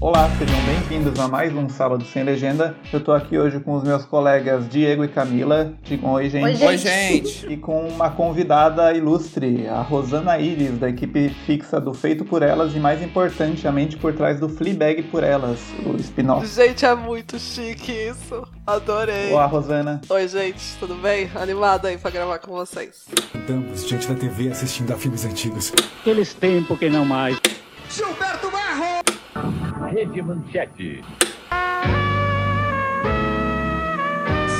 [0.00, 2.76] Olá, sejam bem-vindos a mais um Sábado Sem Legenda.
[2.92, 5.74] Eu tô aqui hoje com os meus colegas Diego e Camila.
[5.82, 6.44] Digam oi, gente.
[6.44, 6.66] Oi, gente.
[6.68, 7.52] Oi, gente.
[7.52, 12.76] E com uma convidada ilustre, a Rosana Iris, da equipe fixa do Feito por Elas
[12.76, 16.46] e, mais importantemente, por trás do Fleabag por Elas, o spin-off.
[16.46, 18.46] Gente, é muito chique isso.
[18.64, 19.32] Adorei.
[19.32, 20.00] Olá, Rosana.
[20.08, 21.28] Oi, gente, tudo bem?
[21.34, 23.04] Animada aí pra gravar com vocês.
[23.34, 25.72] Estamos diante da TV assistindo a filmes antigos.
[26.00, 27.36] Aqueles tempos que não mais.
[29.98, 31.02] Rede Manchete.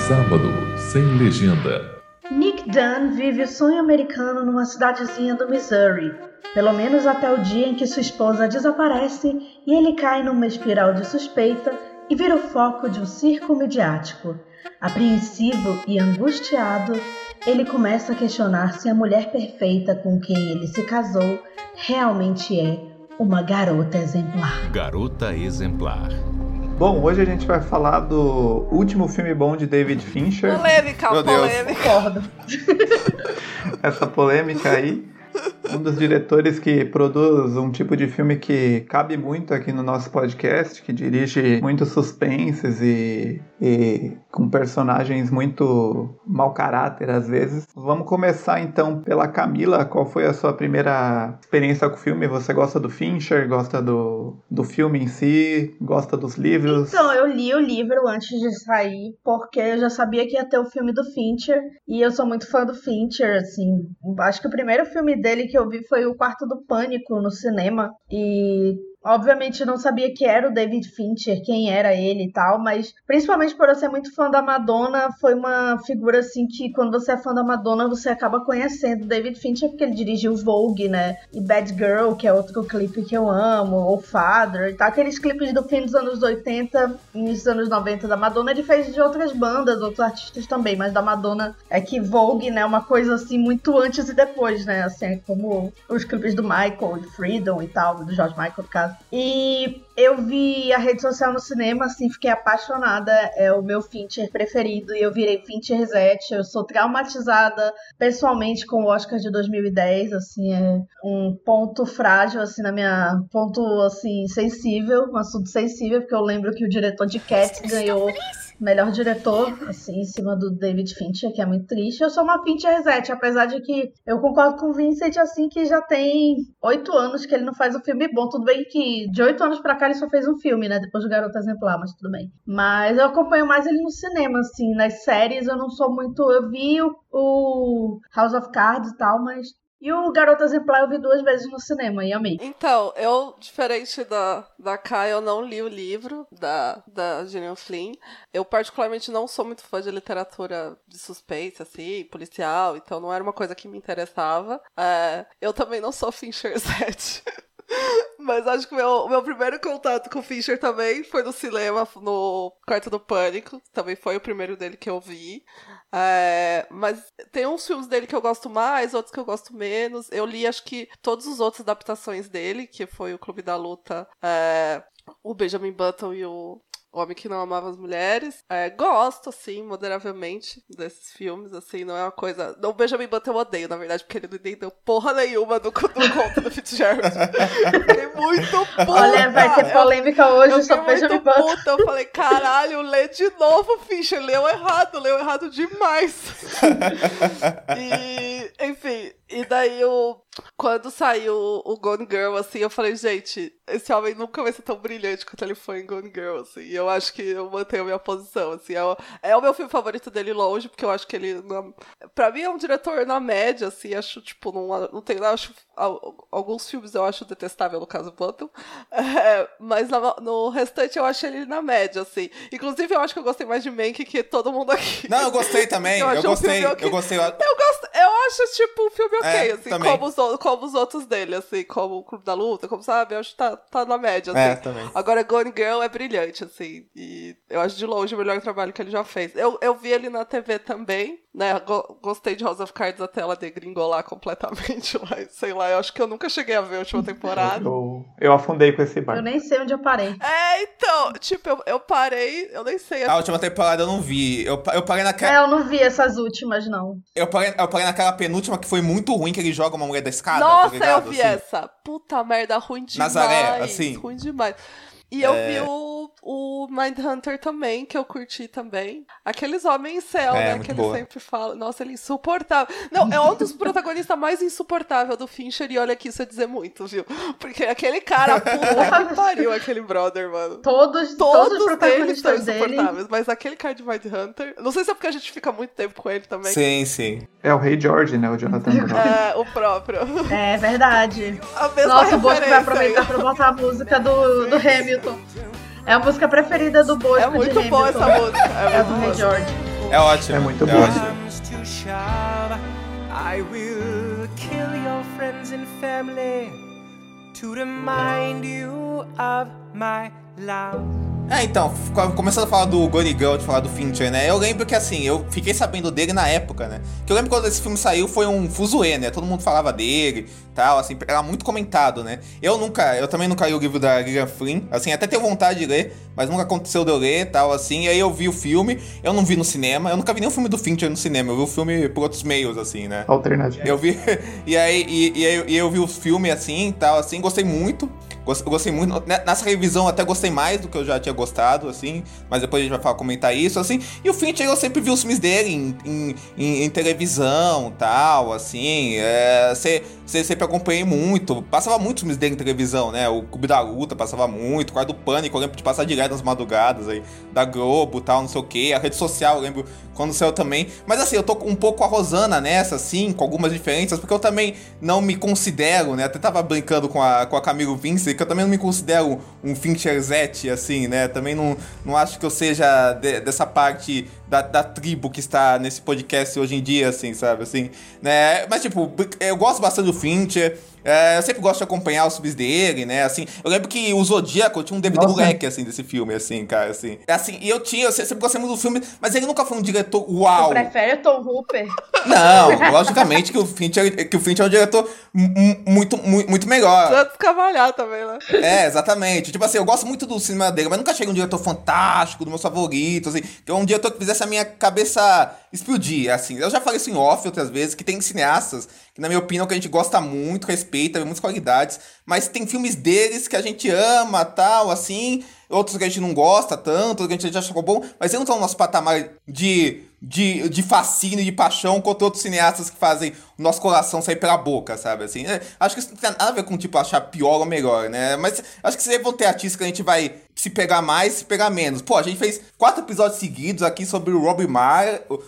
[0.08, 2.02] Sábado sem legenda.
[2.28, 6.12] Nick Dunn vive o sonho americano numa cidadezinha do Missouri,
[6.54, 9.28] pelo menos até o dia em que sua esposa desaparece
[9.64, 11.72] e ele cai numa espiral de suspeita
[12.10, 14.36] e vira o foco de um circo midiático.
[14.80, 16.94] Apreensivo e angustiado,
[17.46, 21.38] ele começa a questionar se a mulher perfeita com quem ele se casou
[21.76, 24.70] realmente é uma garota exemplar.
[24.70, 26.08] Garota exemplar.
[26.78, 30.56] Bom, hoje a gente vai falar do último filme bom de David Fincher.
[30.56, 31.40] Polêmica, Meu Deus.
[31.40, 31.82] polêmica.
[31.82, 32.22] Concordo.
[33.82, 35.04] essa polêmica aí.
[35.70, 40.10] Um dos diretores que produz um tipo de filme que cabe muito aqui no nosso
[40.10, 47.66] podcast, que dirige muitos suspenses e, e com personagens muito mau caráter às vezes.
[47.74, 49.84] Vamos começar então pela Camila.
[49.84, 52.26] Qual foi a sua primeira experiência com o filme?
[52.28, 53.48] Você gosta do Fincher?
[53.48, 55.76] Gosta do, do filme em si?
[55.80, 56.88] Gosta dos livros?
[56.88, 60.58] Então, eu li o livro antes de sair, porque eu já sabia que ia ter
[60.58, 63.88] o filme do Fincher, e eu sou muito fã do Fincher, assim.
[64.20, 67.30] Acho que o primeiro filme dele que eu vi foi O Quarto do Pânico no
[67.30, 68.74] cinema, e
[69.04, 73.54] obviamente não sabia que era o David Fincher, quem era ele e tal, mas principalmente
[73.54, 77.16] por eu ser muito fã da Madonna, foi uma figura assim que quando você é
[77.16, 81.16] fã da Madonna, você acaba conhecendo o David Fincher, porque ele dirigiu Vogue, né?
[81.32, 84.88] E Bad Girl, que é outro clipe que eu amo, ou Father, e tal.
[84.88, 88.92] Aqueles clipes do fim dos anos 80, início dos anos 90 da Madonna, ele fez
[88.92, 92.82] de outras bandas, outros artistas também, mas da Madonna é que Vogue, né, é uma
[92.82, 94.82] coisa assim muito antes e depois, né?
[94.82, 98.87] Assim, como os clipes do Michael, de Freedom e tal, do George Michael, caso.
[99.12, 103.12] E eu vi a rede social no cinema, assim, fiquei apaixonada.
[103.36, 106.34] É o meu Fincher preferido e eu virei Fincher Zete.
[106.34, 112.62] Eu sou traumatizada pessoalmente com o Oscar de 2010, assim, é um ponto frágil, assim,
[112.62, 113.20] na minha.
[113.30, 118.08] ponto, assim, sensível, um assunto sensível, porque eu lembro que o diretor de Cats ganhou
[118.60, 122.02] melhor diretor, assim, em cima do David Fincher, que é muito triste.
[122.02, 125.64] Eu sou uma Fincher Reset, apesar de que eu concordo com o Vincent, assim, que
[125.64, 128.28] já tem oito anos que ele não faz um filme bom.
[128.28, 130.78] Tudo bem que de oito anos pra cá ele só fez um filme, né?
[130.78, 132.30] Depois do Garoto Exemplar, mas tudo bem.
[132.46, 134.74] Mas eu acompanho mais ele no cinema, assim.
[134.74, 136.30] Nas séries eu não sou muito.
[136.30, 139.48] Eu vi o, o House of Cards e tal, mas.
[139.80, 142.36] E o Garoto Exemplar eu vi duas vezes no cinema e amei.
[142.40, 147.92] Então, eu, diferente da, da Kai, eu não li o livro da, da Gillian Flynn.
[148.32, 153.22] Eu, particularmente, não sou muito fã de literatura de suspense, assim, policial, então não era
[153.22, 154.60] uma coisa que me interessava.
[154.76, 157.22] É, eu também não sou Fincher 7.
[158.18, 161.86] Mas acho que o meu, meu primeiro contato com o Fincher também foi no cinema,
[161.96, 163.60] no Quarto do Pânico.
[163.72, 165.44] Também foi o primeiro dele que eu vi.
[165.92, 170.10] É, mas tem uns filmes dele que eu gosto mais, outros que eu gosto menos.
[170.10, 174.08] Eu li, acho que, todas as outras adaptações dele, que foi o Clube da Luta,
[174.22, 174.82] é,
[175.22, 176.60] o Benjamin Button e o
[176.92, 178.42] Homem que Não Amava as Mulheres.
[178.48, 182.56] É, gosto, assim, moderavelmente desses filmes, assim, não é uma coisa.
[182.62, 185.72] O Benjamin Button eu odeio, na verdade, porque ele não entendeu porra nenhuma do, do
[185.72, 187.02] conto do Fitzgerald.
[187.70, 188.90] Fiquei muito puta.
[188.90, 191.56] Olha, vai ter polêmica hoje eu sobre fiquei Benjamin muito Button.
[191.56, 191.70] puta.
[191.70, 194.20] Eu falei, caralho, lê de novo, Fischer.
[194.20, 196.14] Leu errado, leu errado demais.
[197.76, 200.20] e, enfim, e daí o.
[200.56, 204.76] Quando saiu o Gone Girl, assim, eu falei, gente, esse homem nunca vai ser tão
[204.76, 206.60] brilhante quanto ele foi em Gone Girl, assim.
[206.60, 208.74] E eu acho que eu mantenho a minha posição, assim.
[208.74, 211.42] É o, é o meu filme favorito dele longe, porque eu acho que ele.
[211.42, 211.74] Não,
[212.14, 213.94] pra mim é um diretor na média, assim.
[213.94, 215.18] Acho, tipo, não, não tem.
[215.24, 218.48] Acho, al- alguns filmes eu acho detestável, no caso Button.
[218.92, 222.30] É, mas na- no restante eu acho ele na média, assim.
[222.52, 225.10] Inclusive, eu acho que eu gostei mais de Mank que todo mundo aqui.
[225.10, 225.98] Não, eu gostei também.
[226.00, 226.64] Eu Eu, um gostei.
[226.64, 226.86] ok.
[226.86, 227.18] Eu gostei.
[227.18, 227.24] Eu
[227.56, 229.90] gosto, eu acho, tipo, um filme ok, É, assim, também.
[229.90, 233.20] como os, como os outros dele, assim, como o Clube da Luta, como sabe, eu
[233.20, 234.40] acho que tá, tá na média, assim.
[234.40, 234.90] É, também.
[234.94, 238.82] Agora, Gone Girl é brilhante, assim, e eu acho de longe o melhor trabalho que
[238.82, 239.34] ele já fez.
[239.36, 243.20] Eu, eu vi ele na TV também, né, go- gostei de House of Cards até
[243.20, 246.80] ela degringolar completamente, mas sei lá, eu acho que eu nunca cheguei a ver a
[246.80, 247.64] última temporada.
[247.64, 249.22] Eu, eu afundei com esse Eu barco.
[249.22, 250.08] nem sei onde eu parei.
[250.20, 253.04] É, então, tipo, eu, eu parei, eu nem sei.
[253.04, 254.44] A última temporada eu não vi.
[254.44, 255.34] Eu, eu parei É, naquela.
[255.36, 256.98] eu não vi essas últimas, não.
[257.14, 260.02] Eu parei, eu parei naquela penúltima que foi muito ruim, que ele joga uma mulher
[260.02, 260.40] da escada.
[260.40, 261.34] Nossa, tá eu vi Assim.
[261.34, 261.68] essa.
[261.84, 263.14] Puta merda, ruim demais.
[263.14, 263.94] Nazaré, assim.
[263.94, 264.54] Ruim demais.
[265.10, 265.97] E eu vi o,
[266.30, 269.06] o Mindhunter também, que eu curti também.
[269.24, 270.58] Aqueles homens céu, É, né?
[270.58, 270.94] Que ele boa.
[270.94, 271.54] sempre fala.
[271.54, 272.74] Nossa, ele é insuportável.
[272.92, 275.72] Não, é um dos protagonistas mais insuportáveis do Fincher.
[275.72, 277.06] E olha aqui, isso é dizer muito, viu?
[277.38, 280.58] Porque aquele cara, puta que pariu, aquele brother, mano.
[280.58, 282.58] Todos, todos, Todos, os são protagonistas dele.
[282.66, 284.54] insuportáveis, mas aquele cara de Mindhunter.
[284.58, 286.52] Não sei se é porque a gente fica muito tempo com ele também.
[286.52, 287.26] Sim, sim.
[287.42, 288.28] É o Rei George, né?
[288.28, 288.70] O Jonathan.
[288.98, 290.00] É, o próprio.
[290.30, 291.40] É verdade.
[291.56, 293.06] A mesma Nossa, o Bosco vai aproveitar aí.
[293.06, 295.18] pra botar a música do, do Hamilton.
[295.88, 298.38] É a música preferida do Bosco É muito boa essa música.
[298.38, 299.14] É É do muito Rei boa.
[299.14, 299.54] George.
[299.90, 300.36] É ótimo.
[300.36, 302.60] É muito é shove,
[303.10, 306.52] I will kill your friends and family
[307.40, 311.17] to remind you of my love.
[311.30, 314.28] É, então, co- começando a falar do Gone Girl, de falar do Fincher, né?
[314.30, 316.80] Eu lembro que, assim, eu fiquei sabendo dele na época, né?
[317.04, 319.10] Que eu lembro quando esse filme saiu, foi um fuzuê, né?
[319.10, 322.20] Todo mundo falava dele, tal, assim, era muito comentado, né?
[322.40, 325.58] Eu nunca, eu também nunca li o livro da Gillian Flynn, assim, até tenho vontade
[325.58, 327.82] de ler, mas nunca aconteceu de eu ler, tal, assim.
[327.84, 330.32] E aí eu vi o filme, eu não vi no cinema, eu nunca vi nenhum
[330.32, 333.04] filme do Fincher no cinema, eu vi o filme por outros meios, assim, né?
[333.06, 333.66] Alternativo.
[333.68, 333.98] Eu vi.
[334.46, 337.88] E aí, e, e aí- e eu vi o filme assim tal, assim, gostei muito.
[338.24, 339.02] Gos- Gostei muito.
[339.06, 342.02] Ne- Nessa revisão até gostei mais do que eu já tinha gostado, assim.
[342.30, 343.80] Mas depois a gente vai falar, comentar isso, assim.
[344.02, 348.32] E o Fincher eu sempre vi os filmes dele em, em, em- em televisão tal,
[348.32, 348.94] assim.
[348.96, 351.42] É, cê- cê- sempre acompanhei muito.
[351.42, 353.08] Passava muitos filmes dele em televisão, né?
[353.08, 354.70] O Clube da Luta passava muito.
[354.70, 357.02] O Quarto do Pânico, eu lembro de passar direto nas madrugadas aí.
[357.32, 358.72] Da Globo tal, não sei o quê.
[358.74, 360.68] A rede social, eu lembro quando saiu também.
[360.86, 364.18] Mas assim, eu tô um pouco a Rosana nessa, assim, com algumas diferenças, porque eu
[364.18, 366.04] também não me considero, né?
[366.04, 369.18] Até tava brincando com a, com a Camilo Vince, que eu também não me considero
[369.42, 371.07] um Fincherzete, assim, né?
[371.08, 375.58] Também não, não acho que eu seja de- dessa parte da, da tribo que está
[375.58, 377.42] nesse podcast hoje em dia, assim, sabe?
[377.42, 377.70] Assim,
[378.02, 378.46] né?
[378.48, 380.58] Mas, tipo, eu gosto bastante do Fincher.
[380.84, 383.02] é, eu sempre gosto de acompanhar os filmes dele, né?
[383.04, 385.18] Assim, eu lembro que o Zodíaco tinha um DVD Nossa.
[385.20, 386.98] moleque, assim, desse filme, assim, cara, assim.
[387.08, 389.62] Assim, e eu tinha, eu sempre gostei muito do filme, mas ele nunca foi um
[389.62, 390.48] diretor uau.
[390.48, 391.66] Tu prefere o Tom Hooper?
[392.06, 396.30] Não, logicamente que o Fincher, que o Fincher é um diretor mu- mu- muito, muito,
[396.30, 396.88] muito melhor.
[397.10, 398.18] De cavalhar também, né?
[398.30, 399.32] É, exatamente.
[399.32, 402.30] Tipo assim, eu gosto muito do cinema dele, mas nunca achei um diretor fantástico, dos
[402.30, 403.26] meus favoritos, assim.
[403.44, 406.38] Que é um diretor que fizesse a minha cabeça explodir, assim.
[406.38, 409.46] Eu já falei isso em off outras vezes, que tem cineastas que, na minha opinião,
[409.46, 413.40] que a gente gosta muito, respeita, vê muitas qualidades, mas tem filmes deles que a
[413.40, 417.38] gente ama, tal, assim, outros que a gente não gosta tanto, que a gente já
[417.38, 421.80] achou bom, mas eles não estão no nosso patamar de, de, de fascínio, de paixão,
[421.80, 425.24] contra outros cineastas que fazem o nosso coração sair pela boca, sabe, assim.
[425.26, 427.88] É, acho que isso não tem nada a ver com, tipo, achar pior ou melhor,
[427.88, 431.14] né, mas acho que sempre vão ter artistas que a gente vai se pegar mais,
[431.14, 431.82] se pegar menos.
[431.82, 434.86] Pô, a gente fez quatro episódios seguidos aqui sobre o Robbie Mar,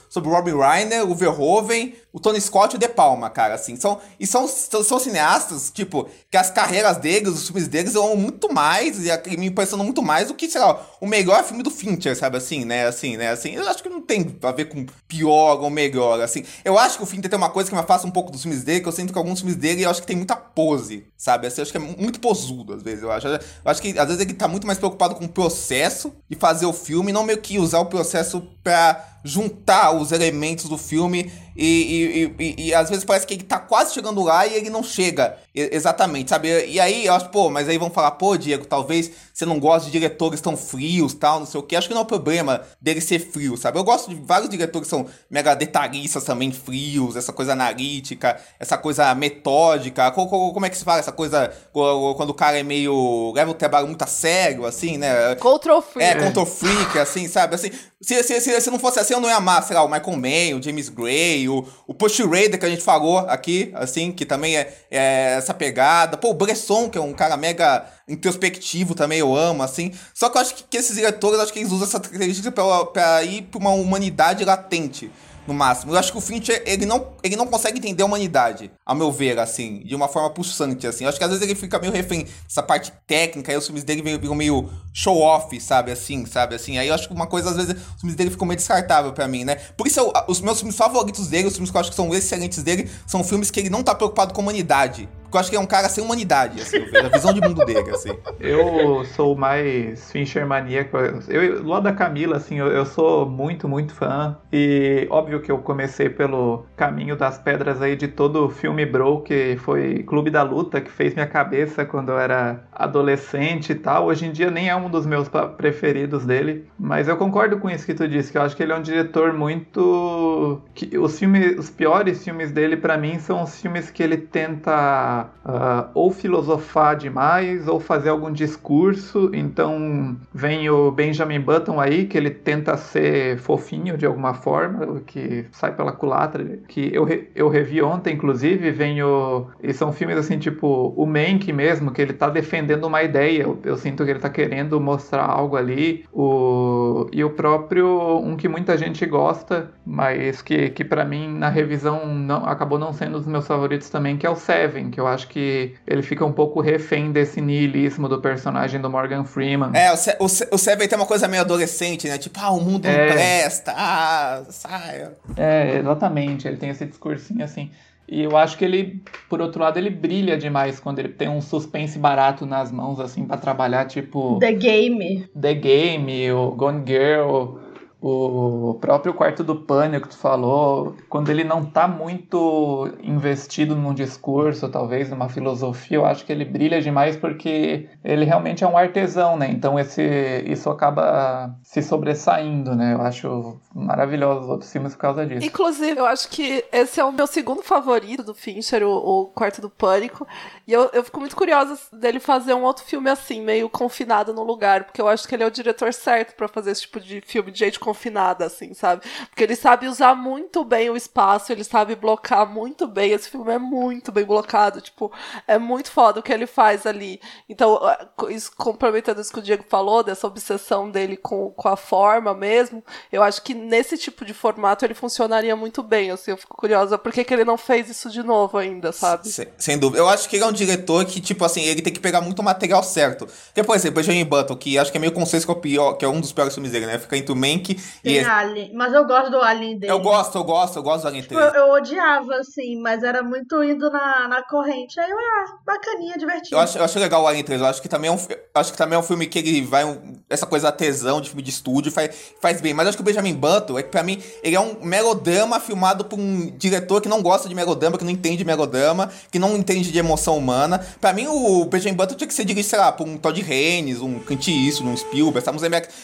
[0.09, 3.77] sobre o Robbie Reiner, o Verhoeven, o Tony Scott e o De Palma, cara, assim.
[3.77, 8.17] São, e são, são, são cineastas, tipo, que as carreiras deles, os filmes deles, são
[8.17, 11.63] muito mais, e, e me impressionam muito mais do que, sei lá, o melhor filme
[11.63, 13.55] do Fincher, sabe, assim, né, assim, né, assim.
[13.55, 16.45] Eu acho que não tem a ver com pior ou melhor, assim.
[16.65, 18.65] Eu acho que o Fincher tem uma coisa que me afasta um pouco dos filmes
[18.65, 21.47] dele, que eu sinto que alguns filmes dele, eu acho que tem muita pose, sabe,
[21.47, 23.27] assim, eu acho que é muito posudo, às vezes, eu acho.
[23.29, 26.67] Eu acho que, às vezes, ele tá muito mais preocupado com o processo de fazer
[26.67, 31.31] o filme, não meio que usar o processo pra juntar os elementos do filme
[31.63, 34.71] e, e, e, e- às vezes parece que ele tá quase chegando lá e ele
[34.71, 36.67] não chega exatamente, sabe?
[36.67, 39.87] E aí eu acho, pô, mas aí vão falar, pô, Diego, talvez você não goste
[39.87, 41.75] de diretores tão frios, tal, não sei o que.
[41.75, 43.79] Acho que não é o problema dele ser frio, sabe?
[43.79, 48.77] Eu gosto de vários diretores que são mega detalhistas também, frios, essa coisa analítica, essa
[48.79, 50.11] coisa metódica.
[50.13, 53.33] Co- co- Como é que se fala essa coisa co- quando o cara é meio.
[53.35, 55.35] leva o trabalho muito a sério, assim, né?
[55.37, 56.03] Control Free.
[56.03, 57.55] É, control freak, assim, sabe?
[57.55, 57.71] Assim,
[58.01, 60.17] se, se, se, se não fosse assim, eu não ia amar, sei lá, o Michael
[60.17, 64.25] Mann, o James Gray, o, o Push Raider que a gente falou aqui, assim, que
[64.27, 66.17] também é, é essa pegada.
[66.17, 69.93] Pô, o Bresson, que é um cara mega introspectivo também, eu amo, assim.
[70.15, 73.25] Só que eu acho que, esses diretores, acho que eles usam essa característica pra, pra
[73.25, 75.11] ir pra uma humanidade latente.
[75.47, 75.93] No máximo.
[75.93, 79.11] Eu acho que o Fincher, ele não, ele não consegue entender a humanidade, ao meu
[79.11, 81.05] ver, assim, de uma forma pulsante, assim.
[81.05, 83.83] Eu acho que às vezes ele fica meio refém dessa parte técnica, aí os filmes
[83.83, 86.77] dele viram meio show-off, sabe, assim, sabe, assim.
[86.79, 89.27] Aí eu acho que uma coisa, às vezes, os filmes dele ficam meio descartável pra
[89.27, 89.57] mim, né?
[89.77, 92.15] Por isso, eu- os meus filmes favoritos dele, os filmes que eu acho que são
[92.15, 95.09] excelentes dele, são filmes que ele não tá preocupado com a humanidade.
[95.31, 97.89] Porque eu acho que é um cara sem humanidade, assim, a visão de mundo dele,
[97.91, 98.11] assim.
[98.41, 100.97] Eu sou mais Fincher maníaco.
[101.29, 104.37] Eu, lá da Camila, assim, eu, eu sou muito, muito fã.
[104.53, 109.21] E óbvio que eu comecei pelo caminho das pedras aí de todo o filme Bro,
[109.21, 114.07] que foi Clube da Luta, que fez minha cabeça quando eu era adolescente e tal.
[114.07, 116.67] Hoje em dia nem é um dos meus preferidos dele.
[116.77, 118.83] Mas eu concordo com isso que tu disse, que eu acho que ele é um
[118.83, 120.61] diretor muito.
[120.75, 125.20] que Os filmes, os piores filmes dele, pra mim, são os filmes que ele tenta
[125.45, 129.31] uh, ou filosofar demais ou fazer algum discurso.
[129.35, 135.47] Então vem o Benjamin Button aí, que ele tenta ser fofinho de alguma forma, que
[135.53, 139.47] sai pela culatra, que eu, re, eu revi ontem, inclusive, vem o...
[139.63, 143.43] E são filmes assim, tipo, o Mank mesmo, que ele tá defendendo uma ideia.
[143.43, 146.05] Eu, eu sinto que ele tá querendo mostrar algo ali.
[146.13, 151.49] O, e o próprio, um que muita gente gosta, mas que, que para mim, na
[151.49, 155.07] revisão, não, acabou não sendo dos meus favoritos também, que é o Seven, que eu
[155.11, 159.71] acho que ele fica um pouco refém desse niilismo do personagem do Morgan Freeman.
[159.75, 162.17] É, o, Se o, Se o Seven tem uma coisa meio adolescente, né?
[162.19, 163.07] Tipo, ah, o mundo é.
[163.07, 165.13] não presta, ah, saia.
[165.37, 167.71] É, exatamente, ele tem esse discursinho assim.
[168.09, 171.41] E eu acho que ele, por outro lado, ele brilha demais quando ele tem um
[171.41, 174.41] suspense barato nas mãos, assim, para trabalhar, tipo.
[174.41, 175.31] The Game.
[175.41, 177.60] The Game, o Gone Girl
[178.03, 183.93] o próprio quarto do pânico que tu falou, quando ele não está muito investido num
[183.93, 188.77] discurso, talvez numa filosofia, eu acho que ele brilha demais porque ele realmente é um
[188.77, 189.51] artesão, né?
[189.51, 190.03] Então esse
[190.47, 192.95] isso acaba se sobressaindo, né?
[192.95, 195.47] Eu acho maravilhoso os outros filmes por causa disso.
[195.47, 199.61] Inclusive, eu acho que esse é o meu segundo favorito do Fincher, o, o quarto
[199.61, 200.27] do pânico,
[200.67, 204.43] e eu, eu fico muito curiosa dele fazer um outro filme assim, meio confinado no
[204.43, 207.21] lugar, porque eu acho que ele é o diretor certo para fazer esse tipo de
[207.21, 209.03] filme de gente confinada, assim, sabe?
[209.29, 213.11] Porque ele sabe usar muito bem o espaço, ele sabe blocar muito bem.
[213.11, 215.11] Esse filme é muito bem blocado, tipo,
[215.47, 217.21] é muito foda o que ele faz ali.
[217.49, 217.81] Então,
[218.29, 222.85] isso, complementando isso que o Diego falou, dessa obsessão dele com, com a forma mesmo,
[223.11, 226.97] eu acho que nesse tipo de formato ele funcionaria muito bem, assim, eu fico curiosa
[226.97, 229.29] por que, que ele não fez isso de novo ainda, sabe?
[229.29, 230.01] Sem, sem, dúvida.
[230.01, 232.41] Eu acho que ele é um diretor que, tipo assim, ele tem que pegar muito
[232.43, 233.27] material certo.
[233.47, 235.59] Porque, por exemplo, o Benjamin Button, que acho que é meio consenso que é, o
[235.59, 236.99] pior, que é um dos piores filmes dele, né?
[236.99, 239.93] Fica entre o Mank tem e Alien, mas eu gosto do Alien dele.
[239.93, 241.45] Eu gosto, eu gosto, eu gosto do Alien 3.
[241.45, 244.99] Tipo, eu, eu, odiava, assim, mas era muito indo na, na corrente.
[244.99, 246.57] Aí eu, ah, bacaninha, divertido.
[246.57, 248.19] Eu acho, eu acho legal o Alien 3, eu acho que também é um,
[248.55, 251.43] acho que também é um filme que ele vai, um, essa coisa tesão de filme
[251.43, 252.75] de estúdio, faz, faz bem.
[252.75, 256.05] Mas acho que o Benjamin Button, é que pra mim, ele é um melodrama filmado
[256.05, 259.91] por um diretor que não gosta de melodrama, que não entende melodrama, que não entende
[259.91, 260.85] de emoção humana.
[261.01, 264.01] Pra mim, o Benjamin Button tinha que ser dirigido, sei lá, por um Todd Haynes,
[264.01, 265.59] um Clint Eastwood, um Spielberg, sabe?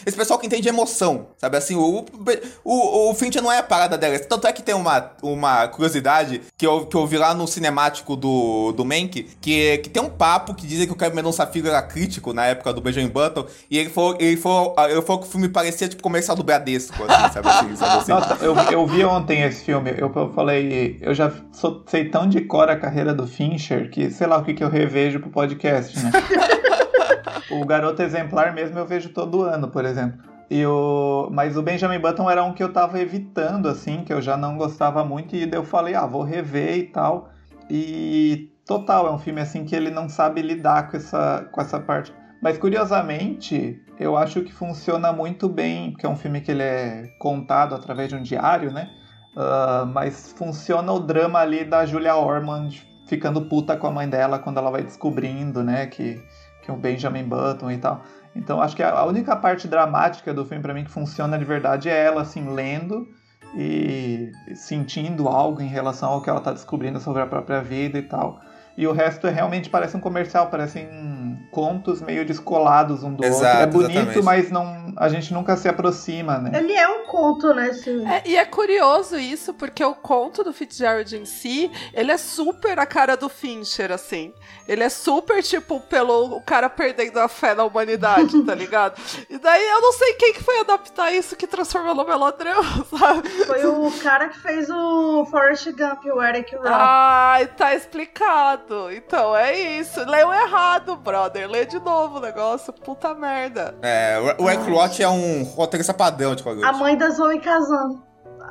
[0.05, 1.57] Esse pessoal que entende emoção, sabe?
[1.67, 2.05] Assim, o,
[2.63, 4.17] o, o Fincher não é a parada dela.
[4.19, 8.15] Tanto é que tem uma, uma curiosidade que eu, que eu vi lá no cinemático
[8.15, 11.67] do, do Mank, que, que tem um papo que dizem que o Kevin Mendonça Filho
[11.67, 15.27] era crítico na época do Benjamin Button, e ele falou, ele falou, ele falou que
[15.27, 18.11] o filme parecia tipo comercial do Bradesco, assim, sabe assim, sabe assim?
[18.11, 22.27] Nossa, eu, eu vi ontem esse filme, eu, eu falei, eu já sou, sei tão
[22.27, 25.29] de cor a carreira do Fincher que sei lá o que, que eu revejo pro
[25.29, 26.11] podcast, né?
[27.51, 30.36] o Garoto Exemplar mesmo eu vejo todo ano, por exemplo.
[30.49, 31.29] E o...
[31.31, 34.57] Mas o Benjamin Button era um que eu tava evitando, assim, que eu já não
[34.57, 37.29] gostava muito, e eu falei, ah, vou rever e tal.
[37.69, 41.79] E total, é um filme assim que ele não sabe lidar com essa, com essa
[41.79, 42.13] parte.
[42.41, 47.07] Mas curiosamente, eu acho que funciona muito bem, porque é um filme que ele é
[47.19, 48.89] contado através de um diário, né?
[49.35, 54.37] Uh, mas funciona o drama ali da Julia Ormond ficando puta com a mãe dela
[54.39, 56.21] quando ela vai descobrindo, né, que,
[56.61, 58.03] que o Benjamin Button e tal.
[58.37, 61.89] Então acho que a única parte dramática do filme para mim que funciona de verdade
[61.89, 63.07] é ela assim lendo
[63.55, 68.03] e sentindo algo em relação ao que ela está descobrindo sobre a própria vida e
[68.03, 68.39] tal.
[68.77, 70.87] E o resto realmente parece um comercial, parecem
[71.51, 73.61] contos meio descolados um do Exato, outro.
[73.61, 74.23] É bonito, exatamente.
[74.23, 76.51] mas não, a gente nunca se aproxima, né?
[76.59, 77.71] Ele é um conto, né?
[78.05, 82.77] É, e é curioso isso, porque o conto do Fitzgerald em si, ele é super
[82.77, 84.33] a cara do Fincher, assim.
[84.67, 89.01] Ele é super, tipo, pelo o cara perdendo a fé na humanidade, tá ligado?
[89.29, 93.29] E daí eu não sei quem que foi adaptar isso que transformou no melodrama, sabe?
[93.29, 96.67] Foi o cara que fez o Forrest Gump, o Eric Roth.
[96.67, 98.66] Ai, tá explicado.
[98.91, 99.99] Então, é isso.
[100.05, 101.49] Leu errado, brother.
[101.49, 102.73] Lê de novo o negócio.
[102.73, 103.75] Puta merda.
[103.81, 108.01] É, o Eric Roth é um roteirista padrão de A mãe da Zoe Kazan.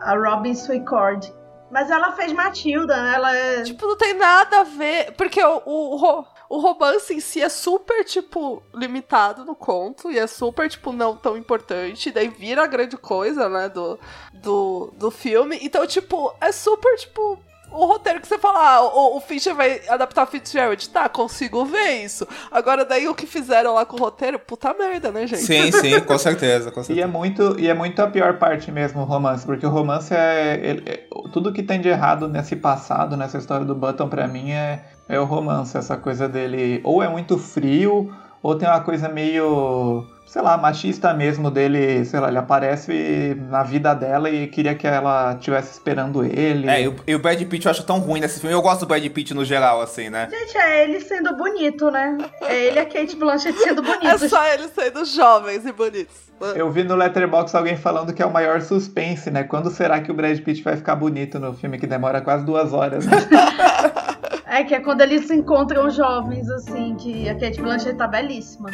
[0.02, 1.32] A Robin Swicord.
[1.70, 3.14] Mas ela fez Matilda, né?
[3.14, 3.62] Ela é.
[3.62, 5.12] Tipo, não tem nada a ver.
[5.12, 10.10] Porque o, o, o romance em si é super, tipo, limitado no conto.
[10.10, 12.12] E é super, tipo, não tão importante.
[12.12, 13.68] Daí vira a grande coisa, né?
[13.68, 13.98] Do,
[14.34, 15.58] do, do filme.
[15.60, 17.38] Então, tipo, é super, tipo
[17.76, 20.88] o roteiro que você fala, ah, o, o Fincher vai adaptar Fitzgerald.
[20.88, 22.26] Tá, consigo ver isso.
[22.50, 25.42] Agora, daí o que fizeram lá com o roteiro, puta merda, né, gente?
[25.42, 26.98] Sim, sim, com certeza, com certeza.
[26.98, 30.14] E é muito, e é muito a pior parte mesmo, o romance, porque o romance
[30.14, 34.26] é, ele, é, Tudo que tem de errado nesse passado, nessa história do Button, pra
[34.26, 36.80] mim, é, é o romance, essa coisa dele.
[36.82, 42.18] Ou é muito frio, Ou tem uma coisa meio, sei lá, machista mesmo dele, sei
[42.20, 46.68] lá, ele aparece na vida dela e queria que ela estivesse esperando ele.
[46.68, 48.54] É, e o, Brad Pitt eu acho tão ruim nesse filme.
[48.54, 50.28] Eu gosto do Brad Pitt no geral, assim, né?
[50.30, 52.18] Gente, é ele sendo bonito, né?
[52.42, 54.28] É ele e a Kate Blanchett sendo É bonitos.
[54.28, 56.26] só eles sendo jovens e bonitos.
[56.54, 59.44] Eu vi no Letterboxd alguém falando que é o maior suspense, né?
[59.44, 62.72] Quando será que o Brad Pitt vai ficar bonito no filme que demora quase duas
[62.72, 63.06] horas?
[63.06, 63.12] Né?
[64.48, 68.70] É que é quando eles se encontram jovens, assim, que a Kate Blanchett tá belíssima.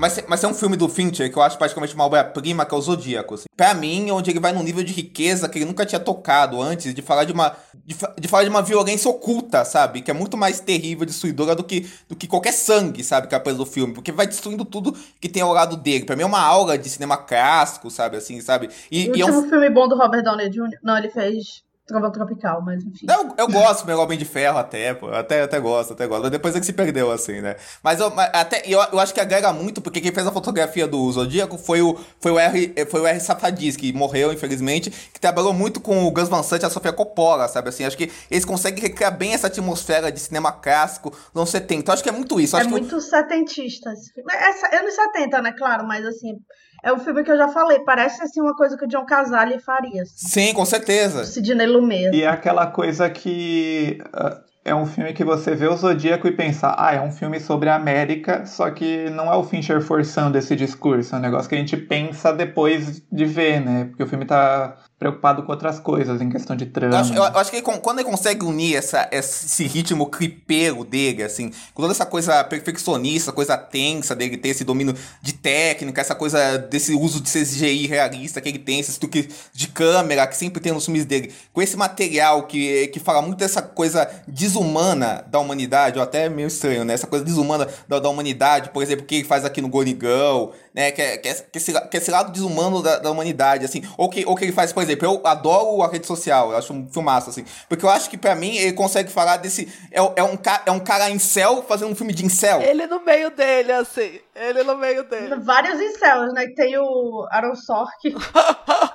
[0.00, 2.78] Mas, mas é um filme do Fincher que eu acho praticamente uma obra-prima, que é
[2.78, 3.34] o Zodíaco.
[3.34, 3.44] Assim.
[3.54, 6.94] Pra mim, onde ele vai num nível de riqueza que ele nunca tinha tocado antes,
[6.94, 7.54] de falar de uma.
[7.84, 10.00] De, de falar de uma violência oculta, sabe?
[10.00, 13.26] Que é muito mais terrível, destruidora do que, do que qualquer sangue, sabe?
[13.26, 13.92] Que aparece no filme.
[13.92, 16.06] Porque vai destruindo tudo que tem ao lado dele.
[16.06, 18.16] Pra mim é uma aula de cinema clássico, sabe?
[18.16, 18.70] Assim, sabe?
[18.90, 20.78] E, o e é um último filme bom do Robert Downey Jr.
[20.82, 23.06] Não, ele fez Trovão Tropical, mas enfim.
[23.08, 25.08] Eu, eu gosto do Homem de Ferro até, pô.
[25.08, 26.22] Até, até gosto, até gosto.
[26.22, 27.56] Mas depois é que se perdeu, assim, né?
[27.82, 31.10] Mas, eu, até, eu, eu acho que agrega muito, porque quem fez a fotografia do
[31.10, 33.18] Zodíaco foi o, foi o, R, foi o R.
[33.20, 36.92] Safadis, que morreu, infelizmente, que trabalhou muito com o Gus Van Sant e a Sofia
[36.92, 37.68] Coppola, sabe?
[37.70, 41.90] Assim, acho que eles conseguem recriar bem essa atmosfera de cinema clássico dos anos 70.
[41.90, 42.56] Eu acho que é muito isso.
[42.56, 44.32] É acho que muito setentista esse filme.
[44.32, 45.52] É sa- anos 70, né?
[45.58, 46.34] Claro, mas assim,
[46.82, 47.80] é um filme que eu já falei.
[47.80, 50.02] Parece assim uma coisa que o John Casale faria.
[50.02, 50.28] Assim.
[50.28, 51.24] Sim, com certeza.
[51.24, 52.14] Sidney Lumet.
[52.16, 56.32] E é aquela coisa que ah, é um filme que você vê o Zodíaco e
[56.32, 60.36] pensa, ah, é um filme sobre a América, só que não é o Fincher forçando
[60.36, 63.86] esse discurso, é um negócio que a gente pensa depois de ver, né?
[63.86, 66.94] Porque o filme tá preocupado com outras coisas, em questão de trama.
[66.94, 71.22] Eu acho, eu acho que ele quando ele consegue unir essa, esse ritmo clipeiro dele,
[71.22, 76.14] assim, com toda essa coisa perfeccionista, coisa tensa dele, ter esse domínio de técnica, essa
[76.14, 80.60] coisa desse uso de CGI realista que ele tem, esse truque de câmera que sempre
[80.60, 85.38] tem nos filmes dele, com esse material que, que fala muito dessa coisa desumana da
[85.38, 86.92] humanidade, ou até meio estranho, né?
[86.92, 90.52] Essa coisa desumana da, da humanidade, por exemplo, o que ele faz aqui no Gorigão,
[90.74, 90.90] né?
[90.90, 93.82] Que é, que é, é esse, que é esse lado desumano da, da humanidade, assim.
[93.96, 96.72] Ou que, ou que ele faz, por exemplo, eu adoro a rede social, eu acho
[96.72, 97.44] um filmaço, assim.
[97.68, 99.68] Porque eu acho que pra mim ele consegue falar desse.
[99.90, 102.60] É, é, um, é um cara incel fazendo um filme de incel.
[102.60, 104.20] Ele no meio dele, assim.
[104.42, 105.36] Ele no meio dele.
[105.36, 106.46] Vários incels, né?
[106.46, 108.14] Que tem o Aaron Sork.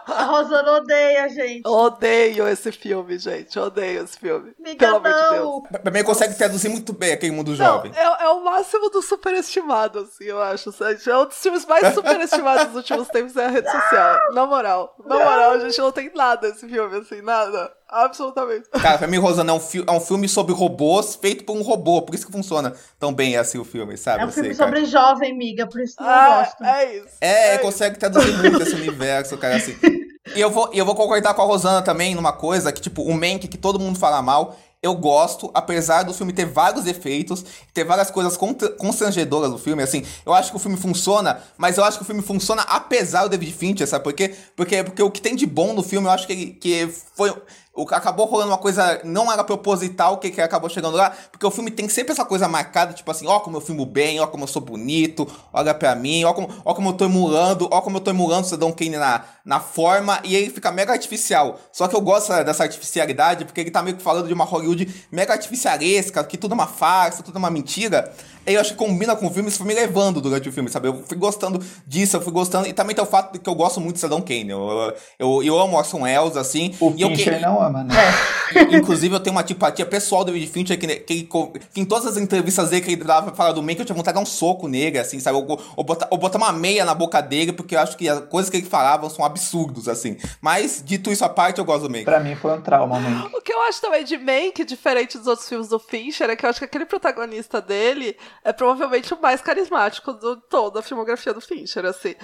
[0.08, 1.68] a Rosana odeia, gente.
[1.68, 3.58] Odeio esse filme, gente.
[3.60, 4.54] Odeio esse filme.
[4.60, 5.46] Miga, Pelo amor de Deus.
[5.46, 5.64] não.
[5.94, 7.92] Ele consegue traduzir muito bem aquele mundo Não, jovem.
[7.96, 10.72] é, é o máximo do superestimado, assim, eu acho.
[10.72, 10.98] sabe?
[11.08, 14.18] É um dos filmes mais superestimados dos últimos tempos é a rede social.
[14.34, 14.96] Na moral.
[15.06, 17.72] Na moral, a gente não tem nada esse filme, assim, nada.
[18.04, 18.70] Absolutamente.
[18.70, 22.02] Cara, pra mim, Rosana, é um, é um filme sobre robôs feito por um robô.
[22.02, 24.24] Por isso que funciona tão bem assim o filme, sabe?
[24.24, 24.70] É um filme cara.
[24.70, 26.64] sobre jovem, miga, por isso que eu Ah, gosto.
[26.64, 27.08] é isso.
[27.22, 27.62] É, isso.
[27.62, 29.76] consegue traduzir muito esse universo, cara, assim.
[30.36, 33.14] E eu vou, eu vou concordar com a Rosana também numa coisa, que tipo, o
[33.14, 37.84] Mank, que todo mundo fala mal, eu gosto, apesar do filme ter vários efeitos, ter
[37.84, 38.38] várias coisas
[38.78, 42.06] constrangedoras no filme, assim, eu acho que o filme funciona, mas eu acho que o
[42.06, 44.36] filme funciona apesar do David Fincher, sabe por quê?
[44.56, 47.34] Porque, porque o que tem de bom no filme, eu acho que, que foi...
[47.76, 51.52] O, acabou rolando uma coisa, não era proposital que, que acabou chegando lá, porque o
[51.52, 54.46] filme tem sempre essa coisa marcada, tipo assim, ó como eu filmo bem, ó como
[54.46, 57.98] eu sou bonito, olha pra mim, ó como, ó como eu tô emulando, ó como
[57.98, 61.60] eu tô emulando o Cidadão Kane na, na forma, e ele fica mega artificial.
[61.72, 64.88] Só que eu gosto dessa artificialidade, porque ele tá meio que falando de uma Hollywood
[65.12, 68.12] mega artificialesca, que tudo é uma farsa, tudo é uma mentira.
[68.48, 70.70] E eu acho que combina com o filme, isso foi me levando durante o filme,
[70.70, 70.88] sabe?
[70.88, 73.56] Eu fui gostando disso, eu fui gostando, e também tem o fato de que eu
[73.56, 74.50] gosto muito do Cidadão Kane.
[74.52, 76.74] Eu, eu, eu amo Orson Welles, assim.
[76.80, 77.94] O e eu que- Fincher não ama, né?
[78.72, 82.06] Inclusive, eu tenho uma antipatia pessoal do David Fincher, que, que, co- que em todas
[82.06, 84.30] as entrevistas dele que ele dava pra falar do Mank, eu tinha vontade de dar
[84.30, 85.38] um soco nele, assim, sabe?
[85.38, 88.20] Ou, ou, botar, ou botar uma meia na boca dele, porque eu acho que as
[88.26, 90.18] coisas que ele falava são absurdos, assim.
[90.42, 92.06] Mas, dito isso à parte, eu gosto do Mank.
[92.06, 93.30] Pra mim foi um trauma, mano.
[93.36, 96.46] O que eu acho também de Mank, diferente dos outros filmes do Fincher, é que
[96.46, 101.34] eu acho que aquele protagonista dele é provavelmente o mais carismático de toda a filmografia
[101.34, 102.16] do Fincher, assim.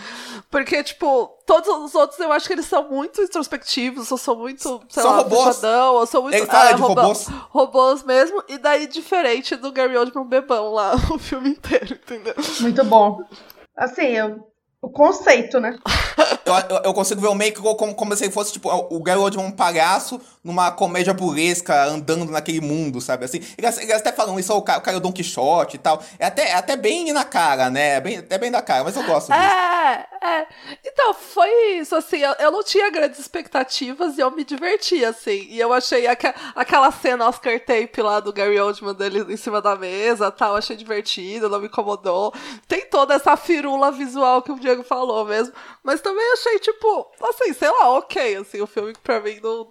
[0.49, 4.81] Porque, tipo, todos os outros eu acho que eles são muito introspectivos, ou são muito,
[4.89, 5.63] sei São lá, robôs.
[5.63, 6.35] ou são muito...
[6.35, 7.27] Ele fala é, de robô- robôs.
[7.49, 12.35] Robôs mesmo, e daí diferente do Gary Oldman bebão lá, o filme inteiro, entendeu?
[12.59, 13.19] Muito bom.
[13.75, 14.39] Assim, eu,
[14.81, 15.77] o conceito, né?
[16.45, 19.19] Eu, eu, eu consigo ver o Mank como, como se ele fosse, tipo, o Gary
[19.19, 23.25] Oldman um palhaço numa comédia burlesca, andando naquele mundo, sabe?
[23.25, 25.79] Assim, eles, eles até falam isso, o cara, o cara é o Don Quixote e
[25.79, 26.03] tal.
[26.17, 27.95] É até, é até bem na cara, né?
[27.95, 29.39] É bem, até bem da cara, mas eu gosto disso.
[29.39, 29.81] É,
[30.21, 30.47] É, é.
[30.85, 31.49] Então, foi
[31.79, 35.47] isso, assim, eu, eu não tinha grandes expectativas e eu me diverti, assim.
[35.49, 39.61] E eu achei aque, aquela cena Oscar Tape lá do Gary Oldman dele em cima
[39.61, 42.33] da mesa tal, achei divertido, não me incomodou.
[42.67, 45.53] Tem toda essa firula visual que o Diego falou mesmo.
[45.83, 49.69] Mas também achei, tipo, assim, sei lá, ok, assim, o filme pra mim não.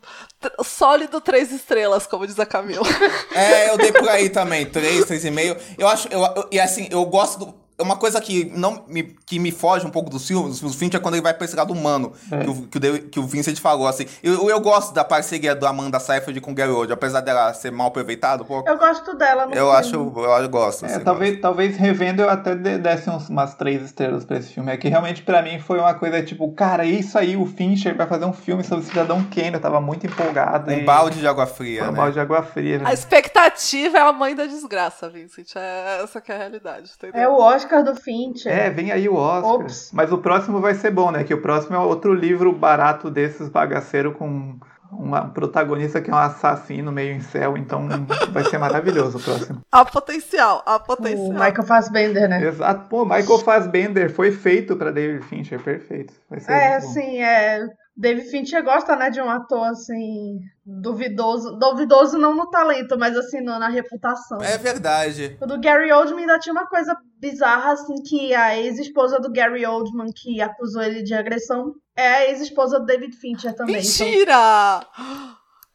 [0.64, 2.84] Sólido três estrelas, como diz a Camila.
[3.32, 5.56] É, eu dei por aí também, três, três e meio.
[5.78, 7.59] Eu acho, eu, eu- e assim, eu gosto do.
[7.80, 10.76] É uma coisa que não me, que me foge um pouco dos filmes, dos filmes
[10.76, 12.38] Fincher é quando ele vai pra esse lado humano, É.
[12.44, 14.06] que, o, que, o, que o Vincent falou, assim.
[14.22, 17.70] Eu, eu gosto da parceria do Amanda Seyfried com o Gary Oldman, apesar dela ser
[17.72, 18.68] mal aproveitada um pouco.
[18.68, 19.78] Eu gosto dela no Eu filme.
[19.78, 20.84] acho, eu, eu gosto.
[20.86, 24.52] É, assim, talvez, talvez revendo eu até de- desse uns- umas três estrelas pra esse
[24.52, 24.70] filme.
[24.72, 28.06] É que realmente pra mim foi uma coisa tipo, cara, isso aí, o Fincher vai
[28.06, 29.54] fazer um filme sobre o Cidadão Kane.
[29.54, 30.70] Eu tava muito empolgado.
[30.70, 31.96] Um e- balde de água fria, Um né?
[31.96, 32.80] balde de água fria.
[32.84, 35.54] A expectativa é a mãe da desgraça, Vincent.
[35.56, 37.20] É essa que é a realidade, entendeu?
[37.20, 38.52] É o Oscar do Fincher.
[38.52, 39.54] É, vem aí o Oscar.
[39.54, 39.90] Ops.
[39.92, 41.24] Mas o próximo vai ser bom, né?
[41.24, 44.58] Que o próximo é outro livro barato desses bagaceiro com
[44.92, 47.56] uma protagonista que é um assassino meio em céu.
[47.56, 47.88] Então
[48.32, 49.60] vai ser maravilhoso o próximo.
[49.70, 51.28] A potencial, a O potencial.
[51.32, 52.44] Michael Fassbender, né?
[52.44, 52.88] Exato.
[52.88, 55.62] Pô, Michael Fassbender foi feito pra David Fincher.
[55.62, 56.12] Perfeito.
[56.28, 56.86] Vai ser É, bom.
[56.88, 57.60] sim, é.
[58.00, 63.40] David Fincher gosta, né, de um ator assim duvidoso, duvidoso não no talento, mas assim
[63.42, 64.38] no- na reputação.
[64.40, 65.36] É verdade.
[65.40, 69.66] O do Gary Oldman ainda tinha uma coisa bizarra assim que a ex-esposa do Gary
[69.66, 73.76] Oldman que acusou ele de agressão é a ex-esposa do David Fincher também.
[73.82, 74.86] então- Mentira!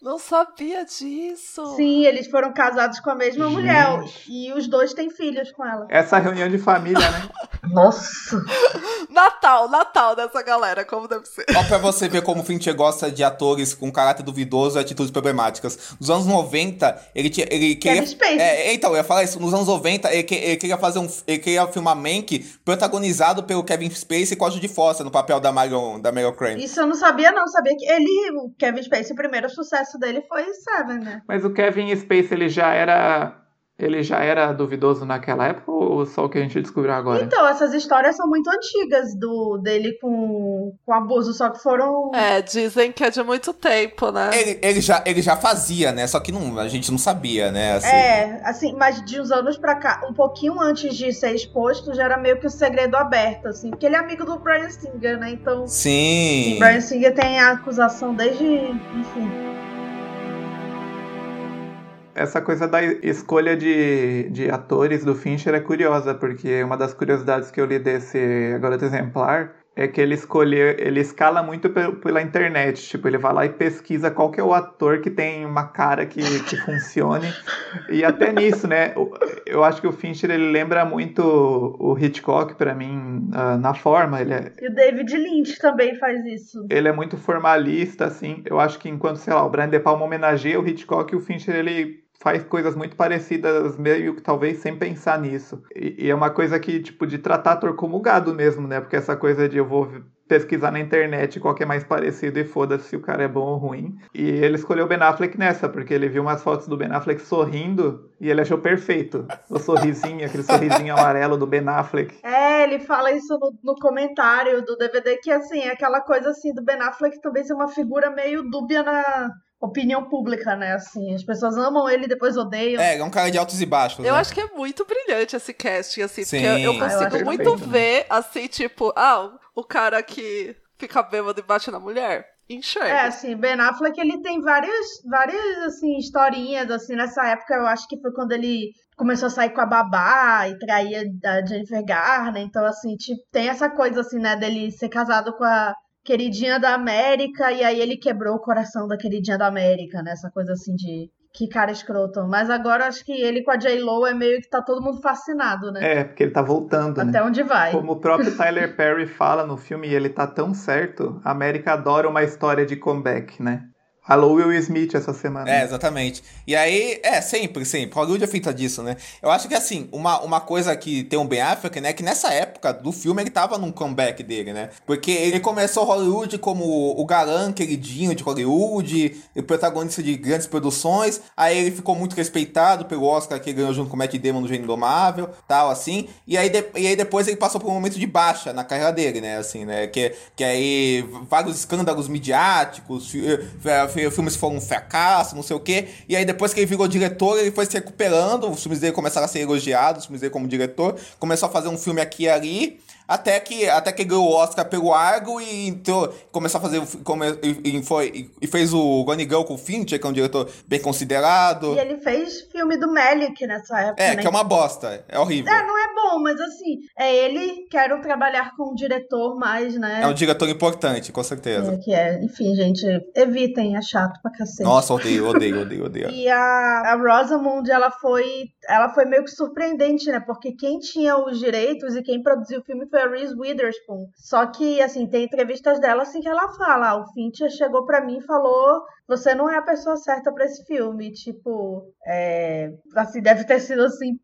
[0.06, 1.76] Não sabia disso.
[1.76, 4.24] sim, eles foram casados com a mesma mulher Gente.
[4.32, 5.88] e os dois têm filhos com ela.
[5.89, 7.28] Essa reunião de família, né?
[7.74, 8.39] Nossa.
[9.10, 11.44] Natal, Natal dessa galera, como deve ser.
[11.56, 15.10] Ó, pra você ver como o Fincher gosta de atores com caráter duvidoso e atitudes
[15.12, 15.96] problemáticas.
[16.00, 18.02] Nos anos 90, ele, tinha, ele queria.
[18.02, 18.39] Kevin Spacey.
[18.39, 19.39] É, então, eu ia falar isso.
[19.39, 21.08] Nos anos 90, ele, que- ele queria fazer um.
[21.26, 25.52] Ele queria filmar Mank protagonizado pelo Kevin Spacey com a Judy Foster no papel da
[25.52, 26.63] Marion, da Meryl Crane.
[26.63, 30.22] Isso eu não sabia não, sabia que ele, o Kevin Spacey, o primeiro sucesso dele
[30.28, 31.22] foi Seven, né?
[31.28, 33.42] Mas o Kevin Space, ele já era.
[33.78, 37.24] Ele já era duvidoso naquela época ou só o que a gente descobriu agora?
[37.24, 42.12] Então, essas histórias são muito antigas do dele com, com abuso, só que foram.
[42.14, 44.30] É, dizem que é de muito tempo, né?
[44.34, 46.06] Ele, ele, já, ele já fazia, né?
[46.08, 47.74] Só que não, a gente não sabia, né?
[47.74, 47.88] Assim.
[47.88, 52.04] É, assim, mas de uns anos pra cá, um pouquinho antes de ser exposto, já
[52.04, 55.32] era meio que o segredo aberto, assim, porque ele é amigo do Brian Singer, né?
[55.32, 56.56] Então, Sim.
[56.56, 59.56] o Brian Singer tem a acusação desde, enfim.
[62.15, 67.51] Essa coisa da escolha de, de atores do Fincher é curiosa, porque uma das curiosidades
[67.51, 72.21] que eu li desse Garota Exemplar é que ele escolhe, ele escala muito pe- pela
[72.21, 75.65] internet, tipo, ele vai lá e pesquisa qual que é o ator que tem uma
[75.67, 77.28] cara que, que funcione,
[77.89, 78.93] e até nisso, né,
[79.45, 81.21] eu acho que o Fincher, ele lembra muito
[81.78, 86.25] o Hitchcock, pra mim, ah, na forma, ele é, E o David Lynch também faz
[86.25, 86.65] isso.
[86.69, 88.43] ele é muito formalista, assim.
[88.45, 91.54] Eu acho que enquanto, sei lá, o Brian De Palma homenageia o Hitchcock, o Fincher,
[91.54, 95.62] ele faz coisas muito parecidas, meio que talvez sem pensar nisso.
[95.76, 98.82] E, e é uma coisa que, tipo, de tratar ator como gado mesmo, né?
[98.82, 99.92] Porque essa coisa de eu vou
[100.28, 103.46] pesquisar na internet qual que é mais parecido e foda-se se o cara é bom
[103.46, 103.96] ou ruim.
[104.12, 107.22] E ele escolheu o Ben Affleck nessa, porque ele viu umas fotos do Ben Affleck
[107.22, 109.28] sorrindo e ele achou perfeito.
[109.48, 112.18] O sorrisinho, aquele sorrisinho amarelo do Ben Affleck.
[112.24, 116.52] É, ele fala isso no, no comentário do DVD, que assim, é aquela coisa assim
[116.56, 119.30] do Ben Affleck também ser uma figura meio dúbia na
[119.65, 120.73] opinião pública, né?
[120.73, 122.82] Assim, as pessoas amam ele e depois odeiam.
[122.82, 123.99] É, é um cara de altos e baixos.
[124.06, 124.19] Eu né?
[124.19, 126.38] acho que é muito brilhante esse casting, assim, Sim.
[126.41, 127.71] porque eu- eu Ah, eu consigo acho muito perfeito, né?
[127.80, 132.25] ver, assim, tipo, ah, o cara que fica bêbado e bate na mulher.
[132.47, 132.89] Enxerga.
[132.89, 137.88] É, assim, Ben Affleck, ele tem várias, várias, assim, historinhas, assim, nessa época, eu acho
[137.88, 142.43] que foi quando ele começou a sair com a babá e traía a Jennifer Garner,
[142.43, 145.73] então, assim, tipo, tem essa coisa, assim, né, dele ser casado com a
[146.06, 150.30] queridinha da América, e aí ele quebrou o coração da queridinha da América, né, essa
[150.32, 152.26] coisa, assim, de que cara escroto.
[152.26, 155.02] Mas agora, eu acho que ele com a J-Lo é meio que tá todo mundo
[155.02, 157.10] fascinado, né, É, porque ele tá voltando, né?
[157.10, 157.72] até onde vai.
[157.72, 161.74] Como o próprio Tyler Perry fala no filme, e ele tá tão certo, a América
[161.74, 163.63] adora uma história de comeback, né?
[164.08, 165.50] Alô Will Smith essa semana.
[165.50, 166.24] É, exatamente.
[166.46, 167.96] E aí, é, sempre, sempre.
[167.96, 168.98] Hollywood é feita disso, né?
[169.20, 171.91] Eu acho que, assim, uma, uma coisa que tem um Ben Affleck, né?
[171.91, 174.70] Que nessa época do filme ele tava num comeback dele, né?
[174.86, 176.63] Porque ele começou Hollywood como
[177.00, 181.20] o galã queridinho de Hollywood, o protagonista de grandes produções.
[181.36, 184.41] Aí ele ficou muito respeitado pelo Oscar que ele ganhou junto com o Matt Damon
[184.41, 186.08] no Gênio Indomável, tal, assim.
[186.28, 188.91] E aí, de- e aí depois ele passou por um momento de baixa na carreira
[188.94, 189.38] dele, né?
[189.38, 189.88] Assim, né?
[189.88, 193.44] Que, que aí vários escândalos midiáticos, eh,
[194.12, 195.88] filmes foram um fracasso, não sei o quê.
[196.08, 199.26] E aí depois que ele virou diretor, ele foi se recuperando, os filmes dele começaram
[199.26, 200.96] a ser elogiados, os filmes dele como diretor.
[201.20, 202.80] Começou a fazer um filme aqui e ali.
[203.08, 206.82] Até que, até que ganhou o Oscar pelo Argo e entrou, começou a fazer.
[207.04, 210.10] Come, e, e foi, e- e fez o Gone Girl com o Fincher, que é
[210.10, 211.76] um diretor bem considerado.
[211.76, 214.04] E ele fez filme do Melick nessa época.
[214.04, 214.22] É, né?
[214.22, 215.04] que é uma bosta.
[215.08, 215.52] É horrível.
[215.54, 220.02] É, não é bom, mas assim, é ele, quero trabalhar com um diretor mais, né?
[220.04, 221.74] É um diretor importante, com certeza.
[221.74, 224.63] É, que é, enfim, gente, evitem, é chato pra cacete.
[224.63, 226.10] Nossa, odeio, odeio, odeio, odeio.
[226.15, 230.20] E a, a Rosamund, ela foi, ela foi meio que surpreendente, né?
[230.20, 234.08] Porque quem tinha os direitos e quem produziu o filme foi a Reese Witherspoon.
[234.16, 238.06] Só que, assim, tem entrevistas dela assim que ela fala, ah, o Fincher chegou pra
[238.06, 241.12] mim e falou, você não é a pessoa certa pra esse filme.
[241.12, 244.18] Tipo, é, assim, deve ter sido, assim,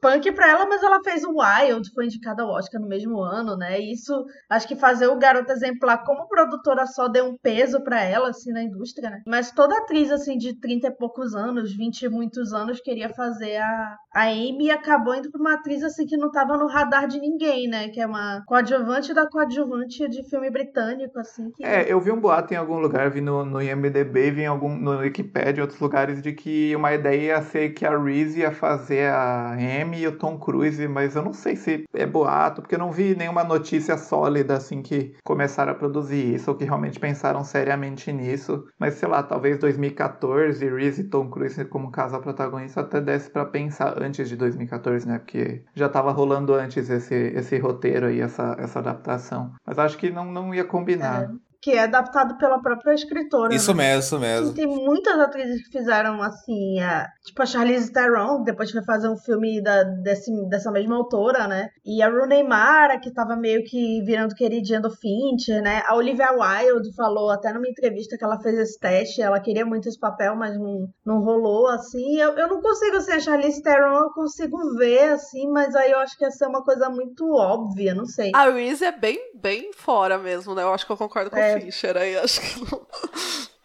[0.00, 3.56] punk pra ela, mas ela fez o Wild, foi indicada ao Oscar no mesmo ano,
[3.56, 3.78] né?
[3.78, 8.30] Isso, acho que fazer o Garoto Exemplar como produtora só deu um peso pra ela,
[8.30, 9.22] assim, na indústria, né?
[9.26, 13.56] Mas toda atriz, assim, de 30 e poucos anos, 20 e muitos anos, queria fazer
[13.56, 17.06] a, a Amy e acabou indo pra uma atriz, assim, que não tava no radar
[17.06, 17.88] de ninguém, né?
[17.88, 21.64] Que é uma coadjuvante da coadjuvante de filme britânico, assim, que...
[21.64, 24.76] É, eu vi um boato em algum lugar, vi no, no IMDB, vi em algum,
[24.76, 28.52] no Wikipedia, em outros lugares, de que uma ideia ia ser que a Reese ia
[28.52, 32.74] fazer a Amy e o Tom Cruise, mas eu não sei se é boato, porque
[32.74, 36.98] eu não vi nenhuma notícia sólida, assim, que começaram a produzir isso, ou que realmente
[36.98, 38.66] pensaram seriamente nisso.
[38.78, 43.44] Mas, sei lá, talvez 2014, Reese e Tom Cruise como casal protagonista até desse pra
[43.44, 45.18] pensar antes de 2014, né?
[45.18, 49.52] Porque já tava rolando antes esse, esse roteiro aí, essa, essa adaptação.
[49.66, 51.30] Mas acho que não, não ia combinar.
[51.60, 53.54] Que é adaptado pela própria escritora.
[53.54, 53.84] Isso né?
[53.84, 54.54] mesmo, isso mesmo.
[54.54, 59.08] Tem muitas atrizes que fizeram assim, a- tipo a Charlize Theron, que depois foi fazer
[59.08, 61.68] um filme da, desse, dessa mesma autora, né?
[61.84, 65.82] E a Rooney Mara, que tava meio que virando queridinha do Fincher, né?
[65.86, 69.88] A Olivia Wilde falou até numa entrevista que ela fez esse teste, ela queria muito
[69.88, 72.18] esse papel, mas não, não rolou, assim.
[72.18, 75.98] Eu, eu não consigo, assim, a Charlize Theron eu consigo ver, assim, mas aí eu
[75.98, 78.30] acho que ia ser uma coisa muito óbvia, não sei.
[78.34, 80.62] A Reese é bem, bem fora mesmo, né?
[80.62, 81.47] Eu acho que eu concordo com É.
[81.56, 82.16] o Fischer aí.
[82.18, 82.86] Acho que não...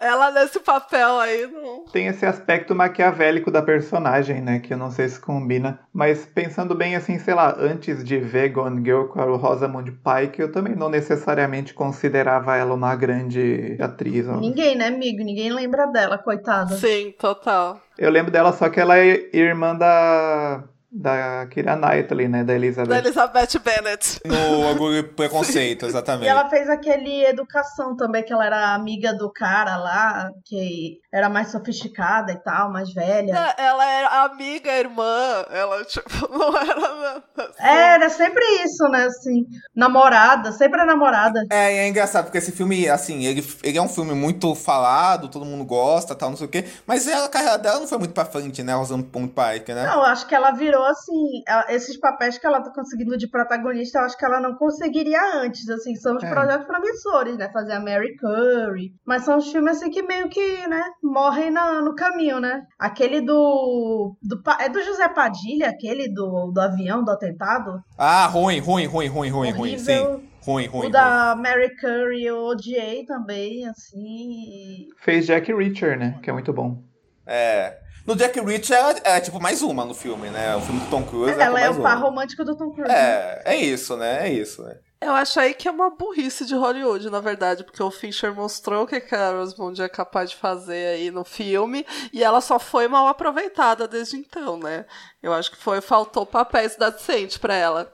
[0.03, 1.85] Ela nesse papel aí não.
[1.85, 4.59] Tem esse aspecto maquiavélico da personagem, né?
[4.59, 5.79] Que eu não sei se combina.
[5.93, 10.41] Mas pensando bem assim, sei lá, antes de ver Gone Girl com a Rosamund Pike,
[10.41, 14.27] eu também não necessariamente considerava ela uma grande atriz.
[14.27, 15.23] Ninguém, né, amigo?
[15.23, 16.75] Ninguém lembra dela, coitada.
[16.75, 17.79] Sim, total.
[17.97, 20.65] Eu lembro dela só que ela é irmã da.
[20.93, 22.43] Da Kira Knightley, né?
[22.43, 22.89] Da Elizabeth.
[22.89, 24.19] Da Elizabeth Bennet.
[24.25, 26.27] No Orgulho e Preconceito, E exatamente.
[26.27, 31.49] ela fez aquele Educação também, que ela era amiga do cara lá, que era mais
[31.51, 33.53] sofisticada e tal, mais velha.
[33.57, 35.45] É, Ela era amiga, irmã.
[35.51, 37.23] Ela, tipo, não era.
[37.59, 41.45] É, era sempre isso, né, assim, namorada, sempre a namorada.
[41.49, 45.29] É, e é engraçado, porque esse filme, assim, ele, ele é um filme muito falado,
[45.29, 46.65] todo mundo gosta, tal, não sei o quê.
[46.85, 49.85] Mas a carreira dela não foi muito pra frente, né, Rosamund Pike, né?
[49.85, 53.99] Não, acho que ela virou, assim, ela- esses papéis que ela tá conseguindo de protagonista,
[53.99, 56.29] eu acho que ela não conseguiria antes, assim, são os É.
[56.29, 60.67] projetos promissores, né, fazer a Mary Curry, mas são os filmes, assim, que meio que,
[60.67, 62.61] né, morrem na- no caminho, né.
[62.79, 64.41] Aquele do, do...
[64.59, 67.81] É do José Padilha, aquele do, do avião, do atentado?
[67.97, 69.99] Ah, ruim, ruim, ruim, ruim, ruim, ruim, sim.
[70.45, 70.91] Ruim, ruim, o ruim.
[70.91, 74.87] da Mary Curry eu odiei também, assim.
[74.97, 76.19] Fez Jack Reacher, né?
[76.21, 76.83] Que é muito bom.
[77.25, 77.77] É.
[78.05, 80.55] No Jack Reacher é, é, tipo mais uma no filme, né?
[80.57, 82.91] O filme do Tom Cruise é, Ela é o par romântico do Tom Cruise.
[82.91, 82.95] né?
[82.95, 84.27] É, é isso, né?
[84.27, 84.77] É isso, né?
[85.03, 88.83] Eu acho aí que é uma burrice de Hollywood, na verdade, porque o Fischer mostrou
[88.83, 92.87] o que a Rosamund é capaz de fazer aí no filme e ela só foi
[92.87, 94.85] mal aproveitada desde então, né?
[95.21, 97.93] Eu acho que foi faltou papéis da decente pra ela.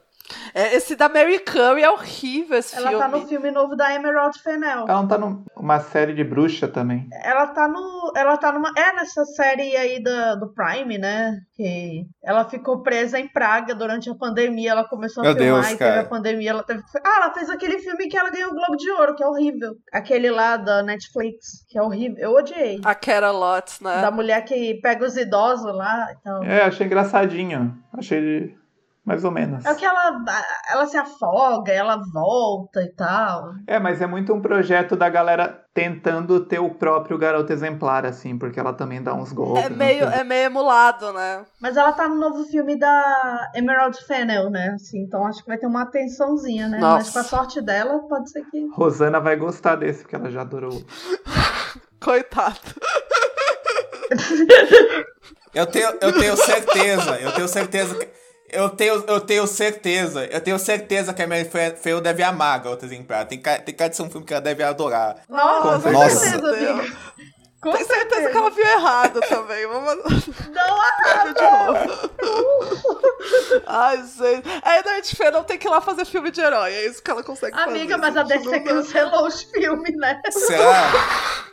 [0.54, 3.04] É, esse da Mary Curry é horrível esse Ela filme.
[3.04, 4.84] tá no filme novo da Emerald Fennell.
[4.88, 7.08] Ela não tá numa série de bruxa também.
[7.22, 8.12] Ela tá no.
[8.16, 8.70] Ela tá numa.
[8.76, 11.38] É nessa série aí da, do Prime, né?
[11.54, 14.72] Que ela ficou presa em Praga durante a pandemia.
[14.72, 16.00] Ela começou a Meu filmar Deus, e teve cara.
[16.02, 16.50] a pandemia.
[16.50, 16.82] Ela teve.
[17.04, 19.74] Ah, ela fez aquele filme que ela ganhou o Globo de Ouro, que é horrível.
[19.92, 22.18] Aquele lá da Netflix, que é horrível.
[22.18, 22.80] Eu odiei.
[22.84, 24.00] A Cara Lots, né?
[24.00, 26.42] Da mulher que pega os idosos lá e tal.
[26.44, 27.76] É, achei engraçadinho.
[27.92, 28.59] Achei.
[29.04, 29.64] Mais ou menos.
[29.64, 30.24] É o que ela,
[30.70, 33.54] ela se afoga, ela volta e tal.
[33.66, 38.38] É, mas é muito um projeto da galera tentando ter o próprio garoto exemplar, assim,
[38.38, 39.64] porque ela também dá uns golpes.
[39.64, 41.44] É não meio, é meio emulado, né?
[41.60, 44.72] Mas ela tá no novo filme da Emerald Fennell, né?
[44.74, 46.78] Assim, então acho que vai ter uma atençãozinha, né?
[46.78, 46.96] Nossa.
[46.96, 48.68] Mas com a sorte dela, pode ser que.
[48.74, 50.82] Rosana vai gostar desse, porque ela já adorou.
[52.00, 52.58] Coitado.
[55.54, 58.19] Eu tenho, eu tenho certeza, eu tenho certeza que.
[58.52, 61.48] Eu tenho, eu tenho certeza, eu tenho certeza que a Mary
[61.80, 63.24] Feio deve amar Garota Exemplar.
[63.26, 65.16] Tem cara, tem cara de ser um filme que ela deve adorar.
[65.28, 66.48] Nossa, Com com certeza.
[66.48, 66.74] amiga.
[66.74, 66.92] Deus.
[67.60, 68.30] Com Tenho certeza certeza.
[68.30, 69.66] que ela viu errado também.
[69.66, 70.78] Vamos Não
[71.24, 72.10] ver de novo.
[73.66, 74.48] Ai, gente.
[74.62, 76.72] A Edward Fê não tem que ir lá fazer filme de herói.
[76.72, 77.68] É isso que ela consegue fazer.
[77.68, 80.20] Amiga, mas a DC Não- cancelou os filmes, né?
[80.30, 80.90] Será?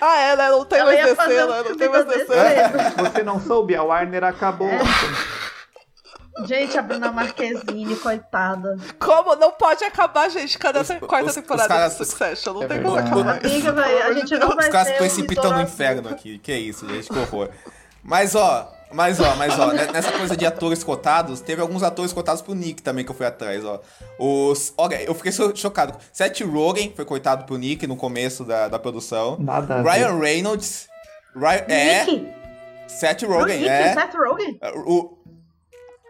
[0.00, 0.48] Ah, é, né?
[0.48, 1.60] Não tem Ela mais ia DC, fazer né?
[1.60, 2.24] o Não tem mais DC.
[2.24, 3.10] DC.
[3.12, 4.78] Você não soube, a Warner acabou É.
[6.46, 8.76] Gente, a Bruna Marquezine, coitada.
[8.98, 9.36] Como?
[9.36, 10.58] Não pode acabar, gente.
[10.58, 12.54] Cadê Os- a quarta os- temporada os caras- de Succession?
[12.54, 13.38] Não É tem como acabar.
[13.44, 16.38] Amiga, vai, a gente não vai Os caras um precipitando no inferno aqui.
[16.38, 17.50] Que isso, gente, que horror.
[18.02, 22.12] Mas ó, mas ó, mas ó, ne- nessa coisa de atores cotados, teve alguns atores
[22.12, 23.80] cotados pro Nick também que eu fui atrás, ó.
[24.18, 24.72] Os.
[24.76, 25.96] Olha, eu fiquei chocado.
[26.12, 29.36] Seth Rogen foi coitado pro Nick no começo da, da produção.
[29.38, 29.82] Nada a.
[29.82, 30.88] Ryan Reynolds.
[31.36, 32.32] Ryan, é, Nick?
[32.88, 33.94] Seth O Rogen, Nick, é.
[33.94, 34.58] Seth Rogen?
[34.86, 35.16] O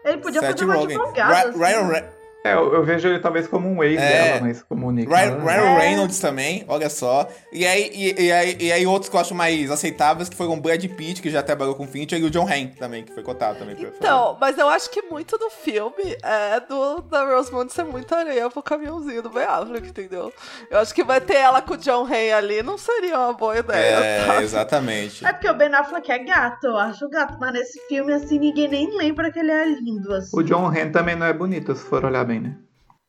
[0.03, 0.97] Ele podia Seth fazer uma Rogen.
[0.97, 1.33] advogada.
[1.33, 1.59] Ra- assim.
[1.59, 2.09] Ryan,
[2.43, 4.07] É, eu, eu vejo ele talvez como um ex É.
[4.09, 5.07] dela, mas como o Nick.
[5.09, 5.79] Ryan, Ryan É.
[5.79, 7.27] Reynolds também, olha só.
[7.53, 10.53] E aí, e, e aí, e aí outros que eu acho mais aceitáveis, que foram
[10.53, 13.13] o Brad Pitt, que já trabalhou com o Fincher, e o John Hamm também, que
[13.13, 13.75] foi cotado também.
[13.75, 18.13] pra- Então, mas eu acho que muito do filme é do da Rosamund ser muito
[18.13, 20.31] areia pro caminhãozinho do Ben Affleck, entendeu?
[20.69, 23.57] Eu acho que vai ter ela com o John Hamm ali, não seria uma boa
[23.57, 24.25] ideia.
[24.27, 24.35] tá?
[24.35, 25.25] É, exatamente.
[25.25, 28.67] É porque o Ben Affleck é gato, eu acho gato, mas nesse filme, assim, ninguém
[28.67, 30.37] nem lembra que ele é lindo, assim.
[30.37, 32.55] O John Hamm também não é bonito, se for olhar bem, né?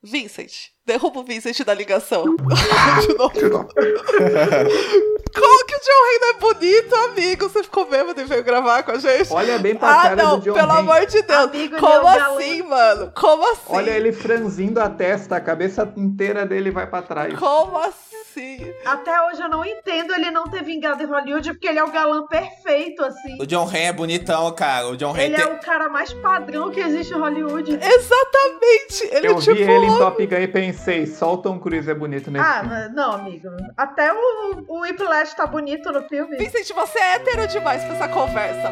[0.03, 0.51] Vincent,
[0.85, 2.23] derruba o Vincent da ligação.
[3.33, 3.67] De novo.
[5.35, 7.49] Como que o John não é bonito, amigo?
[7.49, 9.33] Você ficou bêbado e veio gravar com a gente?
[9.33, 11.39] Olha bem pra Ah, cara não, do John pelo amor de Deus.
[11.43, 13.11] Amigo, Como assim, mano?
[13.15, 13.61] Como assim?
[13.67, 17.37] Olha ele franzindo a testa, a cabeça inteira dele vai pra trás.
[17.37, 18.14] Como assim?
[18.85, 21.91] Até hoje eu não entendo ele não ter vingado em Hollywood, porque ele é o
[21.91, 23.37] galã perfeito, assim.
[23.41, 24.87] O John Hamm é bonitão, cara.
[24.89, 25.45] O John Hamm Ele tem...
[25.45, 27.71] é o cara mais padrão que existe em Hollywood.
[27.81, 29.09] Exatamente!
[29.11, 29.55] Ele Eu tipo.
[29.55, 32.59] vi ele em Top Gun e pensei, só o Tom Cruise é bonito nesse Ah,
[32.61, 32.69] filme.
[32.69, 33.47] mas não, amigo.
[33.77, 36.37] Até o, o Whiplash tá bonito no filme.
[36.37, 38.71] Vincent, você é hétero demais pra essa conversa.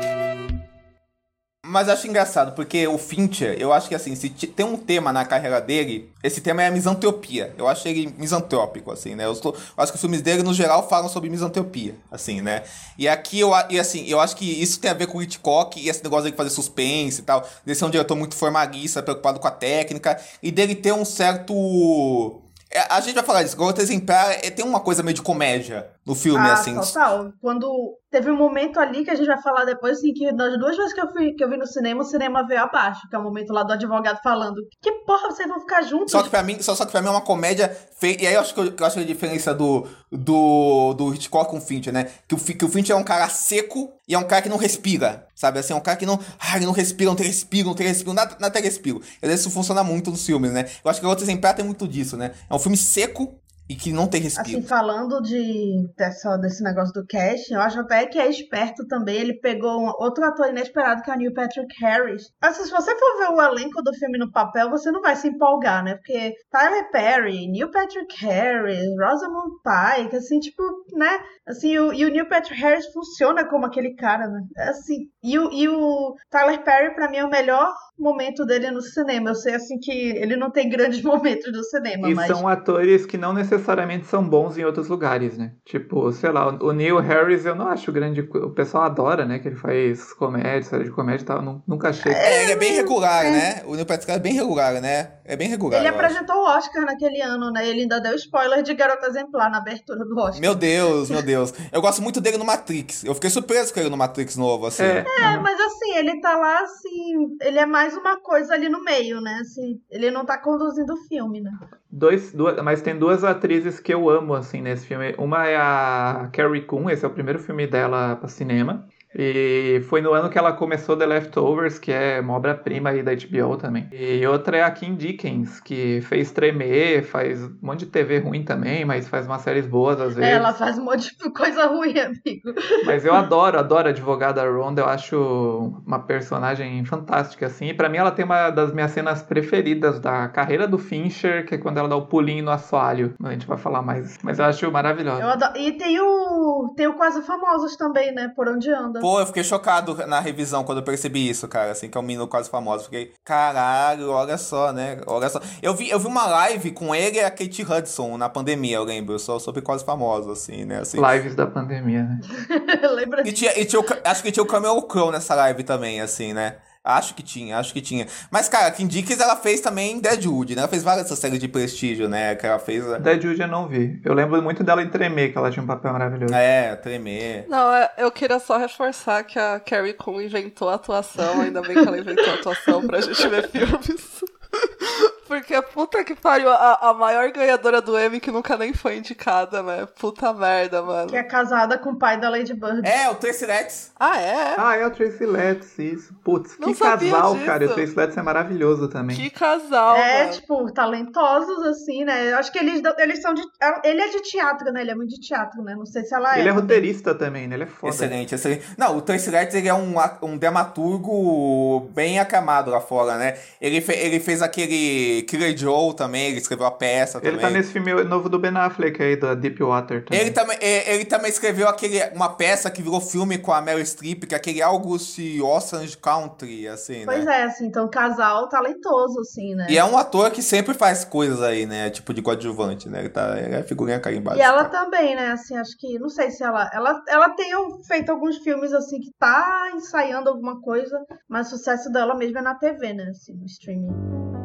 [1.66, 5.24] Mas acho engraçado, porque o Fincher, eu acho que assim, se tem um tema na
[5.24, 7.56] carreira dele, esse tema é a misantropia.
[7.58, 9.24] Eu acho ele misantrópico, assim, né?
[9.24, 12.64] Eu, eu acho que os filmes dele, no geral, falam sobre misantropia, assim, né?
[12.98, 15.80] E aqui, eu, e assim, eu acho que isso tem a ver com o Hitchcock
[15.80, 19.40] e esse negócio de fazer suspense e tal, de ser um diretor muito formalista, preocupado
[19.40, 22.42] com a técnica, e dele ter um certo...
[22.70, 25.93] é, A gente vai falar disso, Garota Exemplar é, tem uma coisa meio de comédia
[26.06, 26.76] no filme, ah, assim.
[26.76, 27.32] total.
[27.40, 30.76] Quando teve um momento ali que a gente vai falar depois, assim, que das duas
[30.76, 33.20] vezes que eu, fui, que eu vi no cinema, o cinema veio abaixo, que é
[33.20, 36.12] o momento lá do advogado falando, que porra, vocês vão ficar juntos?
[36.12, 38.24] Só que pra mim, só, só que pra mim é uma comédia feita.
[38.24, 41.58] E aí eu acho que eu, eu acho a diferença do, do, do Hitchcock com
[41.58, 42.12] o Fincher, né?
[42.28, 44.58] Que o, que o Fincher é um cara seco e é um cara que não
[44.58, 45.26] respira.
[45.34, 45.60] Sabe?
[45.60, 46.20] Assim, é um cara que não.
[46.40, 49.02] Ah, ele não respira, não tem respiro, não tem respiro, nada, nada tem respiro.
[49.22, 50.70] Às vezes isso funciona muito nos filmes, né?
[50.84, 52.32] Eu acho que o Outro Exemplar tem muito disso, né?
[52.50, 54.58] É um filme seco e que não tem respiro.
[54.58, 59.16] Assim, falando de dessa, desse negócio do casting, eu acho até que é esperto também.
[59.16, 62.30] Ele pegou um, outro ator inesperado, que é o Neil Patrick Harris.
[62.42, 65.28] Assim, se você for ver o elenco do filme no papel, você não vai se
[65.28, 65.96] empolgar, né?
[65.96, 71.20] Porque Tyler Perry, Neil Patrick Harris, Rosamund Pike, assim, tipo, né?
[71.48, 74.42] Assim, o, e o Neil Patrick Harris funciona como aquele cara, né?
[74.58, 78.82] Assim, e o, e o Tyler Perry, pra mim, é o melhor momento dele no
[78.82, 79.30] cinema.
[79.32, 82.28] Eu sei, assim, que ele não tem grandes momentos no cinema, E mas...
[82.28, 85.52] são atores que não necessariamente são bons em outros lugares, né?
[85.66, 88.22] Tipo, sei lá, o Neil Harris eu não acho grande.
[88.22, 89.40] O pessoal adora, né?
[89.40, 91.42] Que ele faz comédia, série de comédia e tal.
[91.42, 92.12] nu- Nunca achei.
[92.12, 93.62] É, ele é bem regular, né?
[93.66, 95.14] O Neil Patrick é bem regular, né?
[95.26, 95.80] É bem regular.
[95.80, 97.68] Ele apresentou o Oscar naquele ano, né?
[97.68, 100.42] Ele ainda deu spoiler de Garota Exemplar na abertura do Oscar.
[100.42, 101.54] Meu Deus, meu Deus.
[101.72, 103.04] Eu gosto muito dele no Matrix.
[103.06, 104.84] Eu fiquei surpreso com ele no Matrix novo, assim.
[104.84, 108.84] É, É, mas assim, ele tá lá, assim, ele é mais uma coisa ali no
[108.84, 109.40] meio, né?
[109.42, 111.52] Assim, ele não tá conduzindo o filme, né?
[111.90, 115.16] Dois, duas, mas tem duas atrizes que eu amo, assim, nesse filme.
[115.18, 118.88] Uma é a Carrie Coon, esse é o primeiro filme dela para cinema.
[119.16, 123.12] E foi no ano que ela começou The Leftovers, que é uma obra-prima aí da
[123.14, 123.88] HBO também.
[123.92, 128.44] E outra é a Kim Dickens, que fez Tremer, faz um monte de TV ruim
[128.44, 130.32] também, mas faz umas séries boas às vezes.
[130.32, 132.54] É, ela faz um monte de coisa ruim, amigo.
[132.86, 137.68] Mas eu adoro, adoro a advogada Ronda, eu acho uma personagem fantástica, assim.
[137.68, 141.56] E pra mim ela tem uma das minhas cenas preferidas da carreira do Fincher, que
[141.56, 143.14] é quando ela dá o pulinho no assoalho.
[143.24, 145.22] A gente vai falar mais, mas eu acho maravilhosa.
[145.22, 145.58] Eu adoro.
[145.58, 146.74] E tem o.
[146.76, 148.32] Tem o Quase Famosos também, né?
[148.36, 149.00] Por onde anda.
[149.04, 152.04] Pô, eu fiquei chocado na revisão quando eu percebi isso, cara, assim, que é um
[152.06, 152.86] menino quase famoso.
[152.86, 155.02] Fiquei, caralho, olha só, né?
[155.06, 155.42] Olha só.
[155.62, 158.86] Eu vi, eu vi uma live com ele e a Kate Hudson na pandemia, eu
[158.86, 160.80] lembro, só sobre quase famoso, assim, né?
[160.80, 161.02] Assim.
[161.06, 162.22] Lives da pandemia, né?
[162.96, 166.00] Lembra E tinha, e tinha o acho que tinha o Camel Crow nessa live também,
[166.00, 166.56] assim, né?
[166.84, 168.06] Acho que tinha, acho que tinha.
[168.30, 170.62] Mas, cara, a Kim Dickens, ela fez também Deadwood, né?
[170.62, 172.36] Ela fez várias dessas séries de prestígio, né?
[172.36, 172.84] Que ela fez...
[173.02, 174.02] Deadwood eu não vi.
[174.04, 176.34] Eu lembro muito dela em Tremer, que ela tinha um papel maravilhoso.
[176.34, 177.46] É, Tremer.
[177.48, 181.74] Não, é, eu queria só reforçar que a Carrie Coon inventou a atuação, ainda bem
[181.74, 184.24] que ela inventou a atuação pra gente ver filmes.
[185.28, 189.64] Porque puta que pariu, a, a maior ganhadora do Emmy que nunca nem foi indicada,
[189.64, 189.88] né?
[190.00, 191.08] Puta merda, mano.
[191.10, 192.88] Que é casada com o pai da Lady Bird.
[192.88, 193.92] É, o Tracy Letts.
[194.00, 194.56] Ah, é?
[194.58, 196.14] Ah, é o Tracy Letts, isso.
[196.24, 197.46] Putz, Não que casal, disso.
[197.46, 197.66] cara.
[197.66, 199.16] O Tracy Letts é maravilhoso também.
[199.16, 200.34] Que casal, É, mano.
[200.34, 202.32] tipo, talentosos, assim, né?
[202.34, 203.42] Eu acho que eles, eles são de.
[203.84, 204.82] Ele é de teatro, né?
[204.82, 205.74] Ele é muito de teatro, né?
[205.76, 206.40] Não sei se ela é.
[206.40, 207.56] Ele é roteirista também, né?
[207.56, 207.94] Ele é foda.
[207.94, 208.66] Excelente, excelente.
[208.78, 213.38] Não, o Tracy Letts, ele é um, um dramaturgo bem aclamado lá fora, né?
[213.62, 217.42] Ele, fe- ele fez aquele Killer Joe também, ele escreveu a peça Ele também.
[217.42, 220.20] tá nesse filme novo do Ben Affleck aí, da Deep Water também.
[220.20, 223.86] Ele também, é, ele também escreveu aquele, uma peça que virou filme com a Meryl
[223.86, 227.42] Streep, que é aquele August Osage Country, assim, Pois né?
[227.42, 229.68] é, assim, então casal talentoso, assim, né?
[229.70, 231.90] E é um ator que sempre faz coisas aí, né?
[231.90, 233.00] Tipo de coadjuvante, né?
[233.00, 234.38] Ele, tá, ele é figurinha carimbada.
[234.38, 235.32] E ela também, né?
[235.32, 236.00] Assim, acho que.
[236.00, 236.70] Não sei se ela.
[236.74, 237.52] Ela, ela tem
[237.88, 242.42] feito alguns filmes, assim, que tá ensaiando alguma coisa, mas o sucesso dela mesmo é
[242.42, 243.06] na TV, né?
[243.10, 244.43] Assim, no streaming.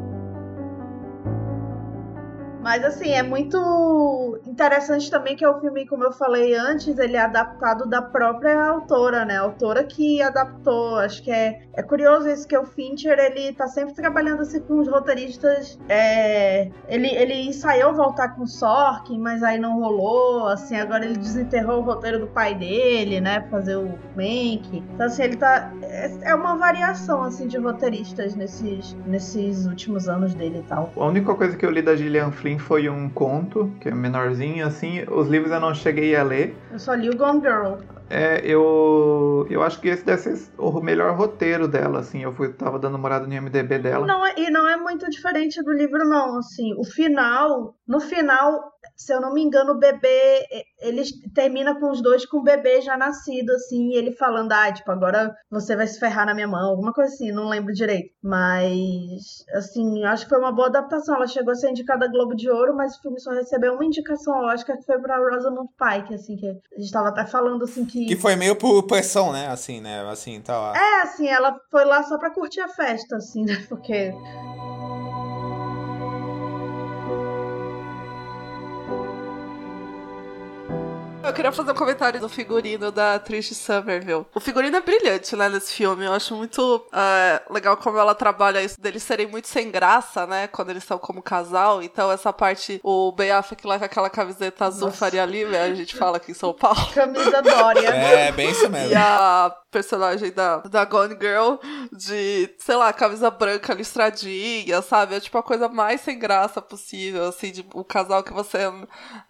[2.60, 7.16] Mas assim, é muito interessante também que é o filme, como eu falei antes, ele
[7.16, 9.36] é adaptado da própria autora, né?
[9.36, 10.96] A autora que adaptou.
[10.96, 14.80] Acho que é, é curioso isso que o Fincher, ele tá sempre trabalhando assim com
[14.80, 15.78] os roteiristas.
[15.88, 20.48] é, ele, ele ensaiou voltar com Sorkin, mas aí não rolou.
[20.48, 23.46] Assim, agora ele desenterrou o roteiro do pai dele, né?
[23.50, 24.82] Fazer o Mank.
[24.94, 25.72] Então, assim, ele tá.
[25.82, 30.92] É, é uma variação assim de roteiristas nesses, nesses últimos anos dele e tal.
[30.96, 34.64] A única coisa que eu li da Gillian Flynn foi um conto, que é menorzinho,
[34.64, 35.02] assim.
[35.10, 36.56] Os livros eu não cheguei a ler.
[36.70, 37.74] Eu só li o Gone Girl.
[38.08, 42.22] É, eu, eu acho que esse deve ser o melhor roteiro dela, assim.
[42.22, 44.06] Eu fui, tava dando uma olhada no IMDB dela.
[44.06, 46.38] Não é- e não é muito diferente do livro, não.
[46.38, 50.44] Assim, o final, no final, se eu não me engano, o bebê,
[50.80, 54.72] ele termina com os dois com o bebê já nascido, assim, e ele falando, ah,
[54.72, 58.12] tipo, agora você vai se ferrar na minha mão, alguma coisa assim, não lembro direito.
[58.20, 61.14] Mas, assim, acho que foi uma boa adaptação.
[61.14, 63.84] Ela chegou a ser indicada a Globo de Ouro, mas o filme só recebeu uma
[63.84, 67.62] indicação ao Oscar, que foi pra Rosamund Pike, assim, que a gente tava até falando,
[67.62, 68.04] assim, que...
[68.04, 69.46] Que foi meio por pressão, né?
[69.46, 70.08] Assim, né?
[70.10, 70.76] Assim, tá lá.
[70.76, 73.64] É, assim, ela foi lá só pra curtir a festa, assim, né?
[73.68, 74.12] Porque
[81.28, 84.24] Eu queria fazer um comentário do figurino da Trish Somerville.
[84.34, 86.06] O figurino é brilhante, né, nesse filme.
[86.06, 90.46] Eu acho muito é, legal como ela trabalha isso deles serem muito sem graça, né,
[90.46, 91.82] quando eles estão como casal.
[91.82, 94.96] Então, essa parte, o Ben Affleck lá com aquela camiseta azul Nossa.
[94.96, 96.88] Faria Lima, a gente fala aqui em São Paulo.
[96.94, 97.88] camisa Dória.
[97.88, 98.92] É, bem isso mesmo.
[98.92, 101.56] E a personagem da, da Gone Girl
[101.92, 105.14] de, sei lá, camisa branca listradinha, sabe?
[105.14, 108.58] É tipo a coisa mais sem graça possível, assim, de o casal que você.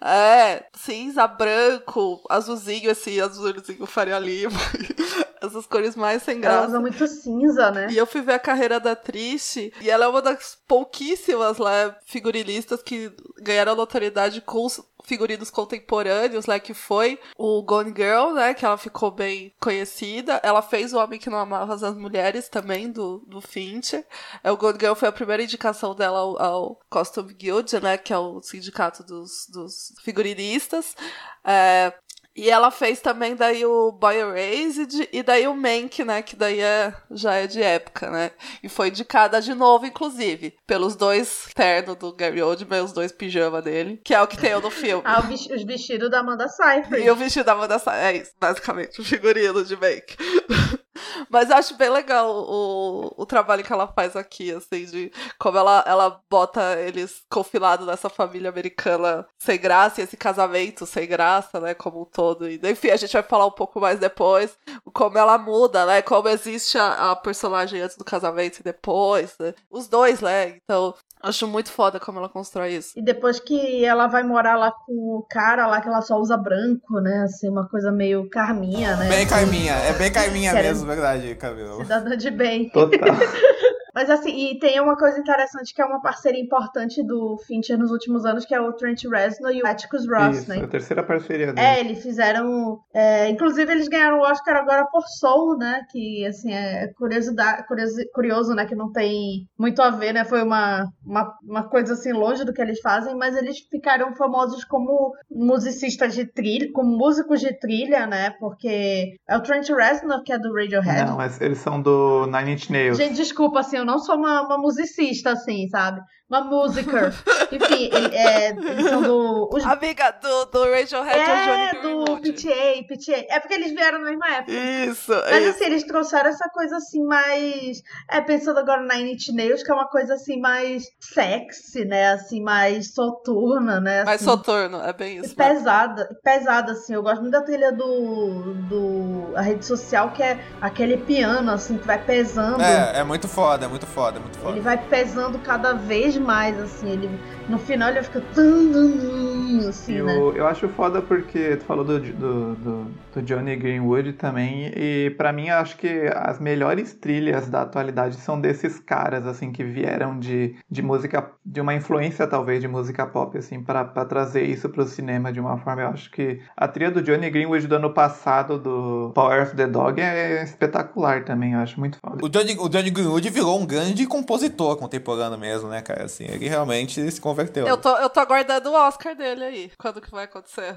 [0.00, 1.87] É, cinza, branco,
[2.28, 4.58] azulzinho, esse azulzinho Faria Lima.
[5.40, 6.66] Essas cores mais sem Ela graça.
[6.68, 7.86] usa muito cinza, né?
[7.90, 11.96] E eu fui ver a carreira da Trish, e ela é uma das pouquíssimas lá,
[12.04, 14.66] figurinistas que ganharam notoriedade com
[15.08, 16.60] figurinos contemporâneos, né?
[16.60, 18.52] Que foi o Gone Girl, né?
[18.52, 20.38] Que ela ficou bem conhecida.
[20.44, 24.06] Ela fez O Homem que Não Amava as Mulheres também, do, do Fincher.
[24.44, 27.96] É, o Gone Girl foi a primeira indicação dela ao, ao Costume Guild, né?
[27.96, 30.94] Que é o sindicato dos, dos figurinistas.
[31.42, 31.94] É,
[32.40, 36.22] e ela fez também daí o Boy Erased e daí o Mank, né?
[36.22, 38.30] Que daí é, já é de época, né?
[38.62, 43.60] E foi indicada de novo, inclusive, pelos dois ternos do Gary Oldman, os dois pijama
[43.60, 45.02] dele, que é o que tem no filme.
[45.04, 47.04] Ah, os vestidos da Amanda Seyfried.
[47.04, 50.16] E o vestido da Amanda Sa- É isso, basicamente, o figurino de Mank.
[51.28, 55.84] Mas acho bem legal o, o trabalho que ela faz aqui, assim, de como ela,
[55.86, 61.74] ela bota eles confinados nessa família americana sem graça, e esse casamento sem graça, né,
[61.74, 62.48] como um todo.
[62.48, 64.56] E, enfim, a gente vai falar um pouco mais depois
[64.92, 69.54] como ela muda, né, como existe a, a personagem antes do casamento e depois, né?
[69.70, 72.98] Os dois, né, então acho muito foda como ela constrói isso.
[72.98, 76.36] E depois que ela vai morar lá com o cara lá que ela só usa
[76.36, 77.22] branco, né?
[77.24, 79.08] Assim, uma coisa meio carminha, né?
[79.08, 80.68] Bem Carminha, é bem Carminha Sério.
[80.68, 81.78] mesmo, verdade, cabelo.
[81.78, 82.70] Cidadã de bem.
[82.70, 83.08] Total.
[83.98, 87.90] Mas assim, e tem uma coisa interessante que é uma parceria importante do Fincher nos
[87.90, 90.60] últimos anos, que é o Trent Reznor e o Atticus Ross, Isso, né?
[90.62, 91.66] a terceira parceria dele.
[91.66, 92.78] É, eles fizeram.
[92.94, 95.84] é, inclusive, eles ganharam o Oscar agora por Soul, né?
[95.90, 98.66] Que, assim, é curiosidade, curioso, curioso, né?
[98.66, 100.24] Que não tem muito a ver, né?
[100.24, 104.62] Foi uma, uma, uma coisa, assim, longe do que eles fazem, mas eles ficaram famosos
[104.62, 108.30] como musicistas de trilha, como músicos de trilha, né?
[108.38, 111.04] Porque é o Trent Reznor, que é do Radiohead.
[111.04, 112.96] Não, mas eles são do Nine Inch Nails.
[112.96, 116.02] Gente, desculpa, assim, eu não sou uma, uma musicista, assim, sabe?
[116.28, 117.12] Uma musiker.
[117.50, 119.48] Enfim, ele- é, eles são do.
[119.50, 122.04] Os Amiga do, do Radiohead é o é, Johnny do.
[122.20, 123.26] PTA, PTA.
[123.30, 124.52] É porque eles vieram na mesma época.
[124.52, 125.50] Isso, Mas isso.
[125.50, 127.82] assim, eles trouxeram essa coisa assim mais.
[128.10, 132.10] É, pensando agora na Inch Nails, que é uma coisa assim mais sexy, né?
[132.12, 134.04] Assim, mais soturna, né?
[134.04, 135.34] Mais assim, soturno, é bem e isso.
[135.34, 135.54] mesmo.
[135.54, 136.92] pesada, pesada, assim.
[136.92, 139.32] Eu gosto muito da trilha do, do.
[139.34, 142.60] A rede social, que é aquele piano, assim, que vai pesando.
[142.60, 144.52] É, é muito foda, é muito foda, é muito foda.
[144.52, 146.90] Ele vai pesando cada vez mais, assim.
[146.90, 148.20] Ele, no final ele fica.
[148.34, 150.16] tum, tum, tum, Assim, E né?
[150.36, 155.32] eu acho foda porque tu falou do, do, do, do Johnny Greenwood também, e pra
[155.32, 160.18] mim eu acho que as melhores trilhas da atualidade são desses caras, assim, que vieram
[160.18, 164.68] de, de música, de uma influência talvez de música pop, assim, pra, pra trazer isso
[164.68, 165.82] pro cinema de uma forma.
[165.82, 169.66] Eu acho que a trilha do Johnny Greenwood do ano passado, do Power of the
[169.66, 172.24] Dog, é espetacular também, eu acho muito foda.
[172.24, 176.04] O Johnny, o Johnny Greenwood virou um grande compositor contemporâneo mesmo, né, cara?
[176.04, 177.37] Assim, ele realmente se converteu.
[177.68, 179.70] Eu tô, eu tô aguardando o Oscar dele aí.
[179.78, 180.74] Quando que vai acontecer?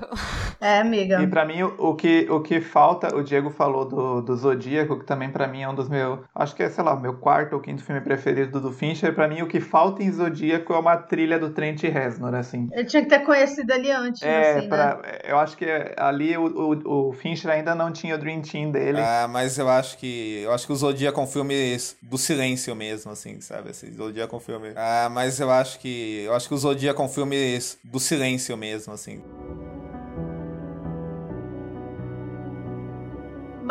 [0.59, 1.22] É, amiga.
[1.22, 4.99] E pra mim, o, o que, o que falta, o Diego falou do, do Zodíaco,
[4.99, 6.20] que também pra mim é um dos meus.
[6.36, 9.14] Acho que é, sei lá, o meu quarto ou quinto filme preferido do Fincher.
[9.14, 12.70] Pra mim, o que falta em Zodíaco é uma trilha do Trent Reznor, assim.
[12.74, 14.68] Ele tinha que ter conhecido ele antes, É, assim, né?
[14.68, 15.66] pra, eu acho que
[15.97, 18.99] ali o, o, o Fincher ainda não tinha o Dream Team dele.
[18.99, 20.41] Ah, mas eu acho que.
[20.43, 23.72] Eu acho que o Zodíaco é um filme do silêncio mesmo, assim, sabe?
[23.72, 24.72] Assim, Zodíaco é um filme.
[24.76, 26.24] Ah, mas eu acho que.
[26.24, 29.22] Eu acho que o Zodíaco é um filme do silêncio mesmo, assim.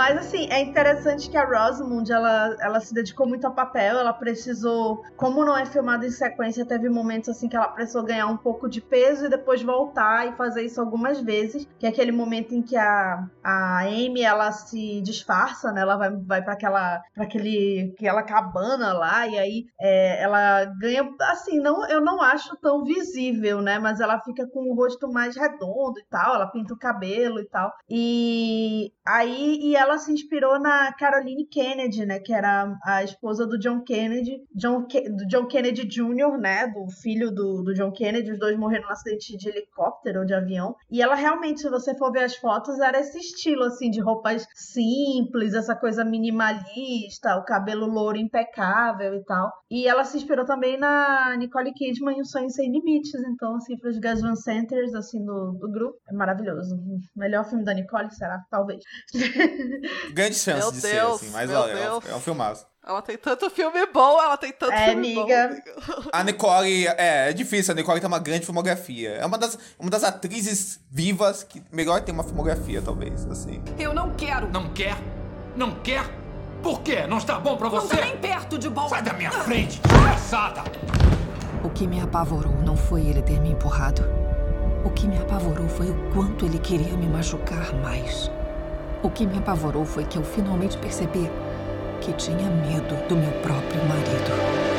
[0.00, 4.14] Mas assim, é interessante que a Rosamund, ela, ela se dedicou muito ao papel, ela
[4.14, 8.36] precisou, como não é filmado em sequência, teve momentos assim que ela precisou ganhar um
[8.38, 12.54] pouco de peso e depois voltar e fazer isso algumas vezes, que é aquele momento
[12.54, 17.24] em que a, a Amy, ela se disfarça, né, ela vai, vai para aquela, pra
[17.24, 22.84] aquele, aquela cabana lá, e aí é, ela ganha, assim, não, eu não acho tão
[22.84, 26.78] visível, né, mas ela fica com o rosto mais redondo e tal, ela pinta o
[26.78, 32.18] cabelo e tal, e aí, e ela se inspirou na Caroline Kennedy, né?
[32.18, 36.66] Que era a esposa do John Kennedy, John do John Kennedy Jr., né?
[36.66, 38.32] Do filho do, do John Kennedy.
[38.32, 40.74] Os dois morreram num acidente de helicóptero ou de avião.
[40.90, 44.46] E ela realmente, se você for ver as fotos, era esse estilo, assim, de roupas
[44.54, 49.50] simples, essa coisa minimalista, o cabelo louro impecável e tal.
[49.70, 53.14] E ela se inspirou também na Nicole Kidman em O Sonho Sem Limites.
[53.14, 56.76] Então, assim, para os Gus Van Centers, assim, do, do grupo, é maravilhoso.
[57.16, 58.40] Melhor filme da Nicole, será?
[58.50, 58.82] Talvez.
[60.12, 62.66] Grande chance Meu de Deus, ser, assim, mas olha, é um, é um filmaço.
[62.86, 65.62] Ela tem tanto filme bom, ela tem tanto É, filme amiga.
[65.86, 66.02] bom.
[66.12, 69.10] A Nicole, é, é difícil, a Nicole tem uma grande filmografia.
[69.10, 73.62] É uma das, uma das atrizes vivas que melhor tem uma filmografia, talvez, assim.
[73.78, 74.48] Eu não quero.
[74.50, 74.96] Não quer?
[75.54, 76.02] Não quer?
[76.62, 77.06] Por quê?
[77.06, 77.96] Não está bom pra Não você?
[77.96, 78.88] tá nem perto de bom.
[78.88, 80.62] Sai da minha frente, desgraçada!
[81.62, 84.02] O que me apavorou não foi ele ter me empurrado.
[84.84, 88.30] O que me apavorou foi o quanto ele queria me machucar mais.
[89.02, 91.30] O que me apavorou foi que eu finalmente percebi
[92.02, 94.69] que tinha medo do meu próprio marido.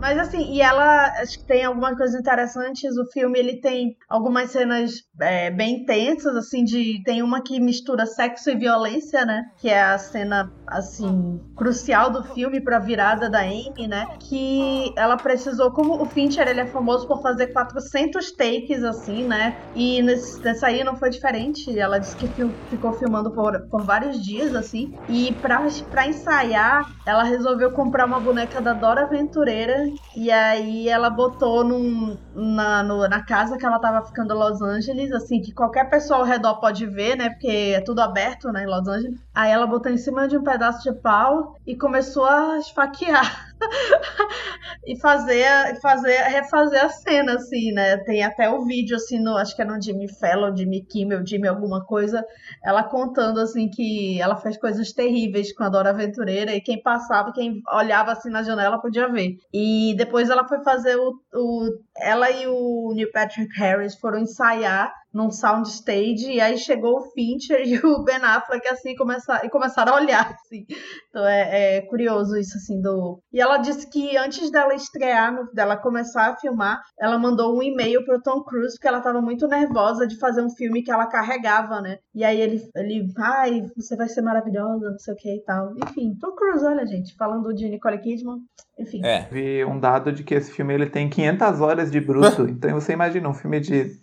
[0.00, 2.96] Mas assim, e ela acho que tem algumas coisas interessantes.
[2.96, 7.02] O filme ele tem algumas cenas é, bem intensas, assim, de.
[7.04, 9.42] Tem uma que mistura sexo e violência, né?
[9.60, 14.06] Que é a cena, assim, crucial do filme pra virada da Amy, né?
[14.28, 19.52] Que ela precisou, como o Fincher ele é famoso por fazer 400 takes, assim, né?
[19.74, 21.78] E nesse, nessa aí não foi diferente.
[21.78, 22.28] Ela disse que
[22.70, 24.86] ficou filmando por, por vários dias, assim.
[25.06, 29.89] E pra, pra ensaiar, ela resolveu comprar uma boneca da Dora Aventureira.
[30.14, 34.60] E aí ela botou num, na, no- na casa que ela tava ficando em Los
[34.62, 37.30] Angeles, assim, que qualquer pessoa ao redor pode ver, né?
[37.30, 39.20] Porque é tudo aberto, né, em Los Angeles.
[39.34, 43.49] Aí ela botou em cima de um pedaço de pau e começou a esfaquear.
[44.86, 45.46] e fazer,
[45.80, 47.96] fazer, refazer a cena, assim, né?
[47.98, 51.48] Tem até o vídeo, assim, no, acho que é no Jimmy Fallon, Jimmy Kimmel, Jimmy
[51.48, 52.24] alguma coisa,
[52.64, 57.32] ela contando, assim, que ela fez coisas terríveis com a Dora Aventureira e quem passava,
[57.32, 59.36] quem olhava, assim, na janela podia ver.
[59.52, 61.20] E depois ela foi fazer o...
[61.34, 67.10] o ela e o Neil Patrick Harris foram ensaiar num soundstage e aí chegou o
[67.12, 70.64] Fincher e o Ben Affleck, assim, começar, e começaram a olhar, assim.
[71.08, 73.20] Então é, é curioso isso, assim, do...
[73.32, 77.62] E ela disse que antes dela estrear, no, dela começar a filmar, ela mandou um
[77.62, 81.06] e-mail pro Tom Cruise porque ela estava muito nervosa de fazer um filme que ela
[81.06, 81.98] carregava, né?
[82.14, 85.74] E aí ele, ele, ai, você vai ser maravilhosa, não sei o que e tal.
[85.76, 88.38] Enfim, Tom Cruise, olha, gente, falando de Nicole Kidman,
[88.78, 89.04] enfim.
[89.04, 89.28] É.
[89.30, 92.42] Vi um dado de que esse filme ele tem 500 horas de bruto.
[92.48, 93.98] então você imagina um filme de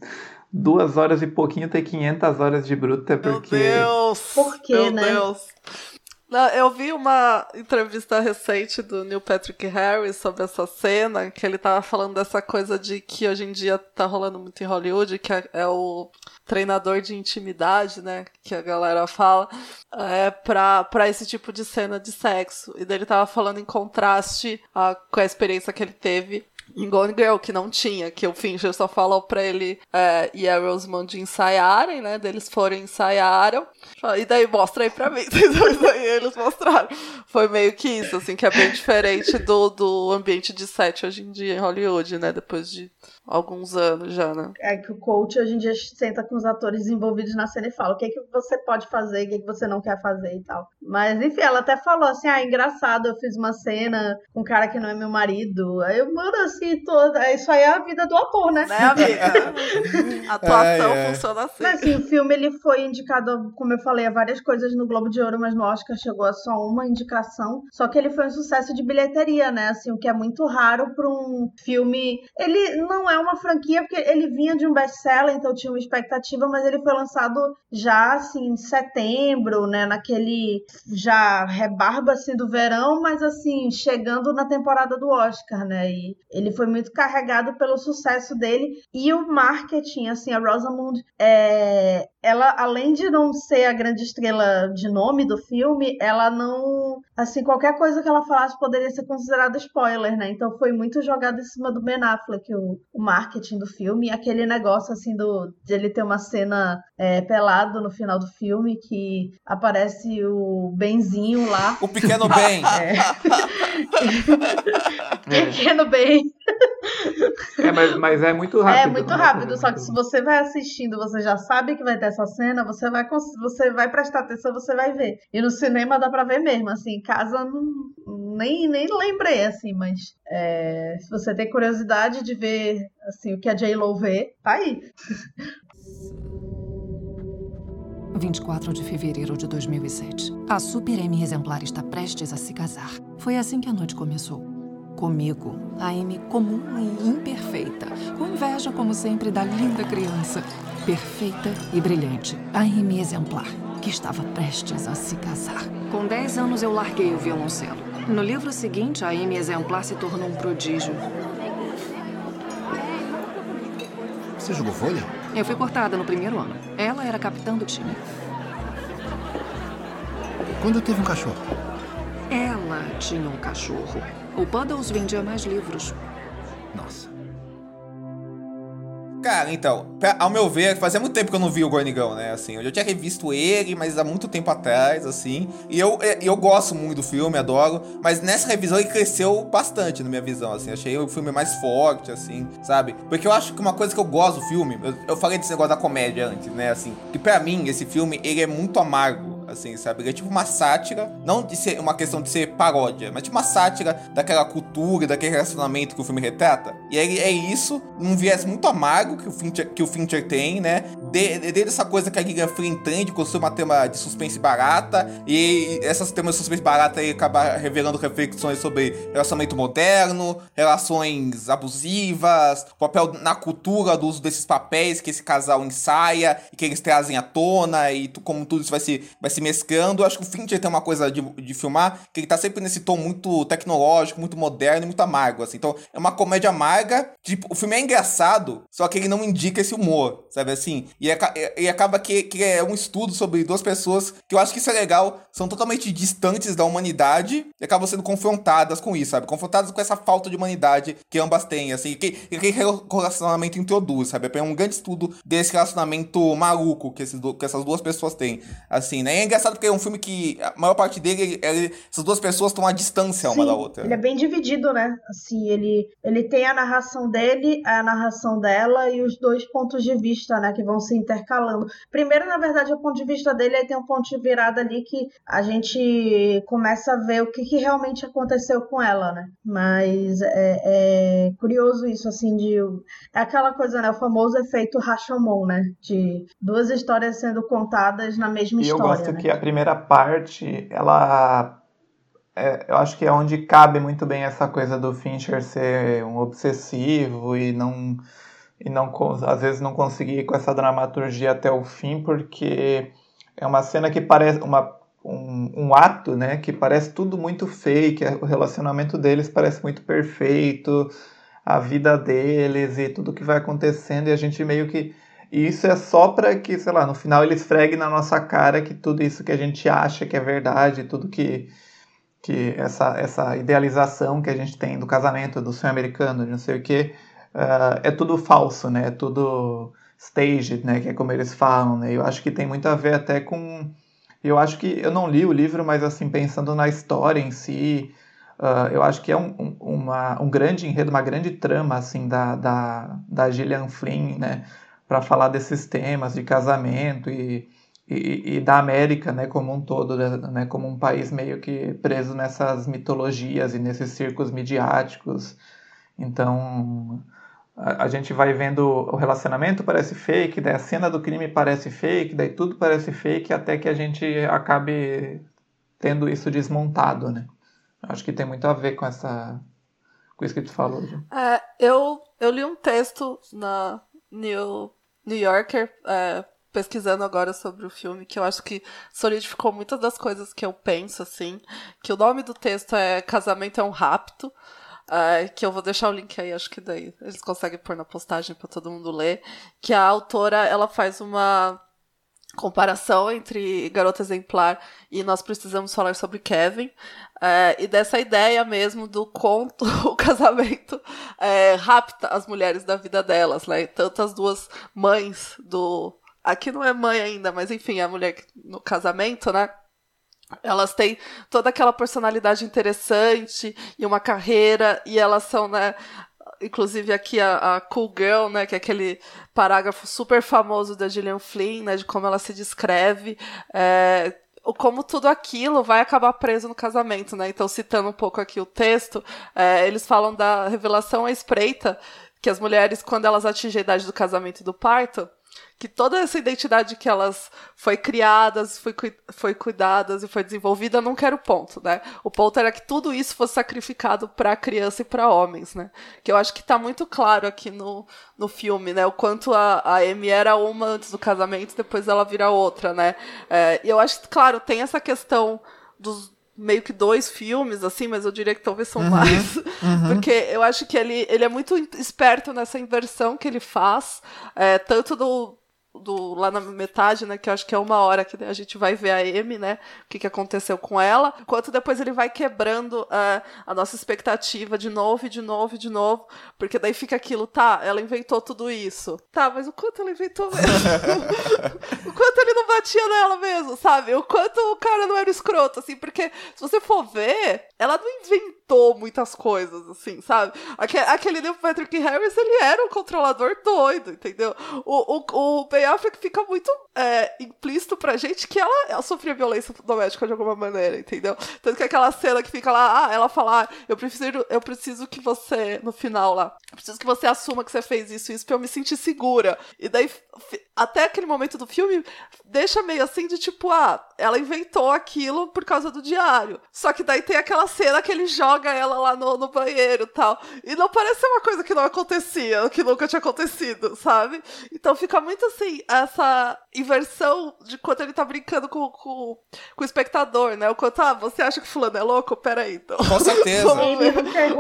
[0.52, 3.56] duas horas e pouquinho ter 500 horas de bruto é porque...
[3.56, 4.20] Meu Deus!
[4.34, 5.04] Por quê, Meu né?
[5.04, 5.48] Deus!
[6.30, 11.58] Não, eu vi uma entrevista recente do Neil Patrick Harris sobre essa cena, que ele
[11.58, 15.32] tava falando dessa coisa de que hoje em dia tá rolando muito em Hollywood, que
[15.32, 16.12] é, é o
[16.46, 18.26] treinador de intimidade, né?
[18.44, 19.48] Que a galera fala,
[19.94, 22.74] é pra, pra esse tipo de cena de sexo.
[22.78, 26.46] E daí ele tava falando em contraste a, com a experiência que ele teve
[26.76, 30.48] em Gone Girl, que não tinha, que o Fincher só falou pra ele é, e
[30.48, 32.20] a Rosamund ensaiarem, né?
[32.20, 33.66] Deles foram ensaiaram.
[34.18, 35.26] E daí mostra aí pra mim.
[35.38, 36.88] E daí eles mostraram.
[37.28, 41.24] Foi meio que isso, assim, que é bem diferente do, do ambiente de set hoje
[41.24, 42.32] em dia em Hollywood, né?
[42.32, 42.92] Depois de
[43.28, 44.52] alguns anos já, né?
[44.60, 47.72] É que o coach hoje em dia senta com os atores envolvidos na cena e
[47.72, 50.02] fala o que, é que você pode fazer, o que, é que você não quer
[50.02, 50.68] fazer e tal.
[50.82, 54.68] Mas enfim, ela até falou assim: ah, engraçado, eu fiz uma cena com um cara
[54.68, 55.82] que não é meu marido.
[55.82, 57.32] Aí eu mando assim, toda.
[57.34, 58.66] Isso aí é a vida do ator, né?
[58.68, 60.30] Né, amiga?
[60.30, 61.14] A atuação É, é.
[61.14, 61.64] funciona assim.
[61.64, 65.10] Mas assim, o filme ele foi indicado, como eu falei, a várias coisas no Globo
[65.10, 67.62] de Ouro, mas no Oscar chegou a só uma indicação.
[67.72, 69.70] Só que ele foi um sucesso de bilheteria, né?
[69.70, 72.20] Assim, o que é muito raro para um filme.
[72.40, 76.48] Ele não é uma franquia, porque ele vinha de um best-seller, então tinha uma expectativa,
[76.48, 77.40] mas ele foi lançado
[77.72, 79.86] já assim em setembro, né?
[79.86, 80.64] Naquele
[80.94, 85.92] já rebarba assim do verão, mas assim, chegando na temporada do Oscar, né?
[85.92, 92.08] E ele foi muito carregado pelo sucesso dele e o marketing, assim, a Rosamund é,
[92.28, 97.00] ela, além de não ser a grande estrela de nome do filme, ela não.
[97.16, 100.30] Assim, qualquer coisa que ela falasse poderia ser considerada spoiler, né?
[100.30, 104.12] Então foi muito jogado em cima do Ben Affleck, o, o marketing do filme.
[104.12, 108.78] Aquele negócio, assim, do, de ele ter uma cena é, pelado no final do filme
[108.78, 111.78] que aparece o Benzinho lá.
[111.80, 112.62] O pequeno bem.
[115.30, 116.22] Pequeno Ben.
[117.60, 118.82] É, mas, mas é muito rápido.
[118.82, 119.16] É muito né?
[119.16, 122.64] rápido, só que se você vai assistindo, você já sabe que vai ter essa cena,
[122.64, 125.18] você vai, você vai prestar atenção, você vai ver.
[125.34, 129.74] E no cinema dá pra ver mesmo, assim, em casa não, nem, nem lembrei, assim,
[129.74, 134.52] mas é, se você tem curiosidade de ver, assim, o que a J-Lo vê, tá
[134.54, 134.82] aí.
[138.18, 140.34] 24 de fevereiro de 2007.
[140.50, 142.90] A Super M exemplar está prestes a se casar.
[143.20, 144.57] Foi assim que a noite começou.
[144.98, 147.86] Comigo, a M comum e imperfeita,
[148.18, 150.44] com inveja, como sempre, da linda criança.
[150.88, 152.36] Perfeita e brilhante.
[152.52, 153.46] A M exemplar,
[153.80, 155.62] que estava prestes a se casar.
[155.92, 157.78] Com 10 anos, eu larguei o violoncelo.
[158.08, 160.96] No livro seguinte, a M exemplar se tornou um prodígio.
[164.40, 165.04] Você jogou vôlei?
[165.36, 166.56] Eu fui cortada no primeiro ano.
[166.76, 167.96] Ela era capitã do time.
[170.64, 171.36] Quando teve um cachorro?
[172.32, 174.02] Ela tinha um cachorro.
[174.38, 175.94] O Puddles vendia mais livros.
[176.76, 177.08] Nossa.
[179.24, 182.14] Cara, então, pra- ao meu ver, fazia muito tempo que eu não vi o Gornigão,
[182.16, 182.32] né?
[182.32, 185.50] Assim, eu já tinha revisto ele, mas há muito tempo atrás, assim.
[185.70, 187.82] E eu, é, eu gosto muito do filme, adoro.
[188.02, 190.72] Mas nessa revisão ele cresceu bastante na minha visão, assim.
[190.72, 192.96] Achei o filme mais forte, assim, sabe?
[193.10, 195.50] Porque eu acho que uma coisa que eu gosto do filme, eu, eu falei desse
[195.50, 196.70] negócio da comédia antes, né?
[196.70, 200.02] Assim, que pra mim, esse filme, ele é muito amargo assim, sabe?
[200.02, 203.36] Ele é tipo uma sátira, não de ser uma questão de ser paródia, mas tipo
[203.36, 206.76] uma sátira daquela cultura, daquele relacionamento que o filme retrata.
[206.92, 210.60] E aí é isso, num viés muito amargo que o Fincher, que o Fincher tem,
[210.60, 210.84] né?
[211.12, 213.98] De, de, desde essa coisa que a Gillian Flynn tem de construir uma tema de
[213.98, 220.38] suspense barata, e essas temas de suspense barata aí acaba revelando reflexões sobre relacionamento moderno,
[220.56, 226.66] relações abusivas, papel na cultura do uso desses papéis que esse casal ensaia e que
[226.66, 230.02] eles trazem à tona, e tu- como tudo isso vai se, vai se mesclando.
[230.04, 232.62] Eu acho que o Fincher tem uma coisa de, de filmar que ele tá sempre
[232.62, 235.58] nesse tom muito tecnológico, muito moderno e muito amargo, assim.
[235.58, 237.12] Então, é uma comédia amarga.
[237.24, 240.88] Tipo, o filme é engraçado, só que ele não indica esse humor, sabe assim?
[241.00, 244.54] E, aca- e acaba que, que é um estudo sobre duas pessoas que eu acho
[244.54, 249.12] que isso é legal, são totalmente distantes da humanidade e acabam sendo confrontadas com isso,
[249.12, 249.28] sabe?
[249.28, 254.30] Confrontadas com essa falta de humanidade que ambas têm, assim, que, que relacionamento introduz, sabe?
[254.34, 259.04] É um grande estudo desse relacionamento maluco que, esses que essas duas pessoas têm, assim,
[259.04, 259.24] né?
[259.28, 262.66] Engraçado porque é um filme que a maior parte dele, ele- essas duas pessoas estão
[262.66, 263.84] à distância uma Sim, da outra.
[263.86, 264.96] Ele é bem dividido, né?
[265.10, 269.96] Assim, ele, ele tem a narração dele, a narração dela e os dois pontos de
[269.96, 270.52] vista, né?
[270.54, 271.68] Que vão se intercalando.
[271.92, 274.62] Primeiro, na verdade, é o ponto de vista dele, aí tem um ponto de virada
[274.62, 279.26] ali que a gente começa a ver o que, que realmente aconteceu com ela, né?
[279.46, 282.58] Mas é, é curioso isso, assim, de.
[283.14, 283.90] É aquela coisa, né?
[283.90, 285.62] O famoso efeito Rashomon, né?
[285.82, 288.98] De duas histórias sendo contadas na mesma E eu história.
[288.98, 289.17] gosto né?
[289.18, 291.62] Que a primeira parte, ela.
[292.36, 296.18] é, eu acho que é onde cabe muito bem essa coisa do Fincher ser um
[296.18, 297.98] obsessivo e não.
[298.60, 298.92] E não,
[299.26, 302.92] às vezes não conseguir ir com essa dramaturgia até o fim, porque
[303.36, 304.40] é uma cena que parece.
[304.42, 306.38] Uma, um, um ato, né?
[306.38, 310.90] Que parece tudo muito fake, o relacionamento deles parece muito perfeito,
[311.46, 314.94] a vida deles e tudo que vai acontecendo, e a gente meio que.
[315.32, 318.62] E isso é só para que, sei lá, no final ele esfregue na nossa cara
[318.62, 321.50] que tudo isso que a gente acha que é verdade, tudo que,
[322.24, 326.38] que essa, essa idealização que a gente tem do casamento, do sonho americano, de não
[326.38, 326.96] sei o que,
[327.84, 328.88] é tudo falso, né?
[328.88, 330.80] É tudo staged, né?
[330.80, 331.92] Que é como eles falam, né?
[331.92, 333.72] Eu acho que tem muito a ver até com...
[334.24, 334.80] Eu acho que...
[334.82, 337.94] Eu não li o livro, mas assim, pensando na história em si,
[338.40, 342.08] uh, eu acho que é um, um, uma, um grande enredo, uma grande trama, assim,
[342.08, 344.46] da, da, da Gillian Flynn, né?
[344.88, 347.50] Para falar desses temas de casamento e,
[347.88, 352.16] e, e, da América, né, como um todo, né, como um país meio que preso
[352.16, 355.38] nessas mitologias e nesses circos midiáticos.
[355.98, 357.04] Então,
[357.56, 361.70] a, a gente vai vendo o relacionamento parece fake, daí a cena do crime parece
[361.70, 365.22] fake, daí tudo parece fake, até que a gente acabe
[365.80, 367.28] tendo isso desmontado, né?
[367.82, 369.40] Acho que tem muito a ver com essa
[370.16, 370.82] com isso que tu falou.
[371.14, 373.80] É, eu, eu li um texto na
[374.12, 374.72] New
[375.08, 379.98] New Yorker, é, pesquisando agora sobre o filme, que eu acho que solidificou muitas das
[379.98, 381.40] coisas que eu penso, assim.
[381.82, 384.32] Que o nome do texto é Casamento é um Rapto.
[384.90, 387.84] É, que eu vou deixar o link aí, acho que daí eles conseguem pôr na
[387.84, 389.22] postagem para todo mundo ler.
[389.62, 391.62] Que a autora ela faz uma
[392.36, 394.60] comparação entre Garota Exemplar
[394.92, 396.70] e Nós Precisamos Falar sobre Kevin.
[397.22, 400.80] É, e dessa ideia mesmo do conto, o casamento
[401.20, 403.66] é, rapta as mulheres da vida delas, né?
[403.68, 405.98] Tanto as duas mães do.
[406.24, 409.50] Aqui não é mãe ainda, mas enfim, a mulher no casamento, né?
[410.44, 410.98] Elas têm
[411.30, 415.74] toda aquela personalidade interessante e uma carreira, e elas são, né?
[416.42, 418.46] Inclusive aqui a, a Cool Girl, né?
[418.46, 419.00] Que é aquele
[419.34, 421.78] parágrafo super famoso da Gillian Flynn, né?
[421.78, 423.18] De como ela se descreve.
[423.54, 424.14] É,
[424.54, 427.30] como tudo aquilo vai acabar preso no casamento, né?
[427.30, 429.04] Então, citando um pouco aqui o texto,
[429.36, 431.80] é, eles falam da revelação à espreita
[432.22, 435.10] que as mulheres, quando elas atingem a idade do casamento e do parto,
[435.60, 438.76] que toda essa identidade que elas foi criadas, foi,
[439.10, 441.82] foi cuidadas e foi desenvolvida nunca era o ponto, né?
[442.04, 445.72] O ponto era que tudo isso fosse sacrificado para criança e para homens, né?
[446.04, 448.86] Que eu acho que está muito claro aqui no, no filme, né?
[448.86, 452.96] O quanto a, a Amy era uma antes do casamento, depois ela vira outra, né?
[453.30, 455.40] É, e eu acho que, claro, tem essa questão
[455.80, 459.36] dos meio que dois filmes, assim, mas eu diria que talvez são uhum, mais.
[459.38, 459.94] Uhum.
[459.94, 464.02] Porque eu acho que ele, ele é muito esperto nessa inversão que ele faz,
[464.36, 465.38] é, tanto do,
[465.80, 468.58] do, lá na metade, né, que eu acho que é uma hora que a gente
[468.58, 472.10] vai ver a Amy, né, o que, que aconteceu com ela, quanto depois ele vai
[472.10, 476.08] quebrando uh, a nossa expectativa de novo e de novo e de novo,
[476.38, 478.98] porque daí fica aquilo, tá, ela inventou tudo isso.
[479.12, 480.48] Tá, mas o quanto ela inventou mesmo?
[481.90, 483.94] o quanto ele não batia nela mesmo, sabe?
[483.96, 488.02] O quanto o cara não era escroto, assim, porque se você for ver, ela não
[488.02, 490.34] inventou muitas coisas, assim, sabe?
[490.58, 494.36] Aquele, aquele Neil Patrick Harris, ele era um controlador doido, entendeu?
[494.66, 499.14] O, o, o Ben Affleck fica muito é, implícito pra gente que ela, ela sofria
[499.14, 501.16] violência doméstica de alguma maneira, entendeu?
[501.42, 504.88] Tanto que aquela cena que fica lá, ah, ela fala, ah, eu preciso, eu preciso
[504.88, 508.26] que você, no final lá, eu preciso que você assuma que você fez isso isso
[508.26, 509.38] pra eu me sentir segura.
[509.60, 509.90] E daí,
[510.56, 511.84] até aquele momento do filme,
[512.26, 516.40] deixa meio assim de tipo, ah, ela inventou aquilo por causa do diário.
[516.52, 519.88] Só que daí tem aquela cena que ele joga ela lá no, no banheiro e
[519.88, 520.20] tal.
[520.44, 524.22] E não parece uma coisa que não acontecia, que nunca tinha acontecido, sabe?
[524.52, 529.18] Então fica muito assim, essa inversão de quanto ele tá brincando com, com,
[529.56, 530.50] com o espectador, né?
[530.50, 532.16] O quanto, ah, você acha que fulano é louco?
[532.16, 532.78] Peraí, então.
[532.78, 533.48] Com certeza.
[533.54, 533.94] Vamos ver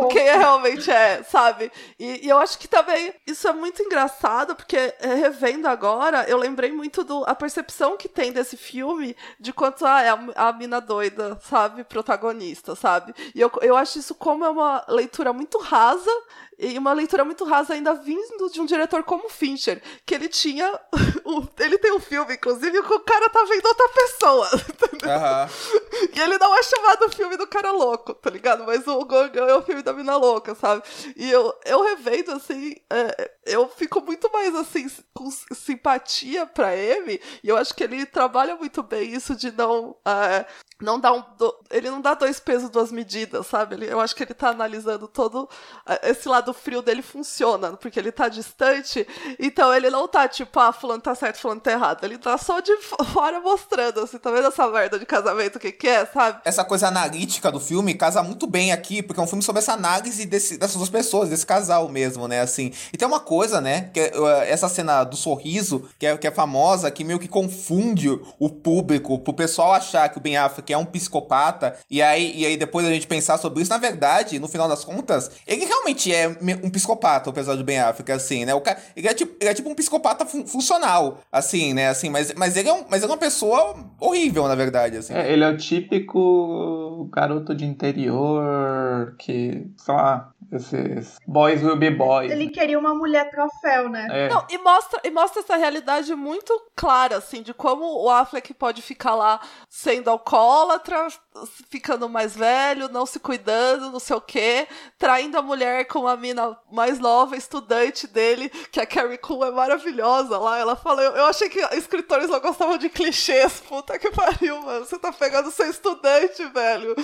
[0.09, 1.71] quem é realmente é, sabe?
[1.99, 6.37] E, e, eu acho que também isso é muito engraçado, porque é, revendo agora, eu
[6.37, 10.53] lembrei muito do a percepção que tem desse filme de quanto ah, é a, a
[10.53, 11.83] mina doida, sabe?
[11.83, 13.13] Protagonista, sabe?
[13.33, 16.11] E eu, eu acho isso como é uma leitura muito rasa
[16.57, 20.79] e uma leitura muito rasa ainda vindo de um diretor como Fincher, que ele tinha.
[21.59, 24.49] ele tem um filme, inclusive, que o cara tá vendo outra pessoa.
[25.07, 26.09] Uhum.
[26.13, 28.65] E ele não é chamado filme do cara louco, tá ligado?
[28.65, 30.83] Mas o Gorgon é o filme da mina louca, sabe?
[31.15, 37.21] E eu, eu revendo, assim, é, eu fico muito mais, assim, com simpatia pra Amy,
[37.43, 39.95] e eu acho que ele trabalha muito bem isso de não.
[40.05, 40.45] É,
[40.81, 41.23] não dá um.
[41.71, 43.75] Ele não dá dois pesos, duas medidas, sabe?
[43.75, 45.49] Ele, eu acho que ele tá analisando todo.
[46.03, 49.07] Esse lado frio dele funciona, porque ele tá distante.
[49.39, 52.03] Então ele não tá tipo, ah, fulano tá certo, fulano tá errado.
[52.03, 52.75] Ele tá só de
[53.11, 56.41] fora mostrando, assim, tá vendo essa merda de casamento, que, que é, sabe?
[56.45, 59.73] Essa coisa analítica do filme casa muito bem aqui, porque é um filme sobre essa
[59.73, 62.41] análise desse, dessas duas pessoas, desse casal mesmo, né?
[62.41, 62.71] Assim.
[62.93, 63.89] E tem uma coisa, né?
[63.93, 68.09] Que é, essa cena do sorriso, que é, que é famosa, que meio que confunde
[68.39, 72.33] o público, pro pessoal achar que o Ben Affleck que é um psicopata, e aí,
[72.35, 75.63] e aí depois a gente pensar sobre isso, na verdade, no final das contas, ele
[75.63, 76.27] realmente é
[76.61, 78.53] um psicopata, apesar do Ben Affleck, assim, né?
[78.53, 81.87] O cara, ele, é tipo, ele é tipo um psicopata fun funcional, assim, né?
[81.87, 85.13] Assim, mas, mas, ele é um, mas ele é uma pessoa horrível, na verdade, assim.
[85.13, 91.89] É, ele é o típico garoto de interior que, sei lá, esses boys will be
[91.89, 92.31] boys.
[92.31, 94.07] Ele queria uma mulher troféu, né?
[94.09, 94.29] É.
[94.29, 98.81] Não, e mostra, e mostra essa realidade muito clara, assim, de como o Affleck pode
[98.81, 99.39] ficar lá
[99.69, 101.07] sendo alcoólatra,
[101.69, 104.67] ficando mais velho, não se cuidando, não sei o quê,
[104.97, 109.51] traindo a mulher com a mina mais nova, estudante dele, que a Carrie Coon é
[109.51, 110.57] maravilhosa lá.
[110.57, 113.61] Ela fala, eu, eu achei que escritores não gostavam de clichês.
[113.67, 114.85] Puta que pariu, mano.
[114.85, 116.95] Você tá pegando seu estudante, velho.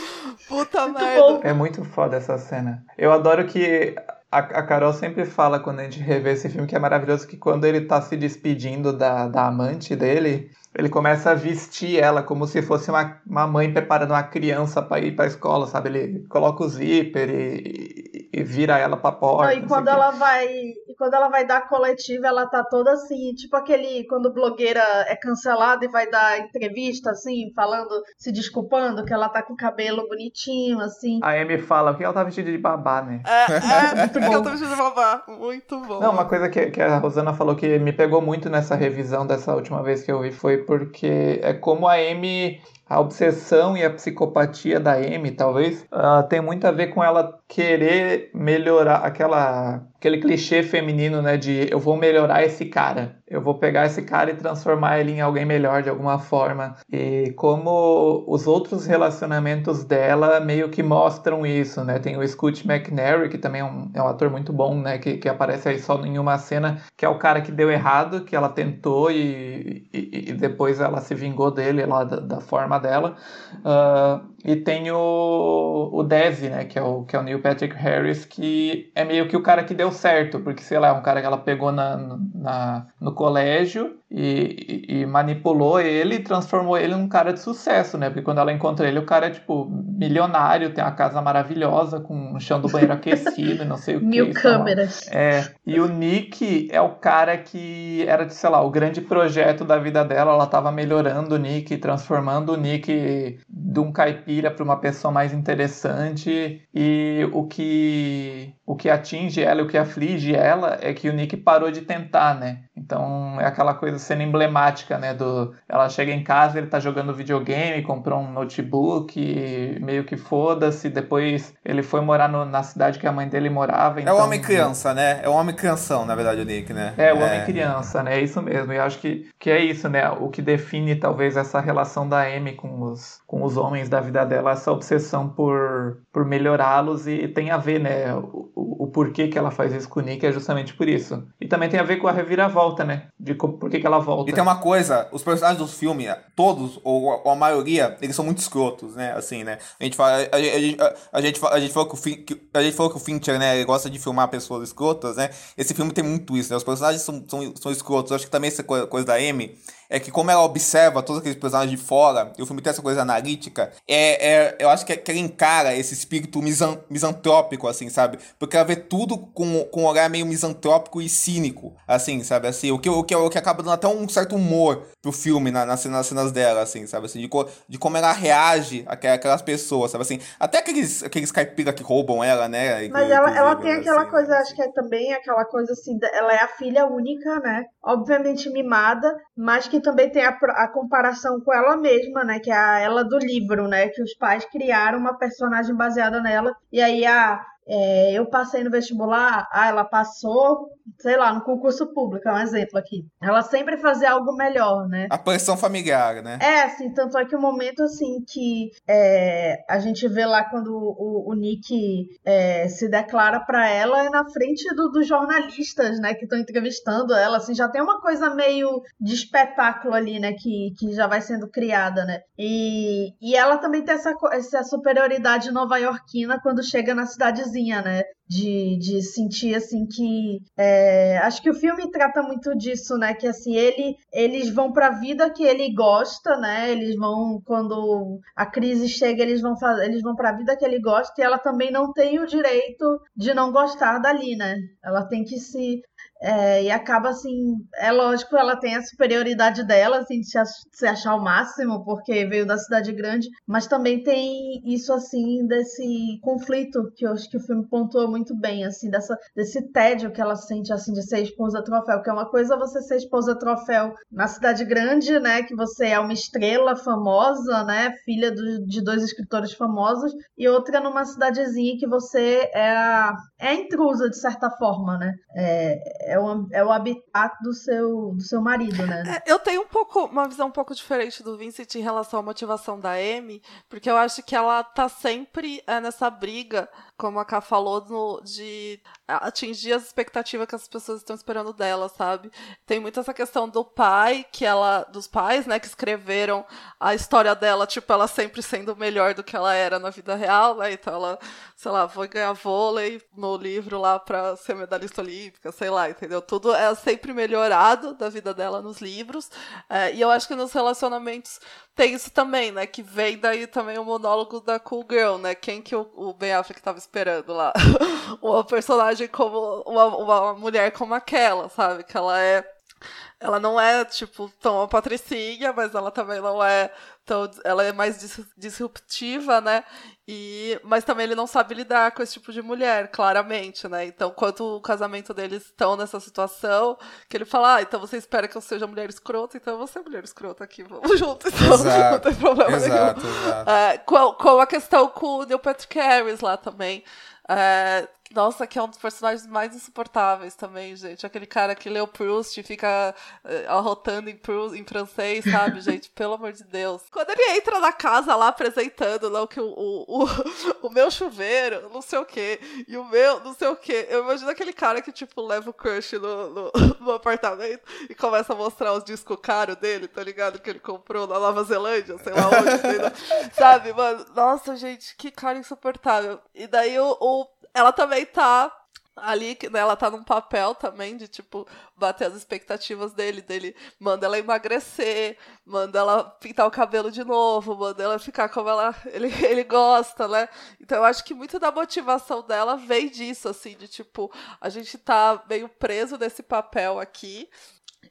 [0.47, 1.21] Puta muito merda.
[1.21, 1.41] Bom.
[1.43, 2.83] É muito foda essa cena.
[2.97, 3.95] Eu adoro que
[4.31, 7.37] a, a, Carol sempre fala quando a gente revê esse filme que é maravilhoso que
[7.37, 12.47] quando ele tá se despedindo da, da amante dele, ele começa a vestir ela como
[12.47, 15.89] se fosse uma, uma mãe preparando uma criança para ir para escola, sabe?
[15.89, 19.53] Ele coloca o zíper e, e vira ela para porta.
[19.53, 23.33] Não, e quando ela vai, e quando ela vai dar coletiva, ela tá toda assim,
[23.35, 29.13] tipo aquele quando blogueira é cancelada e vai dar entrevista assim, falando, se desculpando que
[29.13, 31.19] ela tá com o cabelo bonitinho assim.
[31.21, 33.21] A Amy fala que ela tá vestida de babá, né?
[33.27, 34.33] É, é muito bom.
[34.33, 35.99] ela tá vestida de babá, muito bom.
[35.99, 39.53] Não, uma coisa que, que a Rosana falou que me pegou muito nessa revisão dessa
[39.53, 42.59] última vez que eu vi foi porque é como a Amy
[42.93, 47.39] a obsessão e a psicopatia da Amy, talvez, uh, tem muito a ver com ela
[47.47, 53.55] querer melhorar aquela aquele clichê feminino, né, de eu vou melhorar esse cara, eu vou
[53.55, 56.75] pegar esse cara e transformar ele em alguém melhor de alguma forma.
[56.91, 61.99] E como os outros relacionamentos dela meio que mostram isso, né?
[61.99, 65.17] Tem o Scoot McNary, que também é um, é um ator muito bom, né, que,
[65.17, 68.35] que aparece aí só em uma cena, que é o cara que deu errado, que
[68.35, 73.15] ela tentou e, e, e depois ela se vingou dele lá da, da forma dela.
[73.59, 78.25] Uh, e tem o, o né, que é o, que é o Neil Patrick Harris,
[78.25, 81.21] que é meio que o cara que deu certo, porque, sei lá, é um cara
[81.21, 81.97] que ela pegou na,
[82.33, 88.09] na, no colégio e, e, manipulou ele e transformou ele num cara de sucesso, né?
[88.09, 92.33] Porque quando ela encontra ele, o cara é, tipo, milionário, tem uma casa maravilhosa, com
[92.35, 94.05] o chão do banheiro aquecido e não sei o que.
[94.05, 95.07] Mil câmeras.
[95.11, 95.51] É.
[95.65, 100.05] E o Nick é o cara que era, sei lá, o grande projeto da vida
[100.05, 100.33] dela.
[100.33, 105.33] Ela tava melhorando o Nick, transformando o Nick de um caipira para uma pessoa mais
[105.33, 106.61] interessante.
[106.71, 111.13] E o que, o que atinge ela e o que aflige ela é que o
[111.13, 112.59] Nick parou de tentar, né?
[112.75, 115.13] Então é aquela coisa cena emblemática, né?
[115.13, 120.89] Do, ela chega em casa, ele tá jogando videogame, comprou um notebook, meio que foda-se.
[120.89, 124.01] Depois ele foi morar no, na cidade que a mãe dele morava.
[124.01, 125.21] Então, é o homem criança, né?
[125.23, 126.93] É o homem crianção, na verdade, o Nick, né?
[126.97, 127.23] É, o é...
[127.23, 128.17] homem criança, né?
[128.17, 128.73] É isso mesmo.
[128.73, 130.09] E acho que, que é isso, né?
[130.09, 134.25] O que define talvez essa relação da Amy com os, com os homens da vida
[134.25, 138.13] dela, essa obsessão por, por melhorá-los e tem a ver, né?
[138.15, 141.27] O, o, o porquê que ela faz isso com o Nick é justamente por isso.
[141.39, 143.07] E também tem a ver com a reviravolta, né?
[143.19, 144.29] De por que, que ela volta.
[144.29, 148.39] E tem uma coisa, os personagens do filme, todos, ou, a maioria, eles são muito
[148.39, 149.13] escrotos, né?
[149.13, 149.57] Assim, né?
[149.79, 150.13] A gente fala.
[150.13, 152.97] A, a, a, a gente, a, gente falou que o Fin, a gente falou que
[152.97, 155.29] o Fincher, né, ele gosta de filmar pessoas escrotas, né?
[155.57, 156.57] Esse filme tem muito isso, né?
[156.57, 158.11] Os personagens são, são, são escrotos.
[158.11, 159.57] Eu acho que também essa coisa, coisa da Amy
[159.89, 162.81] é que como ela observa todos aqueles personagens de fora, e o filme tem essa
[162.81, 167.67] coisa analítica, é, é, eu acho que, é, que ela encara esse espírito misan, misantrópico,
[167.67, 168.17] assim, sabe?
[168.39, 172.47] Porque ela vê tudo com, com um olhar meio misantrópico e cínico, assim, sabe?
[172.47, 175.51] Assim, o que, o que, o que acaba dando até um certo humor pro filme
[175.51, 177.05] na, nas, nas cenas dela, assim, sabe?
[177.05, 180.03] Assim, de, co, de como ela reage àquelas pessoas, sabe?
[180.03, 182.87] Assim, até aqueles, aqueles caipira que roubam ela, né?
[182.89, 186.33] Mas ela, ela tem aquela assim, coisa, acho que é também aquela coisa assim, ela
[186.33, 187.65] é a filha única, né?
[187.83, 192.39] Obviamente mimada, mas que também tem a, a, comparação com ela mesma, né?
[192.39, 193.87] Que é a ela do livro, né?
[193.89, 196.55] Que os pais criaram uma personagem baseada nela.
[196.71, 201.93] E aí a, é, eu passei no vestibular, ah, ela passou, sei lá, no concurso
[201.93, 203.05] público, é um exemplo aqui.
[203.21, 205.07] Ela sempre fazia algo melhor, né?
[205.09, 206.37] A pressão familiar, né?
[206.41, 210.73] É, assim, tanto é que o momento, assim, que é, a gente vê lá quando
[210.73, 216.13] o, o Nick é, se declara para ela é na frente do, dos jornalistas, né,
[216.13, 220.73] que estão entrevistando ela, assim, já tem uma coisa meio de espetáculo ali, né, que,
[220.77, 222.19] que já vai sendo criada, né?
[222.37, 228.03] E, e ela também tem essa, essa superioridade nova-iorquina quando chega na cidadezinha, né?
[228.27, 233.13] De, de sentir assim que é, acho que o filme trata muito disso, né?
[233.13, 236.71] Que assim ele eles vão para a vida que ele gosta, né?
[236.71, 240.65] Eles vão quando a crise chega eles vão fazer eles vão para a vida que
[240.65, 244.55] ele gosta e ela também não tem o direito de não gostar dali, né?
[244.83, 245.81] Ela tem que se
[246.23, 250.27] é, e acaba assim, é lógico, ela tem a superioridade dela, assim, de
[250.71, 256.19] se achar o máximo, porque veio da cidade grande, mas também tem isso, assim, desse
[256.21, 260.21] conflito que eu acho que o filme pontuou muito bem, assim, dessa, desse tédio que
[260.21, 263.93] ela sente, assim, de ser esposa troféu, que é uma coisa você ser esposa troféu
[264.09, 269.03] na cidade grande, né, que você é uma estrela famosa, né, filha do, de dois
[269.03, 274.49] escritores famosos, e outra numa cidadezinha que você é a, é a intrusa, de certa
[274.51, 279.21] forma, né, é, é o, é o habitat do seu, do seu marido, né?
[279.25, 282.23] É, eu tenho um pouco, uma visão um pouco diferente do Vincent em relação à
[282.23, 287.25] motivação da Amy, porque eu acho que ela tá sempre é, nessa briga como a
[287.25, 292.31] Ká falou, no, de atingir as expectativas que as pessoas estão esperando dela, sabe?
[292.65, 294.83] Tem muito essa questão do pai, que ela.
[294.83, 296.45] dos pais, né, que escreveram
[296.79, 300.57] a história dela, tipo, ela sempre sendo melhor do que ela era na vida real,
[300.57, 300.71] né?
[300.73, 301.19] Então ela,
[301.55, 306.21] sei lá, foi ganhar vôlei no livro lá pra ser medalhista olímpica, sei lá, entendeu?
[306.21, 309.29] Tudo é sempre melhorado da vida dela nos livros.
[309.69, 311.39] É, e eu acho que nos relacionamentos
[311.75, 312.67] tem isso também, né?
[312.67, 315.33] Que vem daí também o monólogo da Cool Girl, né?
[315.33, 316.77] Quem que o, Ben Affleck tava
[317.33, 317.51] lá?
[318.21, 319.61] uma personagem como.
[319.65, 321.83] Uma, uma mulher como aquela, sabe?
[321.83, 322.52] Que ela é.
[323.19, 326.71] Ela não é, tipo, tão uma patricinha, mas ela também não é
[327.05, 327.29] tão.
[327.43, 329.63] Ela é mais disruptiva, né?
[330.07, 333.85] E, mas também ele não sabe lidar com esse tipo de mulher, claramente, né?
[333.85, 336.77] Então, quando o casamento deles estão nessa situação,
[337.07, 339.67] que ele fala, ah, então você espera que eu seja mulher escrota, então eu vou
[339.67, 343.17] ser mulher escrota aqui, vamos juntos, então exato, não tem problema exato, nenhum.
[343.17, 343.49] Exato.
[343.49, 346.83] É, com, com a questão com o Neil Patrick Harris lá também,
[347.29, 351.05] é, nossa, que é um dos personagens mais insuportáveis também, gente.
[351.05, 352.93] Aquele cara que lê o Proust e fica
[353.23, 355.89] uh, arrotando em, Proust, em francês, sabe, gente?
[355.89, 356.83] Pelo amor de Deus.
[356.91, 360.07] Quando ele entra na casa lá apresentando não, que o, o, o,
[360.67, 363.87] o meu chuveiro, não sei o quê, e o meu, não sei o quê.
[363.89, 368.33] Eu imagino aquele cara que, tipo, leva o crush no, no, no apartamento e começa
[368.33, 370.39] a mostrar os discos caros dele, tá ligado?
[370.39, 374.05] Que ele comprou na Nova Zelândia, sei lá onde, sabe, mano?
[374.15, 376.19] Nossa, gente, que cara insuportável.
[376.35, 378.51] E daí o, o ela também tá
[378.95, 384.05] ali, né, ela tá num papel também de, tipo, bater as expectativas dele, dele manda
[384.05, 389.11] ela emagrecer, manda ela pintar o cabelo de novo, manda ela ficar como ela, ele,
[389.25, 390.29] ele gosta, né?
[390.61, 394.77] Então eu acho que muito da motivação dela vem disso, assim, de, tipo, a gente
[394.77, 397.27] tá meio preso nesse papel aqui,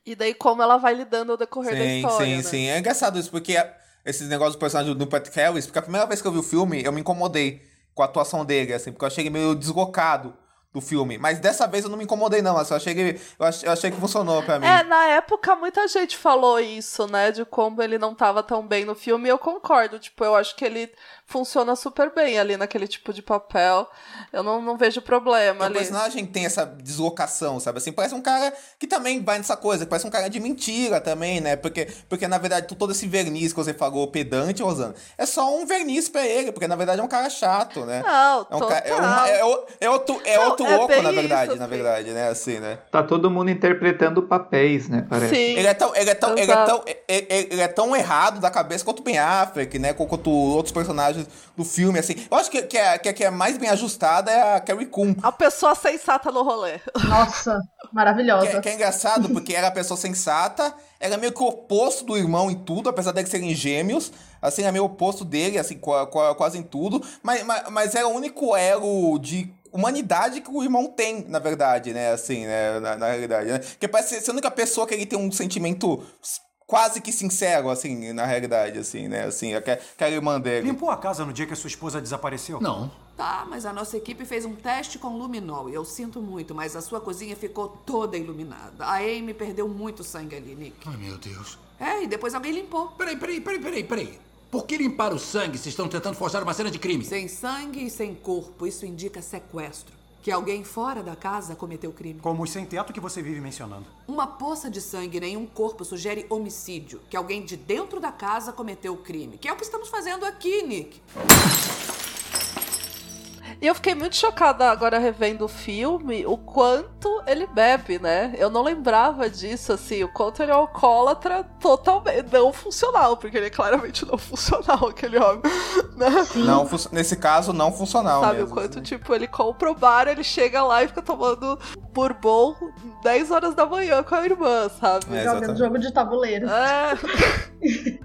[0.07, 2.43] e daí como ela vai lidando ao decorrer sim, da história, Sim, né?
[2.43, 3.57] sim, É engraçado isso, porque
[4.05, 6.43] esses negócios do personagem do Patrick Harris, porque a primeira vez que eu vi o
[6.43, 7.61] filme, eu me incomodei
[7.95, 10.35] com a atuação dele, assim, porque eu achei meio deslocado
[10.73, 11.19] do filme.
[11.19, 12.57] Mas dessa vez eu não me incomodei, não.
[12.57, 14.67] Eu, achei que, eu, achei, eu achei que funcionou pra mim.
[14.67, 17.31] É, na época muita gente falou isso, né?
[17.31, 19.29] De como ele não tava tão bem no filme.
[19.29, 19.99] E eu concordo.
[19.99, 20.91] Tipo, eu acho que ele
[21.27, 23.89] funciona super bem ali naquele tipo de papel.
[24.33, 25.75] Eu não, não vejo problema o ali.
[25.75, 27.79] O personagem tem essa deslocação, sabe?
[27.79, 31.41] Assim, parece um cara que também vai nessa coisa, parece um cara de mentira também,
[31.41, 31.57] né?
[31.57, 35.67] Porque, porque na verdade, todo esse verniz que você falou, pedante, Rosana, é só um
[35.67, 38.03] verniz pra ele, porque na verdade é um cara chato, né?
[38.03, 39.41] Não, é, um cara, é, uma, é,
[39.81, 42.29] é, outro, é não, outro é louco, na verdade, isso, na verdade, né?
[42.29, 42.79] Assim, né?
[42.91, 45.07] Tá todo mundo interpretando papéis, né?
[45.09, 45.35] Parece.
[45.35, 45.59] Sim.
[45.59, 48.51] Ele é tão, ele é tão, ele é tão, ele, ele é tão errado da
[48.51, 49.93] cabeça quanto o Ben Affleck, né?
[49.93, 52.15] Quanto outros personagens do filme, assim.
[52.31, 54.87] Eu acho que, que, a, que a que é mais bem ajustada é a Carrie
[54.87, 55.15] Coon.
[55.23, 56.81] A pessoa sensata no rolê.
[57.09, 57.61] Nossa,
[57.93, 58.47] maravilhosa.
[58.47, 62.17] Que, que é engraçado, porque era a pessoa sensata, era meio que o oposto do
[62.17, 64.13] irmão em tudo, apesar de serem gêmeos.
[64.41, 67.01] Assim, é meio oposto dele, assim, quase em tudo.
[67.23, 71.93] Mas, mas, mas é o único elo de humanidade que o irmão tem, na verdade,
[71.93, 72.13] né?
[72.13, 72.79] Assim, né?
[72.81, 73.59] Na, na realidade, né?
[73.59, 76.05] Que parece ser a única pessoa que ele tem um sentimento
[76.67, 79.25] quase que sincero, assim, na realidade, assim, né?
[79.25, 80.69] Assim, que, que a irmã dele.
[80.69, 82.61] Limpou a casa no dia que a sua esposa desapareceu?
[82.61, 82.91] Não.
[83.17, 85.69] Tá, mas a nossa equipe fez um teste com luminol.
[85.69, 88.87] E eu sinto muito, mas a sua cozinha ficou toda iluminada.
[88.87, 90.77] A Amy perdeu muito sangue ali, Nick.
[90.87, 91.59] Ai, meu Deus.
[91.79, 92.89] É, e depois alguém limpou.
[92.89, 94.21] Peraí, peraí, peraí, peraí, peraí.
[94.53, 97.03] Por que limpar o sangue se estão tentando forjar uma cena de crime?
[97.07, 99.95] Sem sangue e sem corpo, isso indica sequestro.
[100.21, 102.21] Que alguém fora da casa cometeu o crime.
[102.21, 103.87] Como os sem-teto que você vive mencionando.
[104.07, 107.01] Uma poça de sangue e nenhum corpo sugere homicídio.
[107.09, 109.39] Que alguém de dentro da casa cometeu o crime.
[109.39, 111.01] Que é o que estamos fazendo aqui, Nick.
[113.63, 118.35] E eu fiquei muito chocada agora revendo o filme, o quanto ele bebe, né?
[118.37, 123.47] Eu não lembrava disso, assim, o quanto ele é alcoólatra totalmente não funcional, porque ele
[123.47, 125.43] é claramente não funcional, aquele homem.
[125.97, 126.11] Né?
[126.35, 128.21] Não, nesse caso, não funcional.
[128.21, 128.83] Sabe, mesmo, o quanto, assim.
[128.83, 131.57] tipo, ele compra o bar, ele chega lá e fica tomando
[131.93, 132.57] bourbon
[133.05, 135.17] 10 horas da manhã com a irmã, sabe?
[135.17, 136.49] É, Jogando jogo de tabuleiro.
[136.51, 136.99] É.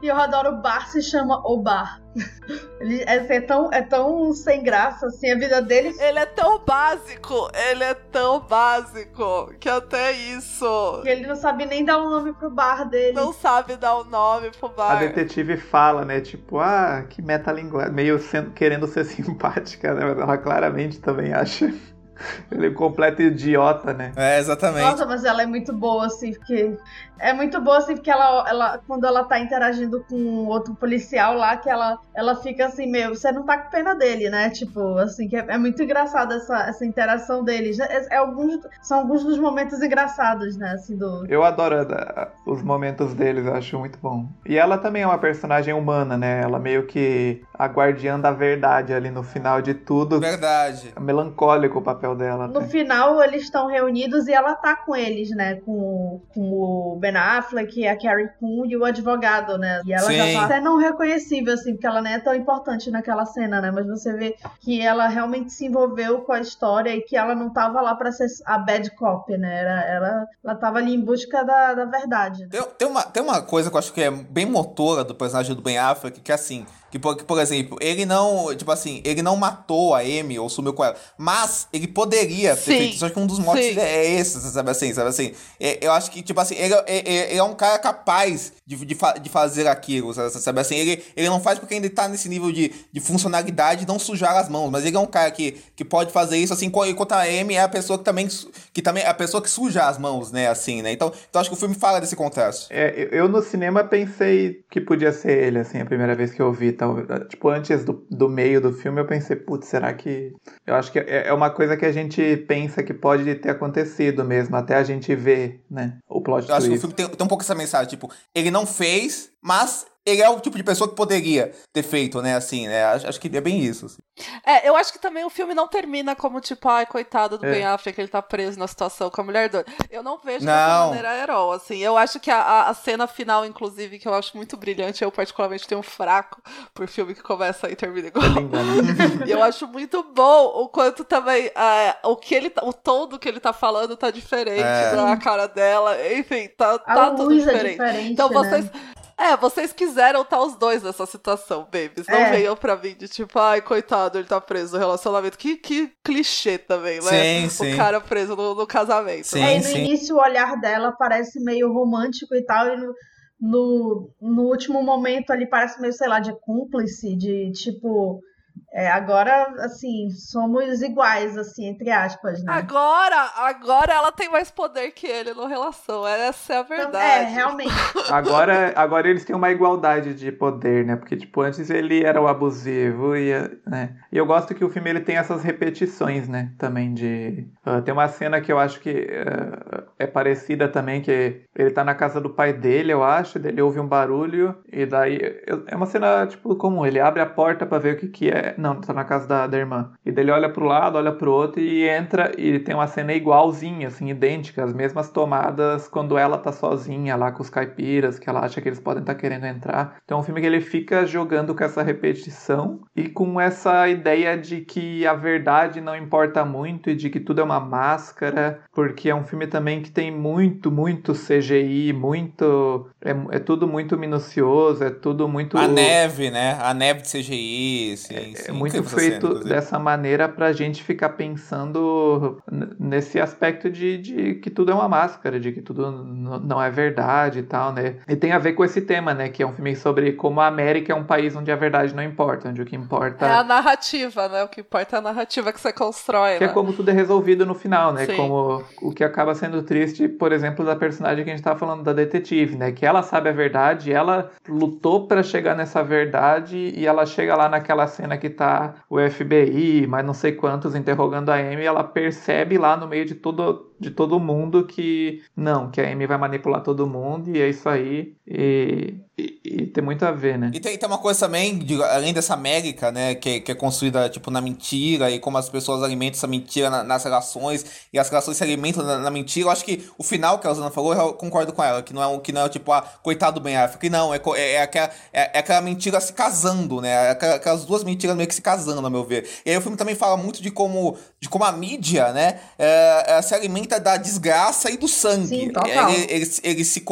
[0.00, 2.01] E eu adoro o bar, se chama O Bar.
[2.80, 5.94] Ele é, é tão, é tão sem graça, assim, a vida dele.
[5.98, 11.00] Ele é tão básico, ele é tão básico, que até isso.
[11.02, 13.12] que ele não sabe nem dar um nome pro bar dele.
[13.12, 14.98] Não sabe dar o nome pro A bar.
[14.98, 16.20] detetive fala, né?
[16.20, 17.92] Tipo, ah, que metalinguagem.
[17.92, 20.04] Meio sendo, querendo ser simpática, né?
[20.04, 21.72] Mas ela claramente também acha
[22.50, 24.12] ele um completo idiota, né?
[24.16, 24.84] É, exatamente.
[24.84, 26.76] Nossa, mas ela é muito boa, assim, porque.
[27.22, 31.56] É muito boa, assim, porque ela, ela quando ela tá interagindo com outro policial lá,
[31.56, 34.50] que ela, ela fica assim, meu, você não tá com pena dele, né?
[34.50, 37.78] Tipo, assim, que é, é muito engraçada essa, essa interação deles.
[37.78, 40.72] É, é alguns, são alguns dos momentos engraçados, né?
[40.72, 41.24] Assim, do.
[41.28, 44.26] Eu adoro a- os momentos deles, eu acho muito bom.
[44.44, 46.40] E ela também é uma personagem humana, né?
[46.42, 50.18] Ela meio que a guardiã da verdade ali no final de tudo.
[50.18, 50.92] Verdade.
[50.96, 52.48] É melancólico o papel dela.
[52.48, 52.68] No até.
[52.68, 55.60] final, eles estão reunidos e ela tá com eles, né?
[55.64, 59.82] Com, com o Ben Affleck, a Carrie Coon e o advogado, né?
[59.84, 60.16] E ela Sim.
[60.16, 63.70] já tá até não reconhecível, assim, porque ela nem é tão importante naquela cena, né?
[63.70, 67.50] Mas você vê que ela realmente se envolveu com a história e que ela não
[67.50, 69.60] tava lá pra ser a bad cop, né?
[69.60, 72.42] Era, ela, ela tava ali em busca da, da verdade.
[72.42, 72.48] Né?
[72.50, 75.54] Tem, tem uma, tem uma coisa que eu acho que é bem motora do personagem
[75.54, 79.00] do Ben Affleck, que é assim, que por, que, por exemplo, ele não, tipo assim,
[79.02, 82.94] ele não matou a Amy ou sumiu com ela, mas ele poderia ter Sim, feito
[82.96, 83.04] isso.
[83.06, 83.80] Acho que um dos motes sim.
[83.80, 85.32] é esse, sabe assim, sabe assim.
[85.58, 88.84] É, eu acho que, tipo assim, ele, é- é- ele é um cara capaz de,
[88.86, 90.76] de, fa- de fazer aquilo, sabe, assim.
[90.76, 94.48] Ele, ele não faz porque ainda tá nesse nível de, de funcionalidade não sujar as
[94.48, 97.54] mãos, mas ele é um cara que, que pode fazer isso, assim, enquanto a Amy
[97.54, 98.28] é a pessoa que também,
[98.72, 100.92] que também é a pessoa que suja as mãos, né, assim, né.
[100.92, 102.66] Então, então acho que o filme fala desse contraste.
[102.70, 106.52] É, eu- no cinema pensei que podia ser ele, assim, a primeira vez que eu
[106.52, 106.72] vi.
[106.72, 110.32] Talvez, tipo, antes do, do meio do filme, eu pensei, putz, será que.
[110.66, 114.24] Eu acho que é, é uma coisa que a gente pensa que pode ter acontecido
[114.24, 115.98] mesmo, até a gente ver, né?
[116.08, 116.80] O plot Eu acho que o twist.
[116.80, 120.40] filme tem, tem um pouco essa mensagem, tipo, ele não fez, mas ele é o
[120.40, 123.60] tipo de pessoa que poderia ter feito, né, assim, né, acho, acho que é bem
[123.60, 123.86] isso.
[123.86, 123.98] assim.
[124.44, 127.50] É, eu acho que também o filme não termina como tipo, ai, coitado do É.
[127.52, 129.64] Ben Affleck, ele tá preso na situação com a mulher doida.
[129.88, 130.52] Eu não vejo Não.
[130.52, 131.78] dessa maneira herói, assim.
[131.78, 135.68] Eu acho que a, a- cena final, inclusive, que eu acho muito brilhante, eu particularmente
[135.68, 136.42] tenho um fraco
[136.74, 138.24] por filme que começa e termina igual.
[139.26, 143.06] e eu acho muito bom o quanto também é, o que ele tá- o tom
[143.06, 144.96] do que ele tá falando tá diferente É.
[144.96, 145.96] da cara dela.
[146.12, 147.70] Enfim, tá, A tá tudo é diferente.
[147.78, 148.34] diferente, Então né?
[148.34, 148.70] vocês
[149.22, 152.06] é, vocês quiseram estar os dois nessa situação, babies.
[152.08, 152.30] Não É.
[152.32, 155.38] venham pra mim de tipo, ai, coitado, ele tá preso no relacionamento.
[155.38, 157.42] Que, que clichê também, né?
[157.42, 157.74] Sim, sim.
[157.74, 159.36] O cara preso no, no casamento.
[159.36, 162.94] é, e no início o olhar dela parece meio romântico e tal, e no,
[163.40, 168.20] no, no último momento ali parece meio, sei lá, de cúmplice, de tipo.
[168.74, 172.50] É, agora, assim, somos iguais, assim, entre aspas, né?
[172.50, 176.06] Agora, agora ela tem mais poder que ele no relação.
[176.08, 177.04] Essa é a verdade.
[177.04, 177.70] É, realmente.
[178.10, 180.96] Agora, agora eles têm uma igualdade de poder, né?
[180.96, 183.32] Porque, tipo, antes ele era o abusivo e,
[183.66, 183.96] né?
[184.10, 186.52] E eu gosto que o filme ele tem essas repetições, né?
[186.58, 187.46] Também de...
[187.64, 191.84] ah, tem uma cena que eu acho que ah, é parecida também, que ele tá
[191.84, 195.18] na casa do pai dele, eu acho, ele ouve um barulho e daí...
[195.66, 196.84] É uma cena, tipo, comum.
[196.84, 198.54] Ele abre a porta pra ver o que que é.
[198.62, 199.92] Não, tá na casa da, da irmã.
[200.06, 203.12] E daí ele olha pro lado, olha pro outro e entra e tem uma cena
[203.12, 204.62] igualzinha, assim, idêntica.
[204.62, 208.68] As mesmas tomadas quando ela tá sozinha lá com os caipiras, que ela acha que
[208.68, 209.96] eles podem estar querendo entrar.
[210.04, 214.38] Então é um filme que ele fica jogando com essa repetição e com essa ideia
[214.38, 219.10] de que a verdade não importa muito e de que tudo é uma máscara, porque
[219.10, 222.88] é um filme também que tem muito, muito CGI, muito.
[223.00, 225.58] É, é tudo muito minucioso, é tudo muito.
[225.58, 228.51] A neve, né, a neve de CGI, sim, sim.
[228.52, 232.40] É muito feito cena, dessa maneira pra gente ficar pensando
[232.78, 237.40] nesse aspecto de, de que tudo é uma máscara, de que tudo não é verdade
[237.40, 237.96] e tal, né?
[238.08, 239.28] E tem a ver com esse tema, né?
[239.28, 242.02] Que é um filme sobre como a América é um país onde a verdade não
[242.02, 244.44] importa, onde o que importa É a narrativa, né?
[244.44, 246.52] O que importa é a narrativa que você constrói, que é né?
[246.52, 248.06] como tudo é resolvido no final, né?
[248.06, 248.16] Sim.
[248.16, 251.82] Como o que acaba sendo triste, por exemplo, da personagem que a gente tava falando
[251.82, 252.72] da detetive, né?
[252.72, 257.48] Que ela sabe a verdade, ela lutou pra chegar nessa verdade e ela chega lá
[257.48, 258.41] naquela cena que tá
[258.88, 263.14] o FBI, mas não sei quantos interrogando a Amy, ela percebe lá no meio de
[263.14, 267.48] todo de todo mundo que não, que a Amy vai manipular todo mundo e é
[267.48, 270.50] isso aí e, e, e tem muito a ver, né?
[270.54, 274.08] E tem, tem uma coisa também, de- além dessa América, né, que, que é construída,
[274.08, 278.08] tipo, na mentira e como as pessoas alimentam essa mentira na- nas relações e as
[278.08, 279.46] relações se alimentam na, na mentira.
[279.46, 282.02] Eu acho que o final que a Rosana falou, eu concordo com ela, que não
[282.02, 283.90] é, que não é tipo, ah, coitado do Ben Affleck.
[283.90, 287.64] Não, é, é, é, aquela, é, é aquela mentira se casando, né, é aquela- aquelas
[287.64, 289.28] duas mentiras meio que se casando, a meu ver.
[289.44, 293.20] E aí o filme também fala muito de como, de como a mídia, né, é,
[293.22, 295.26] se alimenta da desgraça e do sangue.
[295.28, 295.90] Sim, total.
[295.90, 296.84] Ele- eles, eles, se,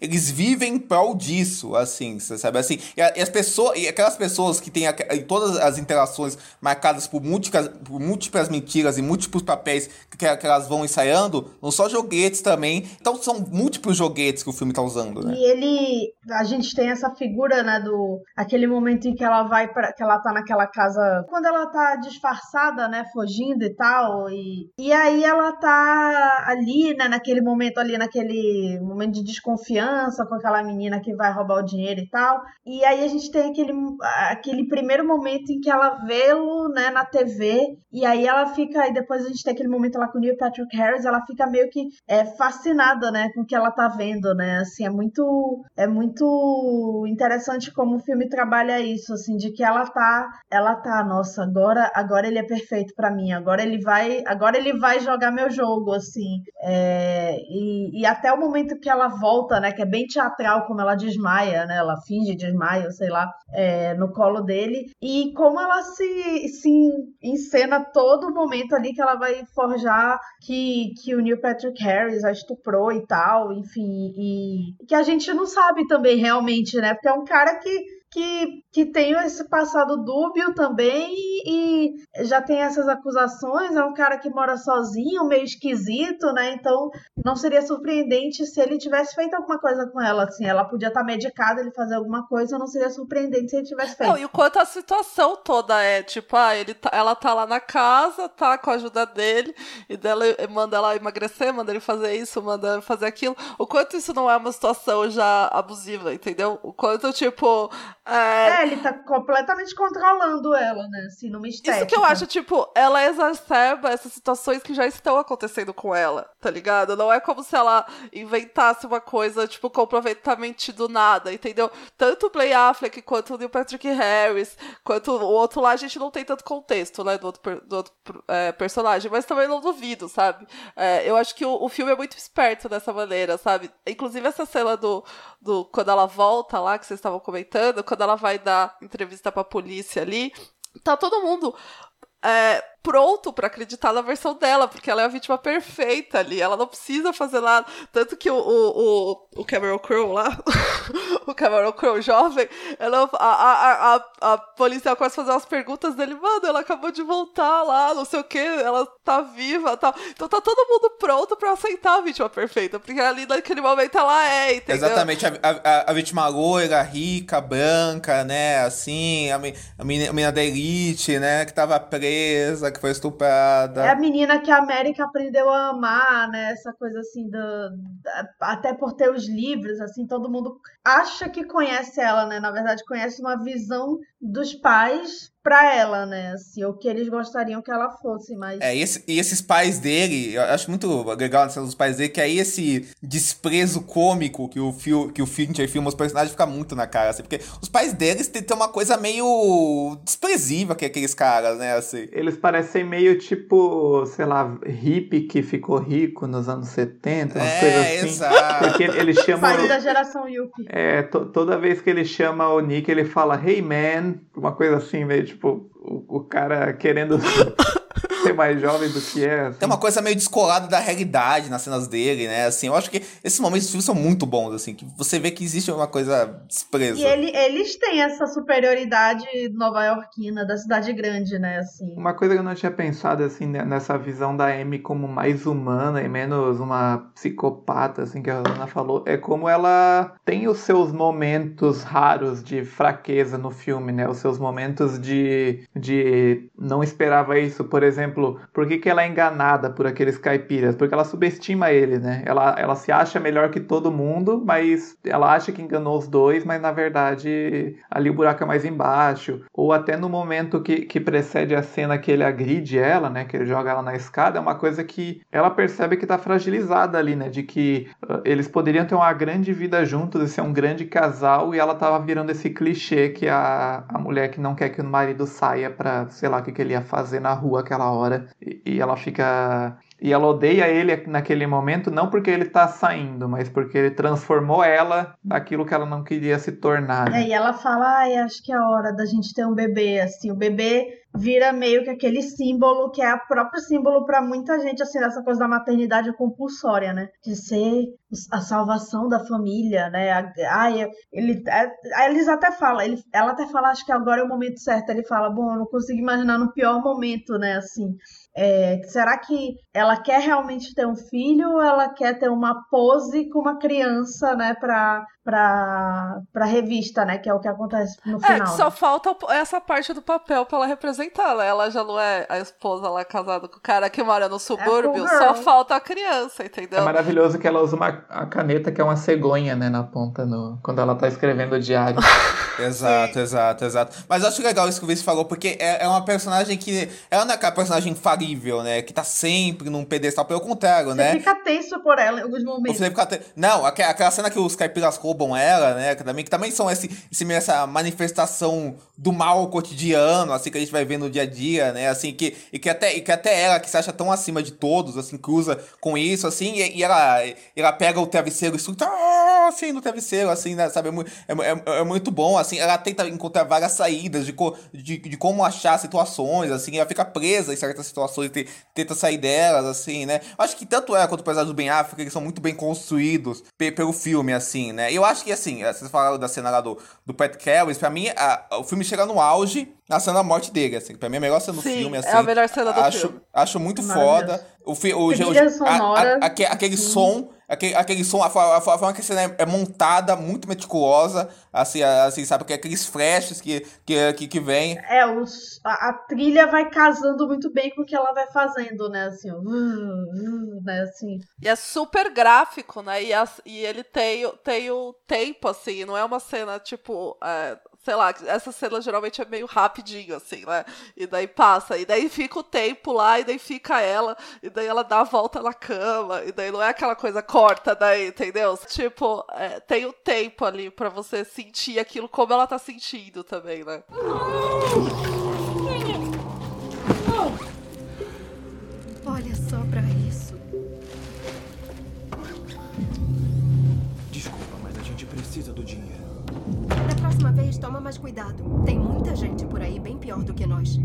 [0.00, 2.58] eles vivem em prol disso, assim, você sabe?
[2.58, 4.84] Assim, e, as pessoas, e aquelas pessoas que têm
[5.26, 10.68] todas as interações marcadas por múltiplas, por múltiplas mentiras e múltiplos papéis que, que elas
[10.68, 12.88] vão ensaiando, não só joguetes também.
[13.00, 15.34] Então são múltiplos joguetes que o filme tá usando, né?
[15.36, 19.72] E ele, a gente tem essa figura, né, do aquele momento em que ela vai
[19.72, 24.70] para que ela tá naquela casa, quando ela tá disfarçada, né, fugindo e tal, e,
[24.78, 25.83] e aí ela tá
[26.46, 31.58] ali, né, naquele momento ali, naquele momento de desconfiança com aquela menina que vai roubar
[31.58, 32.40] o dinheiro e tal.
[32.66, 33.72] E aí a gente tem aquele
[34.30, 38.92] aquele primeiro momento em que ela vê-lo, né, na TV, e aí ela fica, e
[38.92, 41.68] depois a gente tem aquele momento lá com o Neil Patrick Harris, ela fica meio
[41.70, 45.86] que é, fascinada, né, com o que ela tá vendo, né, assim, é muito, é
[45.86, 51.42] muito interessante como o filme trabalha isso, assim, de que ela tá, ela tá, nossa,
[51.42, 55.50] agora, agora ele é perfeito pra mim, agora ele vai, agora ele vai jogar meu
[55.50, 60.06] jogo, assim, é, e, e até o momento que ela volta, né, que é bem
[60.06, 65.32] teatral, como ela desmaia, né, ela finge desmaio, sei lá, é, no colo dele, e
[65.34, 66.70] como ela se, se
[67.22, 72.32] encena todo momento ali que ela vai forjar que, que o Neil Patrick Harris a
[72.32, 77.12] estuprou e tal, enfim, e que a gente não sabe também realmente, né, porque é
[77.12, 81.12] um cara que que, que tem esse passado dúbio também
[81.44, 83.74] e, já tem essas acusações.
[83.74, 86.52] É um cara que mora sozinho, meio esquisito, né?
[86.52, 86.90] Então
[87.24, 90.24] não seria surpreendente se ele tivesse feito alguma coisa com ela.
[90.24, 93.96] Assim, ela podia estar medicada, ele fazer alguma coisa, não seria surpreendente se ele tivesse
[93.96, 94.08] feito.
[94.08, 97.48] Não, e o quanto a situação toda é, tipo, ah, ele tá- ela tá lá
[97.48, 99.52] na casa, tá com a ajuda dele,
[99.88, 103.36] e dela manda ela emagrecer, manda ele fazer isso, manda ele fazer aquilo.
[103.58, 106.60] O quanto isso não é uma situação já abusiva, entendeu?
[106.62, 107.68] O quanto, tipo.
[108.06, 111.06] É, É, ele tá completamente controlando ela, né?
[111.06, 111.78] Assim, numa estética.
[111.78, 116.28] Isso que eu acho, tipo, ela exacerba essas situações que já estão acontecendo com ela,
[116.40, 116.96] tá ligado?
[116.96, 121.70] Não é como se ela inventasse uma coisa, tipo, completamente do nada, entendeu?
[121.96, 125.98] Tanto o Play Affleck quanto o Neil Patrick Harris, quanto o outro lá, a gente
[125.98, 127.94] não tem tanto contexto, né, do outro, do outro
[128.28, 130.46] é, personagem, mas também não duvido, sabe?
[130.76, 133.70] É, eu acho que o, o filme é muito esperto dessa maneira, sabe?
[133.86, 135.02] Inclusive essa cena do,
[135.40, 139.44] do quando ela volta lá, que vocês estavam comentando, quando ela vai dar entrevista pra
[139.44, 140.32] polícia ali,
[140.82, 141.54] tá todo mundo
[142.20, 146.54] é, pronto pra acreditar na versão dela, porque ela é a vítima perfeita ali, ela
[146.54, 147.66] não precisa fazer nada.
[147.90, 150.38] Tanto que o, o, o, o Cameron Crowe lá,
[151.26, 152.46] o Cameron Crowe jovem,
[152.78, 156.92] ela, a, a, a, a policial começa a fazer umas perguntas dele, mano, ela acabou
[156.92, 159.94] de voltar lá, não sei o que, ela tá viva tal.
[160.10, 164.30] Então tá todo mundo pronto pra aceitar a vítima perfeita, porque ali naquele momento ela
[164.30, 164.76] é, entendeu?
[164.86, 168.58] Exatamente, a, a, a vítima loira, rica, branca, né?
[168.60, 169.36] Assim, a,
[169.78, 171.46] a menina, a menina da elite, né?
[171.46, 173.82] Que tava presa, que foi estuprada.
[173.84, 176.52] É a menina que a América aprendeu a amar, né?
[176.52, 177.38] Essa coisa assim do,
[178.40, 182.38] até por ter os livros, assim, todo mundo acha que conhece ela, né?
[182.38, 186.32] Na verdade, conhece uma visão dos pais pra ela, né?
[186.32, 189.78] Assim, o que eles gostariam que ela fosse, mas É, e, esse- e esses pais
[189.78, 194.72] dele, eu acho muito legal dos pais dele, que aí esse desprezo cômico que o,
[194.72, 197.92] fio, que o Fincher filma os personagens fica muito na cara, assim, porque os pais
[197.92, 202.08] deles têm, têm uma coisa meio desprezível que aqueles caras, né, assim.
[202.10, 207.60] Eles parecem meio tipo, sei lá, hippie que ficou rico nos anos 70, umas É,
[207.60, 208.06] coisas assim.
[208.06, 208.64] exato.
[208.64, 209.40] Porque ele chama.
[209.54, 210.64] pai da geração Yuppie.
[210.70, 214.76] É, to- toda vez que ele chama o Nick, ele fala, hey man, uma coisa
[214.76, 217.18] assim, meio tipo, o, o cara querendo
[218.24, 219.46] ser mais jovem do que é.
[219.46, 219.58] Assim.
[219.58, 222.46] Tem uma coisa meio descolada da realidade nas cenas dele, né?
[222.46, 225.30] Assim, eu acho que esses momentos do filme são muito bons, assim, que você vê
[225.30, 226.98] que existe uma coisa despresa.
[226.98, 231.58] E ele, eles têm essa superioridade nova-iorquina da cidade grande, né?
[231.58, 231.94] Assim.
[231.96, 236.02] Uma coisa que eu não tinha pensado, assim, nessa visão da Amy como mais humana
[236.02, 240.92] e menos uma psicopata, assim, que a Ana falou, é como ela tem os seus
[240.92, 244.08] momentos raros de fraqueza no filme, né?
[244.08, 247.64] Os seus momentos de, de não esperava isso.
[247.64, 248.13] Por exemplo,
[248.52, 250.74] por que, que ela é enganada por aqueles caipiras?
[250.74, 252.22] Porque ela subestima ele, né?
[252.26, 256.44] Ela, ela se acha melhor que todo mundo, mas ela acha que enganou os dois,
[256.44, 259.42] mas na verdade ali o buraco é mais embaixo.
[259.52, 263.24] Ou até no momento que, que precede a cena que ele agride ela, né?
[263.24, 266.98] Que ele joga ela na escada, é uma coisa que ela percebe que tá fragilizada
[266.98, 267.28] ali, né?
[267.28, 271.54] De que uh, eles poderiam ter uma grande vida juntos e ser um grande casal
[271.54, 274.84] e ela tava virando esse clichê que a, a mulher que não quer que o
[274.84, 278.03] marido saia pra, sei lá, o que, que ele ia fazer na rua aquela hora.
[278.40, 283.28] E, e ela fica e ela odeia ele naquele momento, não porque ele tá saindo,
[283.28, 287.10] mas porque ele transformou ela naquilo que ela não queria se tornar.
[287.10, 287.22] Né?
[287.22, 290.30] É, e ela fala, ai, acho que é hora da gente ter um bebê, assim,
[290.30, 294.82] o bebê vira meio que aquele símbolo que é o próprio símbolo para muita gente,
[294.82, 297.08] assim, dessa coisa da maternidade compulsória, né?
[297.24, 297.84] De ser
[298.32, 300.10] a salvação da família, né?
[300.50, 304.28] Ai, ele, é, eles até falam, ele, ela até fala, acho que agora é o
[304.28, 304.90] momento certo.
[304.90, 307.56] Ele fala, bom, eu não consigo imaginar no pior momento, né?
[307.58, 307.94] Assim,
[308.36, 313.28] é, será que ela quer realmente ter um filho ou ela quer ter uma pose
[313.30, 318.20] com uma criança, né, pra, pra, pra revista, né, que é o que acontece no
[318.20, 318.42] final.
[318.42, 318.70] É, só né?
[318.70, 321.46] falta essa parte do papel pra ela representar, né?
[321.46, 325.04] Ela já não é a esposa lá casada com o cara que mora no subúrbio,
[325.06, 326.78] É, só falta a criança, entendeu?
[326.80, 330.26] É maravilhoso que ela usa uma a caneta que é uma cegonha, né, na ponta,
[330.26, 331.98] no, quando ela tá escrevendo o diário.
[332.58, 333.96] Exato, exato, exato.
[334.08, 336.88] Mas eu acho legal isso que o Vinícius falou, porque é, é uma personagem que.
[337.10, 338.80] Ela não é aquela personagem infalível, né?
[338.80, 341.12] Que tá sempre num pedestal, pelo contrário, Você né?
[341.14, 342.78] fica tenso por ela em alguns momentos.
[342.78, 345.94] Você fica te- Não, aque- aquela cena que os caipiras roubam ela, né?
[345.94, 350.60] Que também, que também são esse, esse, essa manifestação do mal cotidiano, assim, que a
[350.60, 351.88] gente vai ver no dia a dia, né?
[351.88, 354.52] Assim, que, e, que até, e que até ela, que se acha tão acima de
[354.52, 357.20] todos, assim, cruza com isso, assim, e, e ela,
[357.56, 360.68] ela pega o travesseiro e escuta, "Ah", assim, no travesseiro, assim, né?
[360.70, 360.88] Sabe?
[360.88, 364.98] É, é, é, é muito bom, assim, ela tenta encontrar várias saídas de, co, de,
[364.98, 369.18] de como achar situações, assim, ela fica presa em certas situações e te- tenta sair
[369.18, 370.20] delas, assim, né?
[370.38, 372.54] Eu acho que tanto ela quanto o personagem do Ben Affleck, eles são muito bem
[372.54, 374.92] construídos pe- pelo filme, assim, né?
[374.92, 378.08] Eu acho que, assim, vocês falaram da cena lá do, do Pat Carroll, pra mim,
[378.16, 380.94] a- o filme chega no auge na cena da morte dele, assim.
[380.96, 382.08] Pra mim, é a melhor cena do Sim, filme, é assim.
[382.08, 383.20] a melhor cena do acho, filme.
[383.32, 384.20] Acho muito Maravilhoso.
[384.26, 384.46] foda.
[384.64, 385.14] O, fi- o, o-
[385.50, 389.04] sonora, a- a- aque- aquele som, aquele, aquele som, a, a, a forma que a
[389.04, 392.44] cena é, é montada, muito meticulosa, assim, assim, sabe?
[392.44, 394.78] Que aqueles flashes que, que, que, que vem.
[394.88, 398.88] É, os, a, a trilha vai casando muito bem com o que ela vai fazendo,
[398.88, 399.06] né?
[399.06, 399.40] Assim, ó,
[400.62, 400.80] né?
[400.82, 401.20] Assim.
[401.40, 403.02] E é super gráfico, né?
[403.02, 407.16] E, as- e ele tem, o- tem o tempo, assim, não é uma cena tipo.
[407.22, 410.64] é, sei lá, essa cena geralmente é meio rapidinho, assim, né?
[410.96, 414.66] E daí passa, e daí fica o tempo lá, e daí fica ela, e daí
[414.66, 418.56] ela dá a volta na cama, e daí não é aquela coisa corta daí, entendeu?
[418.66, 423.62] Tipo, é, tem o tempo ali pra você sentir aquilo como ela tá sentindo também,
[423.62, 423.82] né?
[429.06, 430.03] Olha só pra isso.
[437.24, 438.62] Próxima vez, toma mais cuidado.
[438.66, 440.78] Tem muita gente por aí bem pior do que nós.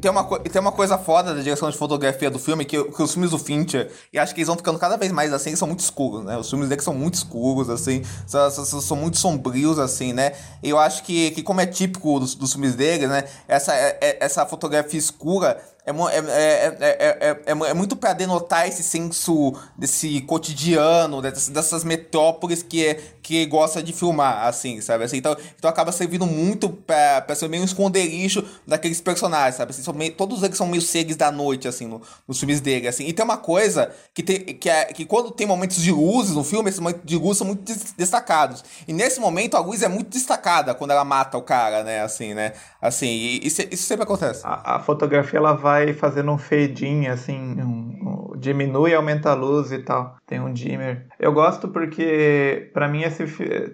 [0.00, 3.12] Tem uma, tem uma coisa foda da direção de fotografia do filme, que, que os
[3.12, 5.80] filmes do Fincher, e acho que eles vão ficando cada vez mais assim, são muito
[5.80, 6.38] escuros, né?
[6.38, 10.32] Os filmes dele são muito escuros, assim, são, são, são muito sombrios, assim, né?
[10.62, 13.24] E eu acho que, que como é típico dos, dos filmes dele, né?
[13.46, 18.12] Essa, é- é- essa fotografia escura é, é, é, é, é, é, é muito pra
[18.12, 25.04] denotar esse senso desse cotidiano, dessas, metrópoles que, é, que gosta de filmar, assim, sabe?
[25.04, 29.70] Assim, então, então acaba servindo muito pra ser meio um esconderijo daqueles personagens, sabe?
[29.70, 33.06] Assim, são todos eles são meio seres da noite, assim, no- nos filmes dele, assim.
[33.06, 36.44] E tem uma coisa que, tem, que, é, que quando tem momentos de luzes no
[36.44, 38.62] filme, esses momentos de luz são muito des- destacados.
[38.86, 42.02] E nesse momento a luz é muito destacada quando ela mata o cara, né?
[42.02, 42.52] Assim, né?
[42.80, 44.40] Assim, e isso, isso sempre acontece.
[44.44, 49.30] A, a fotografia ela vai fazendo um fade in, assim, um- um- diminui e aumenta
[49.30, 50.16] a luz e tal.
[50.26, 51.06] Tem um dimmer.
[51.18, 53.26] Eu gosto porque, pra mim, esse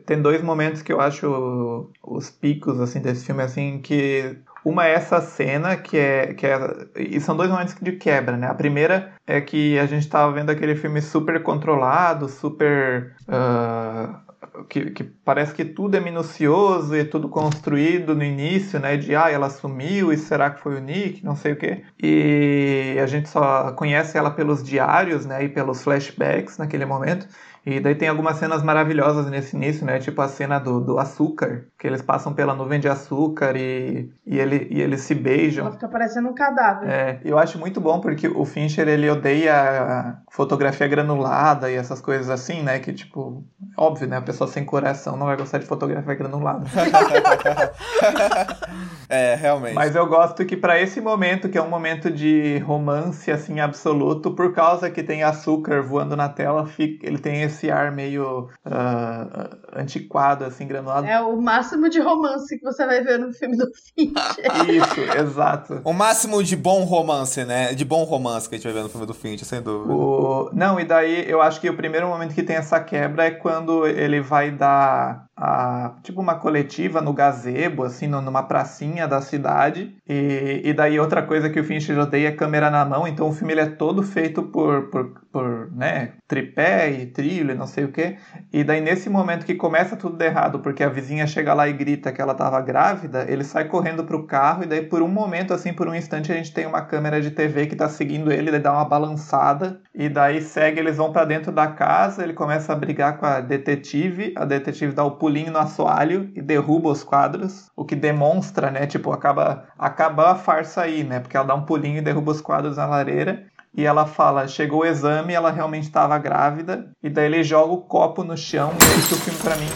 [0.06, 4.94] tem dois momentos que eu acho os picos assim desse filme, assim, que uma é
[4.94, 6.58] essa cena que é, que é.
[6.96, 8.48] E são dois momentos de quebra, né?
[8.48, 13.14] A primeira é que a gente tava vendo aquele filme super controlado, super.
[13.28, 14.20] ah,
[14.64, 18.96] que, que, parece que tudo é minucioso e tudo construído no início, né?
[18.96, 21.24] De ah, ela sumiu e será que foi o Nick?
[21.24, 21.84] Não sei o quê.
[22.02, 25.44] E a gente só conhece ela pelos diários, né?
[25.44, 27.28] E pelos flashbacks naquele momento.
[27.66, 29.98] E daí tem algumas cenas maravilhosas nesse início, né?
[29.98, 34.38] Tipo a cena do, do açúcar, que eles passam pela nuvem de açúcar e, e,
[34.38, 35.66] ele, e eles se beijam.
[35.66, 36.88] Ela fica parecendo um cadáver.
[36.88, 42.30] É, eu acho muito bom porque o Fincher, ele odeia fotografia granulada e essas coisas
[42.30, 42.78] assim, né?
[42.78, 43.44] Que, tipo,
[43.76, 44.18] óbvio, né?
[44.18, 46.64] A pessoa sem coração não vai gostar de fotografia granulada.
[49.10, 49.74] é, realmente.
[49.74, 54.30] Mas eu gosto que para esse momento, que é um momento de romance, assim, absoluto,
[54.30, 58.48] por causa que tem açúcar voando na tela, fica, ele tem esse esse ar meio
[58.66, 61.06] uh, antiquado, assim, granulado.
[61.06, 64.44] É o máximo de romance que você vai ver no filme do Fincher.
[64.68, 65.80] Isso, exato.
[65.84, 67.74] O máximo de bom romance, né?
[67.74, 69.92] De bom romance que a gente vai ver no filme do Fincher, sem dúvida.
[69.92, 70.50] O...
[70.52, 73.86] Não, e daí eu acho que o primeiro momento que tem essa quebra é quando
[73.86, 79.94] ele vai dar a, tipo uma coletiva no gazebo, assim, numa pracinha da cidade.
[80.08, 83.32] E, e daí outra coisa que o Fincher odeia é câmera na mão, então o
[83.32, 87.84] filme ele é todo feito por, por, por né, tripé e trilho e não sei
[87.84, 88.16] o que.
[88.52, 92.12] E daí nesse momento que começa tudo errado, porque a vizinha chega lá e grita
[92.12, 95.72] que ela tava grávida, ele sai correndo pro carro e daí por um momento, assim,
[95.72, 98.58] por um instante, a gente tem uma câmera de TV que tá seguindo ele, ele
[98.58, 102.76] dá uma balançada e daí segue, eles vão para dentro da casa, ele começa a
[102.76, 107.68] brigar com a detetive, a detetive dá o pulinho no assoalho e derruba os quadros,
[107.74, 111.64] o que demonstra, né, tipo, acaba, acaba a farsa aí, né, porque ela dá um
[111.64, 113.44] pulinho e derruba os quadros na lareira,
[113.76, 117.82] e ela fala, chegou o exame, ela realmente estava grávida, e daí ele joga o
[117.82, 119.68] copo no chão, e isso o filme pra mim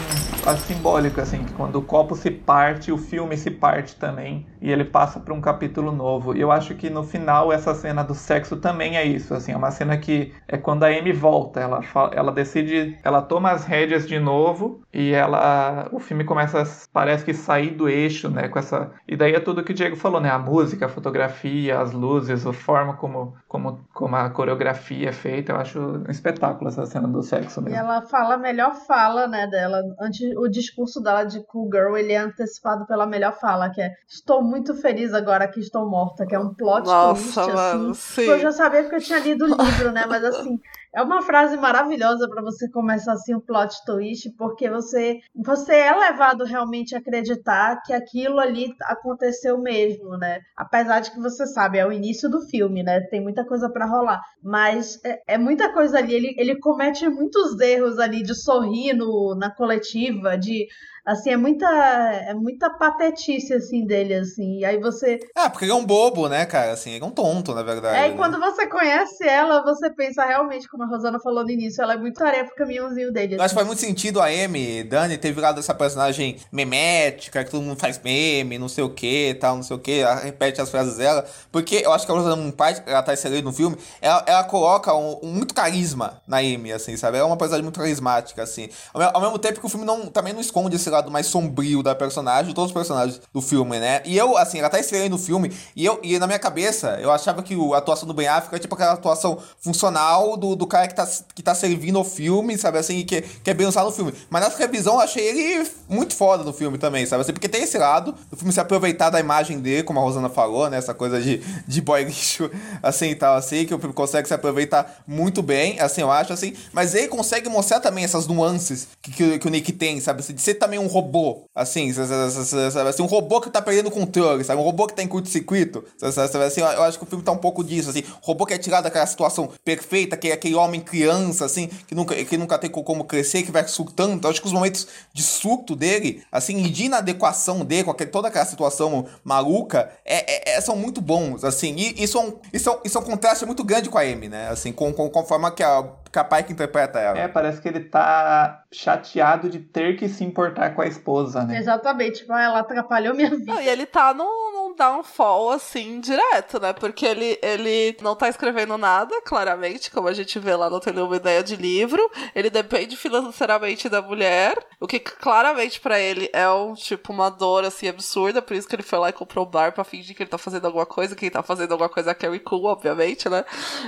[0.43, 4.71] quase simbólico, assim, que quando o copo se parte, o filme se parte também, e
[4.71, 6.35] ele passa para um capítulo novo.
[6.35, 9.57] E eu acho que no final essa cena do sexo também é isso, assim, é
[9.57, 14.07] uma cena que é quando a Amy volta, ela, ela decide, ela toma as rédeas
[14.07, 18.91] de novo e ela, o filme começa, parece que sair do eixo, né, com essa,
[19.07, 22.45] e daí é tudo que o Diego falou, né, a música, a fotografia, as luzes,
[22.45, 27.07] a forma como, como, como a coreografia é feita, eu acho um espetáculo essa cena
[27.07, 27.75] do sexo mesmo.
[27.75, 31.97] E ela fala a melhor fala, né, dela, antes o discurso dela de Cool Girl,
[31.97, 36.25] ele é antecipado pela melhor fala, que é Estou muito feliz agora que estou morta,
[36.25, 38.21] que é um plot Nossa, twist, mano, assim.
[38.21, 38.29] sim.
[38.29, 40.05] Eu já sabia porque eu tinha lido o livro, né?
[40.07, 40.59] Mas assim,
[40.93, 45.95] é uma frase maravilhosa para você começar assim o plot twist, porque você você é
[45.95, 50.41] levado realmente a acreditar que aquilo ali aconteceu mesmo, né?
[50.55, 52.99] Apesar de que você sabe, é o início do filme, né?
[53.01, 56.13] Tem muita coisa para rolar, mas é, é, muita coisa ali.
[56.13, 60.67] Ele, ele comete muitos erros ali de sorrir no, na coletiva, de
[61.05, 64.59] Assim, é muita, é muita patetice, assim, dele, assim.
[64.59, 65.19] E aí você.
[65.35, 66.73] É, porque ele é um bobo, né, cara?
[66.73, 67.97] Assim, ele é um tonto, na verdade.
[67.97, 68.09] É, né?
[68.09, 71.93] e quando você conhece ela, você pensa realmente, como a Rosana falou no início, ela
[71.93, 73.35] é muito tarefa o caminhãozinho dele.
[73.35, 77.49] Eu acho que faz muito sentido a Amy, Dani, ter virado essa personagem memética, que
[77.49, 80.69] todo mundo faz meme, não sei o que, tal, não sei o que, repete as
[80.69, 81.25] frases dela.
[81.51, 84.43] Porque eu acho que a Rosana, um pai, ela tá excelente no filme, ela, ela
[84.43, 87.17] coloca um, um, muito carisma na Amy, assim, sabe?
[87.17, 88.69] Ela é uma personagem muito carismática, assim.
[88.93, 91.81] Ao, ao mesmo tempo que o filme não, também não esconde esse lado mais sombrio
[91.81, 94.01] da personagem, todos os personagens do filme, né?
[94.05, 97.11] E eu, assim, ela tá estreando no filme, e eu, e na minha cabeça, eu
[97.11, 100.87] achava que a atuação do Ben Affleck é tipo aquela atuação funcional do, do cara
[100.87, 103.91] que tá, que tá servindo o filme, sabe assim, que, que é bem usado no
[103.91, 104.13] filme.
[104.29, 107.63] Mas nessa revisão eu achei ele muito foda no filme também, sabe assim, porque tem
[107.63, 110.77] esse lado do filme se aproveitar da imagem dele, como a Rosana falou, né?
[110.77, 111.37] Essa coisa de,
[111.67, 112.49] de boy lixo,
[112.81, 116.33] assim e tal, assim, que o filme consegue se aproveitar muito bem, assim, eu acho,
[116.33, 116.53] assim.
[116.73, 120.19] Mas ele consegue mostrar também essas nuances que, que, que o Nick tem, sabe?
[120.21, 124.43] Assim, de ser também um robô, assim, sabe, assim, um robô que tá perdendo controle,
[124.43, 124.59] sabe?
[124.61, 127.37] Um robô que tá em curto-circuito, sabe, assim, eu acho que o filme tá um
[127.37, 130.81] pouco disso, assim, um robô que é tirado daquela situação perfeita, que é aquele homem
[130.81, 134.47] criança, assim, que nunca, que nunca tem como crescer, que vai surtando, eu acho que
[134.47, 139.05] os momentos de surto dele, assim, e de inadequação dele, com aquele, toda aquela situação
[139.23, 142.79] maluca, é, é, é, são muito bons, assim, e isso é, um, isso, é um,
[142.83, 145.63] isso é um contraste muito grande com a Amy, né, assim, com, com, forma que
[145.63, 147.17] a capaz que interpreta ela.
[147.17, 151.57] É, parece que ele tá chateado de ter que se importar com a esposa, né?
[151.57, 153.53] Exatamente, tipo, ela atrapalhou minha vida.
[153.53, 156.73] Não, e ele tá num, num downfall, assim, direto, né?
[156.73, 160.93] Porque ele, ele não tá escrevendo nada, claramente, como a gente vê lá, não tem
[160.93, 162.09] nenhuma ideia de livro.
[162.33, 167.63] Ele depende financeiramente da mulher, o que claramente para ele é um, tipo, uma dor,
[167.63, 170.23] assim, absurda, por isso que ele foi lá e comprou o bar pra fingir que
[170.23, 173.29] ele tá fazendo alguma coisa, quem tá fazendo alguma coisa é a Carrie Cool, obviamente,
[173.29, 173.45] né?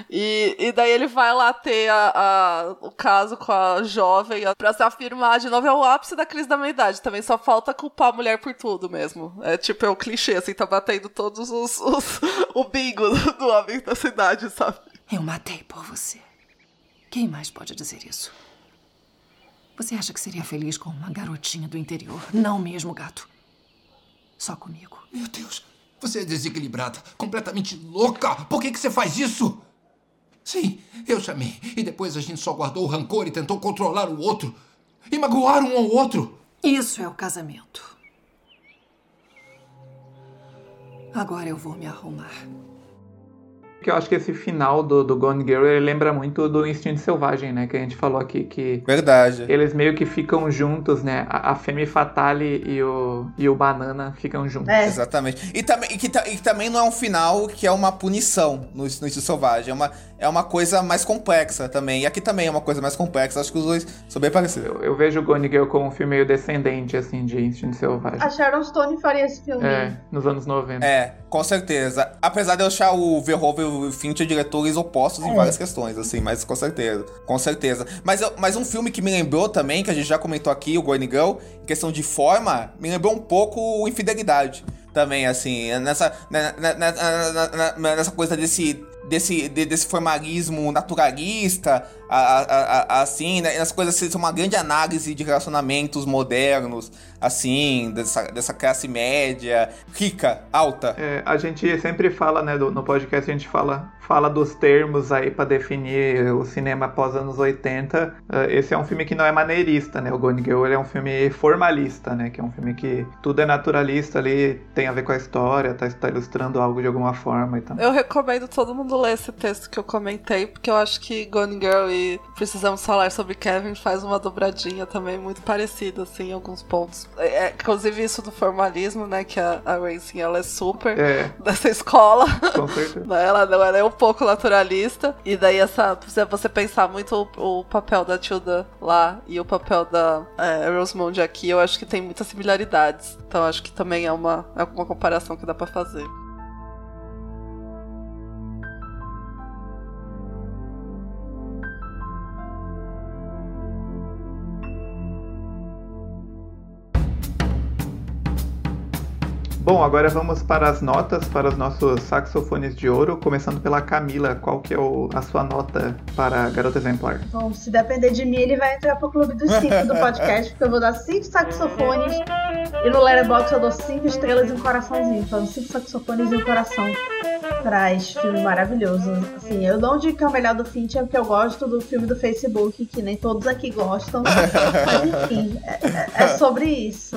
[0.10, 4.74] E, e daí ele vai lá ter a, a, o caso com a jovem pra
[4.74, 5.68] se afirmar de novo.
[5.68, 7.02] É o ápice da crise da meia-idade.
[7.02, 9.34] Também só falta culpar a mulher por tudo mesmo.
[9.44, 11.80] É tipo, é o clichê, assim, tá batendo todos os.
[11.80, 12.20] os
[12.54, 14.78] o bingo do, homem da cidade, sabe?
[15.12, 16.20] Eu matei por você.
[17.10, 18.32] Quem mais pode dizer isso?
[19.78, 22.22] Você acha que seria feliz com uma garotinha do interior?
[22.34, 23.28] Não mesmo, gato.
[24.38, 25.00] Só comigo.
[25.12, 25.66] Meu Deus,
[26.00, 28.36] você é desequilibrada, completamente louca.
[28.46, 29.62] Por que, que você faz isso?
[30.44, 31.58] Sim, eu chamei.
[31.78, 34.54] E depois a gente só guardou o rancor e tentou controlar o outro.
[35.12, 36.40] E magoar um ao outro.
[36.62, 37.93] Isso é o casamento.
[41.14, 42.32] Agora eu vou me arrumar.
[43.84, 47.02] Porque eu acho que esse final do, do Gone Girl ele lembra muito do Instinto
[47.02, 47.68] Selvagem, né?
[47.68, 48.82] Que a gente falou aqui que.
[48.88, 49.44] Verdade.
[49.50, 51.28] Eles meio que ficam juntos, né?
[51.30, 54.70] A, a Femme Fatale e o, e o Banana ficam juntos.
[54.70, 54.86] É.
[54.86, 55.52] Exatamente.
[55.54, 58.70] E, tam, e, que, e que também não é um final que é uma punição
[58.74, 59.72] no, no Instinto Selvagem.
[59.72, 62.04] É uma, é uma coisa mais complexa também.
[62.04, 63.42] E aqui também é uma coisa mais complexa.
[63.42, 64.70] Acho que os dois são bem parecidos.
[64.70, 68.22] Eu, eu vejo Gone Girl como um filme meio descendente, assim, de Instinto Selvagem.
[68.22, 69.66] A Sharon Stone faria esse filme.
[69.66, 70.86] É, nos anos 90.
[70.86, 72.14] É, com certeza.
[72.22, 75.36] Apesar de eu achar o Verhoeven o Fincher diretores opostos em É.
[75.36, 77.06] várias questões, assim, mas com certeza.
[77.26, 77.86] Com certeza.
[78.04, 80.82] Mas, mas um filme que me lembrou também, que a gente já comentou aqui, o
[80.82, 84.64] Gone Girl, em questão de forma, me lembrou um pouco o Infidelidade.
[84.94, 92.18] Também, assim, nessa, na- na- na- nessa coisa desse, desse, de- desse formalismo naturalista, a-
[92.18, 93.58] a- a- assim, né?
[93.60, 99.70] As coisas assim, são uma grande análise de relacionamentos modernos, assim, dessa, dessa classe média,
[99.94, 100.96] rica, alta.
[100.98, 105.12] É, a gente sempre fala, né, do- no podcast, a gente fala, fala dos termos
[105.12, 108.14] aí pra definir o cinema pós anos 80.
[108.30, 110.14] Ah, esse é um filme que não é maneirista, né?
[110.14, 112.30] O Gone Girl é um filme formalista, né?
[112.30, 115.74] Que é um filme que tudo é naturalista ali, tem a ver com a história,
[115.74, 117.76] tá, tá ilustrando algo de alguma forma e tal.
[117.80, 121.60] Eu recomendo todo mundo ler esse texto que eu comentei, porque eu acho que Gone
[121.60, 126.62] Girl e Precisamos Falar sobre Kevin faz uma dobradinha também muito parecida, assim, em alguns
[126.62, 127.10] pontos.
[127.18, 131.32] É, é, inclusive isso do formalismo, né, que a, a Racing, ela é super É.
[131.44, 132.28] dessa escola.
[132.54, 133.04] Com certeza.
[133.14, 135.16] Né, Ela não é nem um pouco naturalista.
[135.24, 135.98] E daí essa.
[136.06, 140.70] Se você pensar muito o, o papel da Tilda lá e o papel da é,
[140.78, 143.18] Rosemond aqui, eu acho que tem muitas similaridades.
[143.26, 146.06] Então acho que também é uma, é uma comparação que dá pra fazer.
[159.64, 164.36] Bom, agora vamos para as notas para os nossos saxofones de ouro, começando pela Camila.
[164.36, 167.22] Qual que é o- a sua nota para Garota Exemplar?
[167.32, 170.66] Bom, se depender de mim, ele vai entrar pro clube dos cinco do podcast, porque
[170.66, 172.14] eu vou dar cinco saxofones.
[172.84, 175.22] E no Letterboxd eu dou cinco estrelas e um coraçãozinho.
[175.22, 176.86] Então, cinco saxofones e um coração
[177.62, 179.10] pra este filme maravilhoso.
[179.38, 182.86] Assim, eu dou um dica melhor do Fincher, porque eu gosto do filme do Facebook,
[182.86, 184.24] que nem todos aqui gostam.
[184.86, 187.16] Mas enfim, é, é- é sobre isso.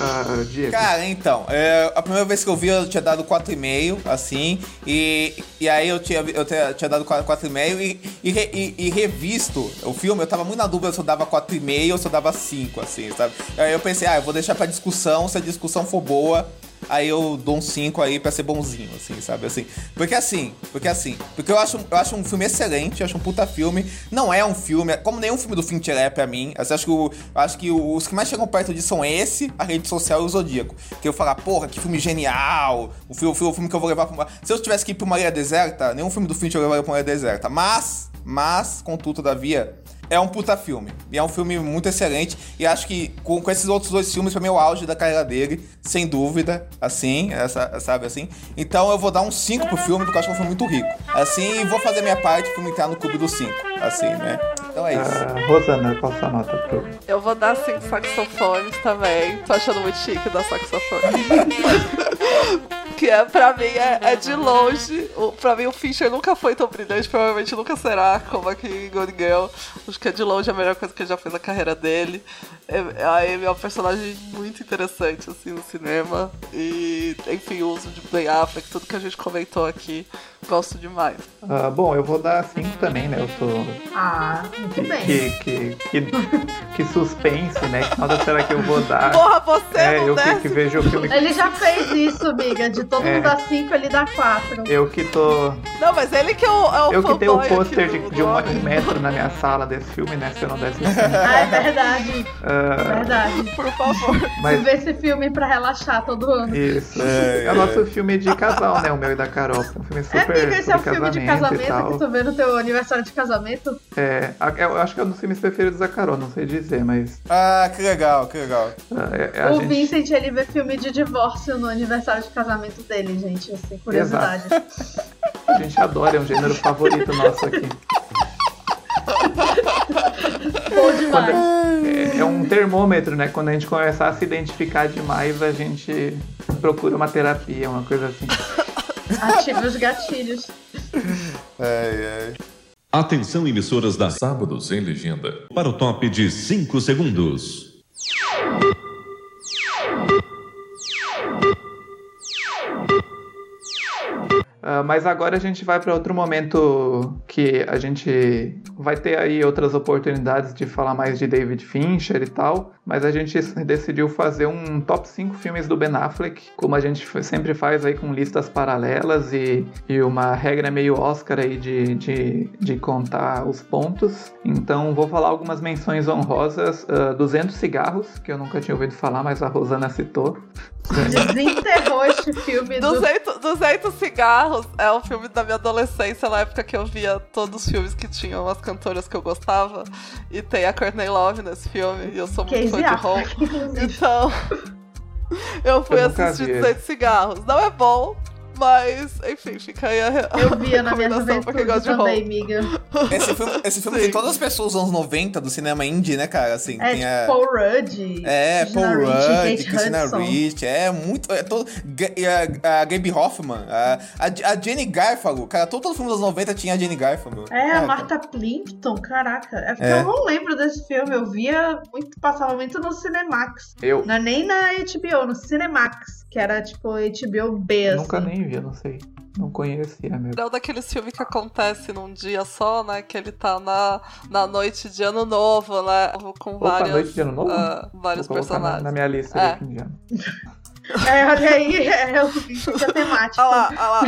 [0.00, 0.24] Ah.
[0.70, 5.32] Cara, então, é, a primeira vez que eu vi eu tinha dado 4,5, assim, e,
[5.60, 10.22] e aí eu tinha, eu tinha, dado 4,5 e, e, e, e revisto o filme,
[10.22, 13.10] eu tava muito na dúvida se eu dava 4,5 ou se eu dava 5, assim,
[13.16, 13.34] sabe?
[13.56, 16.48] Aí eu pensei, ah, eu vou deixar pra discussão, se a discussão for boa,
[16.88, 19.46] aí eu dou um 5 aí pra ser bonzinho, assim, sabe?
[19.46, 23.16] Assim, porque assim, porque assim, porque eu acho, eu acho um filme excelente, eu acho
[23.16, 26.54] um puta filme, não é um filme, como nenhum filme do Fincher é pra mim,
[26.56, 29.88] acho que, eu acho que os que mais chegam perto disso são esse, a rede
[29.88, 33.68] social e o Zodíaco, que eu falar, porra, que filme genial, o filme, o filme
[33.68, 34.28] que eu vou levar pra uma...
[34.42, 36.82] Se eu tivesse que ir pra uma ilha deserta, nenhum filme do Fincher eu levaria
[36.82, 39.74] pra uma ilha deserta, mas, mas, contudo, todavia,
[40.10, 40.92] é um puta filme.
[41.10, 42.36] E é um filme muito excelente.
[42.58, 44.96] E acho que com, com esses outros dois filmes, pra mim, é o auge da
[44.96, 46.66] carreira dele, sem dúvida.
[46.80, 48.28] Assim, essa, sabe assim?
[48.56, 50.66] Então eu vou dar um 5 pro filme, porque eu acho que é filme muito
[50.66, 50.88] rico.
[51.14, 53.50] Assim, e vou fazer minha parte filme entrar no clube dos 5.
[53.80, 54.38] Assim, né?
[54.74, 55.02] Então é isso.
[55.04, 59.38] Ah, Rosana, qual a sua nota pro Eu vou dar cinco saxofones também.
[59.44, 61.24] Tô achando muito chique dar saxofone.
[62.98, 65.08] que é, pra mim, é, é de longe.
[65.16, 68.88] O, pra mim, o Fischer nunca foi tão brilhante, provavelmente nunca será, como aqui em
[68.88, 69.46] Good Girl.
[69.86, 72.20] Acho que é de longe a melhor coisa que ele já fez na carreira dele.
[72.66, 76.32] É, a Amy é um personagem muito interessante, assim, no cinema.
[76.52, 80.04] E, enfim, o uso de Ben Affleck, tudo que a gente comentou aqui,
[80.44, 81.16] gosto demais.
[81.48, 83.18] Ah, bom, eu vou dar 5 também, né?
[83.20, 83.66] Eu sou.
[83.94, 85.00] Ah, muito bem.
[85.04, 86.06] Que, que, que,
[86.76, 87.82] que suspense, né?
[87.82, 89.10] Que nota será que eu vou dar?
[89.12, 90.40] Porra, você É, não eu que, desce?
[90.40, 91.08] que vejo o filme.
[91.12, 92.68] Ele já fez isso, amiga.
[92.70, 93.14] De todo É.
[93.14, 94.64] mundo dar cinco, ele dá quatro.
[94.66, 95.52] Eu que tô.
[95.80, 98.22] Não, mas ele que é o, é o Eu que tenho o pôster de, de
[98.22, 100.32] um, um metro na minha sala desse filme, né?
[100.38, 100.90] Se eu não desse cinco.
[101.00, 102.26] Ah, é verdade.
[102.42, 103.42] Ah, Verdade.
[103.56, 104.30] Por favor.
[104.42, 106.56] Mas- vê esse filme pra relaxar todo ano.
[106.56, 107.00] Isso.
[107.02, 108.90] É, É, o nosso filme de casal, né?
[108.92, 109.56] O meu e da Carol.
[109.62, 110.02] É um filme É,
[110.34, 110.42] super.
[110.46, 113.80] amiga, esse é o filme de casamento que tu vê no teu aniversário de casamento.
[113.96, 116.84] É, a- eu acho que é um dos filmes preferidos da Carol, não sei dizer,
[116.84, 117.20] mas.
[117.28, 118.70] Ah, que legal, que legal.
[118.96, 122.28] ah, é- é a o gente- Vincent, ele vê filme de divórcio no aniversário de
[122.30, 123.52] casamento dele, gente.
[123.52, 124.44] Assim, curiosidade.
[125.48, 127.68] A gente adora, é um gênero favorito nosso aqui.
[130.74, 131.36] Bom demais.
[131.84, 133.28] É, é um termômetro, né?
[133.28, 136.16] Quando a gente começar a se identificar demais, a gente
[136.60, 138.26] procura uma terapia, uma coisa assim.
[139.28, 140.46] Ativa os gatilhos.
[141.58, 142.34] Ai, ai.
[142.92, 145.32] Atenção, emissoras da Sábados em Legenda.
[145.52, 147.82] Para o top de 5 segundos.
[154.66, 159.44] Ah, mas agora a gente vai para outro momento que a gente vai ter aí
[159.44, 164.46] outras oportunidades de falar mais de David Fincher e tal, mas a gente decidiu fazer
[164.46, 168.48] um top 5 filmes do Ben Affleck, como a gente sempre faz aí com listas
[168.48, 174.32] paralelas e, e uma regra meio Oscar aí de, de, de contar os pontos.
[174.42, 179.22] Então vou falar algumas menções honrosas, uh, 200 cigarros, que eu nunca tinha ouvido falar,
[179.22, 180.38] mas a Rosana citou.
[180.92, 182.92] Desenterrou este filme do...
[182.94, 187.62] 200, 200 cigarros é um filme da minha adolescência, na época que eu via todos
[187.64, 189.84] os filmes que tinham as cantoras que eu gostava.
[190.30, 193.94] E tem a Courtney Love nesse filme, e eu sou muito fã de inclusive.
[193.94, 194.30] Então,
[195.64, 197.44] eu fui Eu assistir vi 200 cigarros.
[197.44, 198.16] Não é bom,
[198.58, 201.96] mas, enfim, fica aí a Eu via na minha recomendação pra quem juventude gosta de
[201.96, 202.60] também, amiga.
[203.14, 206.26] Esse filme, esse filme tem todas as pessoas dos anos 90 do cinema indie, né,
[206.26, 206.54] cara?
[206.54, 207.26] Assim, É tem tipo a...
[207.26, 208.22] Paul Rudd.
[208.24, 210.06] É, Paul Rudd, Christina.
[210.18, 211.32] Ricci, é muito.
[211.32, 211.68] É todo,
[212.64, 216.54] a, a Gaby Hoffman, a, a, a Jenny Garfalo, cara, todo o filme dos 90
[216.54, 217.44] tinha a Jenny Garfalo.
[217.50, 219.56] É, a Cara, Martha Plimpton, caraca.
[219.58, 220.00] É porque É.
[220.00, 221.14] eu não lembro desse filme.
[221.14, 223.74] Eu via muito, passava muito no Cinemax.
[223.82, 227.96] Eu Não é nem na HBO, no Cinemax, que era tipo HBO B, assim.
[227.96, 228.98] nunca nem vi, eu não sei.
[229.38, 230.40] Não conhecia mesmo.
[230.40, 233.02] É um daqueles filmes que acontece num dia só, né?
[233.02, 234.00] Que ele tá na,
[234.30, 236.12] na noite de ano novo, né?
[236.38, 237.50] Com Opa, várias, Noite de Ano Novo?
[237.50, 238.82] ah, vários Vou colocar na, personagens.
[238.84, 239.52] na minha lista É.
[239.54, 239.98] de fim de ano.
[241.08, 243.40] É, olha aí, é o bicho que é temático.
[243.42, 244.02] Olha lá, olha lá.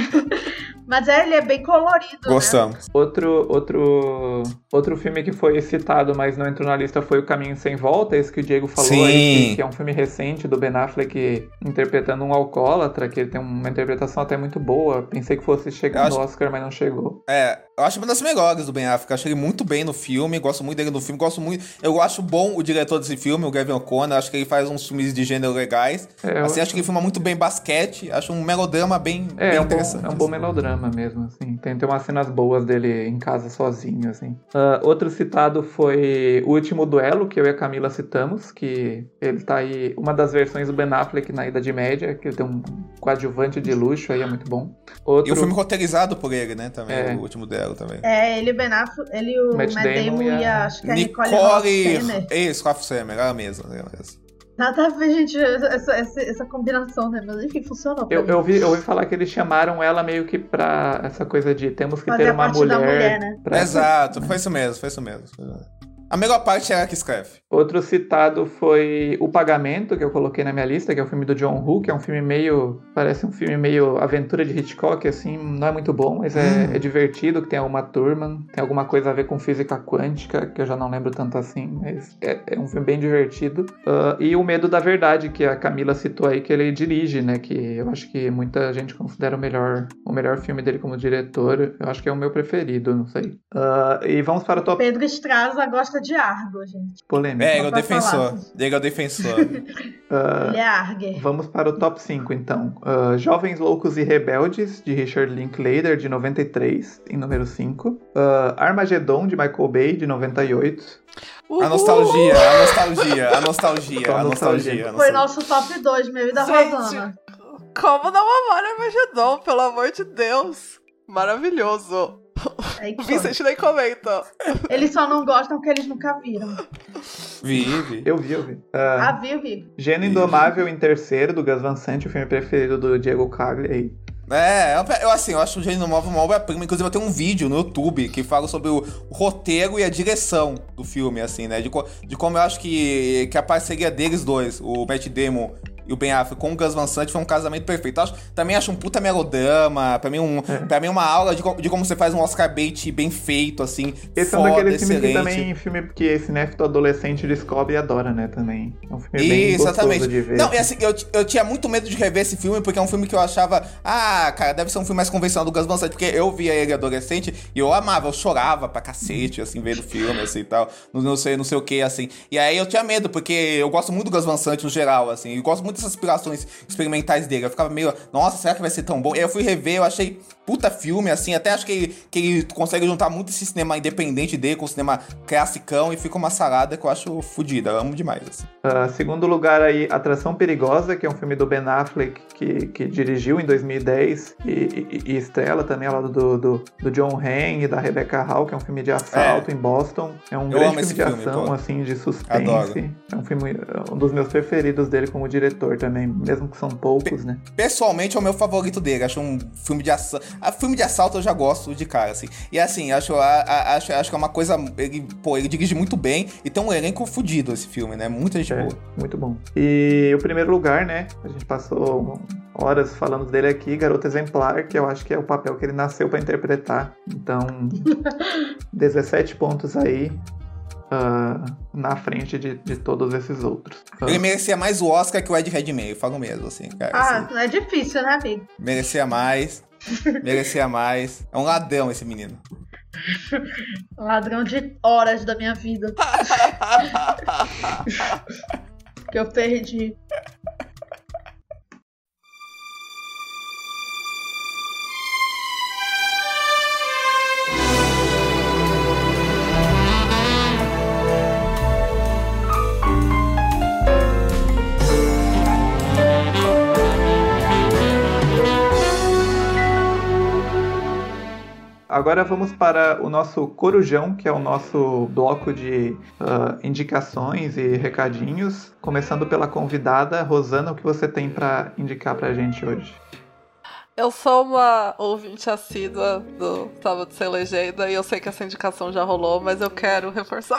[0.88, 2.32] Mas é, ele é bem colorido, né?
[2.32, 2.86] Gostamos.
[2.94, 4.42] Outro, outro,
[4.72, 8.16] outro filme que foi citado, mas não entrou na lista, foi O Caminho Sem Volta,
[8.16, 9.04] esse que o Diego falou Sim.
[9.04, 13.30] aí, que, que é um filme recente do Ben Affleck interpretando um alcoólatra, que ele
[13.30, 15.02] tem uma interpretação até muito boa.
[15.02, 17.24] Pensei que fosse chegar Eu no acho- Oscar, mas não chegou.
[17.28, 19.10] É, eu acho uma das melhores do Ben Affleck.
[19.10, 21.64] Eu acho ele muito bem no filme, gosto muito dele no filme, gosto muito.
[21.82, 24.16] Eu acho bom o diretor desse filme, o Gavin O'Connor.
[24.16, 26.08] Acho que ele faz uns filmes de gênero legais.
[26.22, 28.10] É, assim, acho que ele filma muito bem basquete.
[28.10, 30.05] Acho um melodrama bem, É, bem é um, bom, interessante.
[30.05, 31.56] é um bom melodrama mesmo, assim.
[31.56, 34.36] Tem, tem umas cenas boas dele em casa sozinho, assim.
[34.55, 39.40] Ah, outro citado foi O Último Duelo, que eu e a Camila citamos, que ele
[39.43, 42.62] tá aí, uma das versões do Ben Affleck na Idade Média, que ele tem um
[43.01, 44.74] coadjuvante de luxo aí, é muito bom.
[45.05, 46.70] Outro, E o filme roteirizado por ele, né?
[46.70, 47.14] Também, É.
[47.14, 47.98] o último dela também.
[48.02, 50.82] É, ele, Ben Affleck, ele, o Matt Matt, Damon Damon e a e a, acho
[50.82, 52.26] que a Nicole, Nicole.
[52.30, 53.64] Isso, Ralph Summer, ela mesma.
[53.74, 54.25] Ela mesma.
[54.58, 57.22] Nada a ver, gente, essa, essa, essa combinação, né?
[57.26, 58.06] Mas enfim, funcionou.
[58.10, 61.54] Eu, eu, vi, eu ouvi falar que eles chamaram ela meio que pra essa coisa
[61.54, 62.78] de temos que Fazer ter uma parte mulher.
[62.78, 63.36] da mulher, né?
[63.44, 65.24] pra- Exato, foi isso mesmo, foi isso mesmo.
[66.08, 67.30] A melhor parte é ela que escreve.
[67.50, 71.24] Outro citado foi O Pagamento, que eu coloquei na minha lista, que é o filme
[71.24, 72.80] do John Woo, que é um filme meio.
[72.94, 76.78] Parece um filme meio aventura de Hitchcock, assim, não é muito bom, mas é, é
[76.78, 80.66] divertido, que tem alguma turma, tem alguma coisa a ver com física quântica, que eu
[80.66, 83.66] já não lembro tanto assim, mas é, é um filme bem divertido.
[83.86, 87.38] Ah, e O Medo da Verdade, que a Camila citou aí, que ele dirige, né?
[87.38, 91.74] Que eu acho que muita gente considera o melhor, o melhor filme dele como diretor.
[91.80, 93.38] Eu acho que é o meu preferido, não sei.
[93.54, 97.02] Ah, e vamos para o top Pedro Estraza gosta de Argo, gente.
[97.09, 97.43] polêmico.
[97.43, 98.10] É, ele é o defensor.
[98.10, 98.39] falar.
[98.59, 99.35] Ele é o defensor.
[100.10, 101.20] Ah, Ele é Arger.
[101.20, 102.74] Vamos para o top 5, então.
[102.82, 108.01] Ah, Jovens Loucos e Rebeldes, de Richard Linklater, de 93, em número 5.
[108.14, 111.01] Ah, Armageddon, de Michael Bay, de 98.
[111.62, 114.93] A nostalgia, a nostalgia, a nostalgia, a nostalgia.
[114.93, 117.18] Foi nosso top 2, meu e da Gente, Rosana.
[117.81, 120.81] Como não amar Armagedon, pelo amor de Deus.
[121.09, 122.20] Maravilhoso.
[122.80, 123.02] É O.
[123.04, 124.22] Vincent nem comenta.
[124.68, 126.56] Eles só não gostam porque eles nunca viram.
[127.42, 128.02] Vive.
[128.04, 128.58] Eu vi, eu vi.
[128.72, 129.64] Ah, Ah, viu, viu?
[129.78, 133.94] Gênio Indomável em terceiro, do Gus Van Sant, o filme preferido do Diego Cagliari.
[134.28, 136.64] É, eu assim, eu acho o Gênio Móvel uma obra-prima.
[136.64, 140.56] Inclusive, eu tenho um vídeo no YouTube que fala sobre o roteiro e a direção
[140.74, 141.60] do filme, assim, né?
[141.60, 145.54] De, co- de como eu acho que, que a parceria deles dois, o Matt Damon
[145.86, 148.00] e o Ben Affleck com o Gus Van Sant foi um casamento perfeito.
[148.00, 151.68] Acho- também acho um puta melodrama, pra mim, um, pra mim uma aula de, de
[151.68, 155.00] como você faz um Oscar bait bem feito, assim, Esse é um foda, daqueles filmes
[155.00, 158.28] que também filme que esse néfito adolescente descobre e adora, né?
[158.28, 158.74] Também.
[158.90, 160.06] É um filme bem exatamente.
[160.06, 160.36] de ver.
[160.38, 162.86] Não, e assim, eu, eu tinha muito medo de rever esse filme, porque é um
[162.88, 165.76] filme que eu achava, ah, cara, deve ser um filme mais convencional do Gus Van
[165.76, 169.80] Sant, porque eu via ele adolescente e eu amava, eu chorava pra cacete, assim, vendo
[169.80, 172.08] o filme, assim, e tal, não, não sei, não sei o que, assim.
[172.30, 175.10] E aí eu tinha medo, porque eu gosto muito do Gus Van Sant no geral,
[175.10, 177.46] assim, eu gosto muito dessas inspirações experimentais dele.
[177.46, 179.14] Eu ficava meio, nossa, será que vai ser tão bom?
[179.14, 181.35] E eu fui rever, eu achei puta filme, assim.
[181.35, 184.68] Até acho que ele, que ele consegue juntar muito esse cinema independente dele com o
[184.68, 187.70] cinema classicão e fica uma salada que eu acho fodida.
[187.70, 188.23] Eu amo demais.
[188.28, 188.44] Assim.
[188.64, 192.86] Uh, segundo lugar aí, Atração Perigosa, que é um filme do Ben Affleck que, que
[192.86, 197.62] dirigiu em 2010 e, e, e estrela também ao lado do, do, do John Hamm
[197.62, 199.55] e da Rebecca Hall, que é um filme de assalto é.
[199.55, 200.14] em Boston.
[200.31, 201.52] É um eu grande filme de filme, ação, pô.
[201.52, 202.43] assim, de suspense.
[202.43, 202.90] Adoro.
[203.12, 203.56] É um filme,
[203.90, 207.39] um dos meus preferidos dele como diretor também, mesmo que são poucos, né?
[207.56, 209.05] Pessoalmente é o meu favorito dele.
[209.05, 210.20] Acho um filme de ação.
[210.40, 212.26] A filme de assalto eu já gosto de cara, assim.
[212.50, 214.56] E assim, acho, a, a, acho, acho que é uma coisa.
[214.78, 218.08] Ele, pô, ele dirige muito bem e tem um elenco fudido esse filme, né?
[218.08, 218.78] Muita gente É, boa.
[218.98, 219.36] muito bom.
[219.54, 221.06] E o primeiro lugar, né?
[221.24, 222.20] A gente passou
[222.54, 225.72] horas falando dele aqui, Garota Exemplar, que eu acho que é o papel que ele
[225.72, 226.94] nasceu pra interpretar.
[227.08, 227.38] Então,
[228.72, 230.10] 17 pontos aí.
[230.90, 231.44] ah,
[231.74, 233.82] na frente de, de todos esses outros.
[234.00, 236.92] Ah, Ele merecia mais o Oscar que o Ed Redmayne, eu falo mesmo, assim, cara.
[236.94, 237.34] Ah, assim.
[237.34, 238.46] não é difícil, né, amigo?
[238.58, 239.62] Merecia mais.
[240.22, 241.26] Merecia mais.
[241.32, 242.38] É um ladrão esse menino.
[243.96, 245.94] Ladrão de horas da minha vida.
[249.10, 249.96] que eu perdi.
[271.88, 277.76] Agora vamos para o nosso Corujão, que é o nosso bloco de ah, indicações e
[277.76, 278.74] recadinhos.
[278.80, 282.92] Começando pela convidada, Rosana, o que você tem para indicar pra gente hoje?
[283.97, 288.93] Eu sou uma ouvinte assídua do Sábado Sem Legenda e eu sei que essa indicação
[288.93, 290.59] já rolou, mas eu quero reforçar.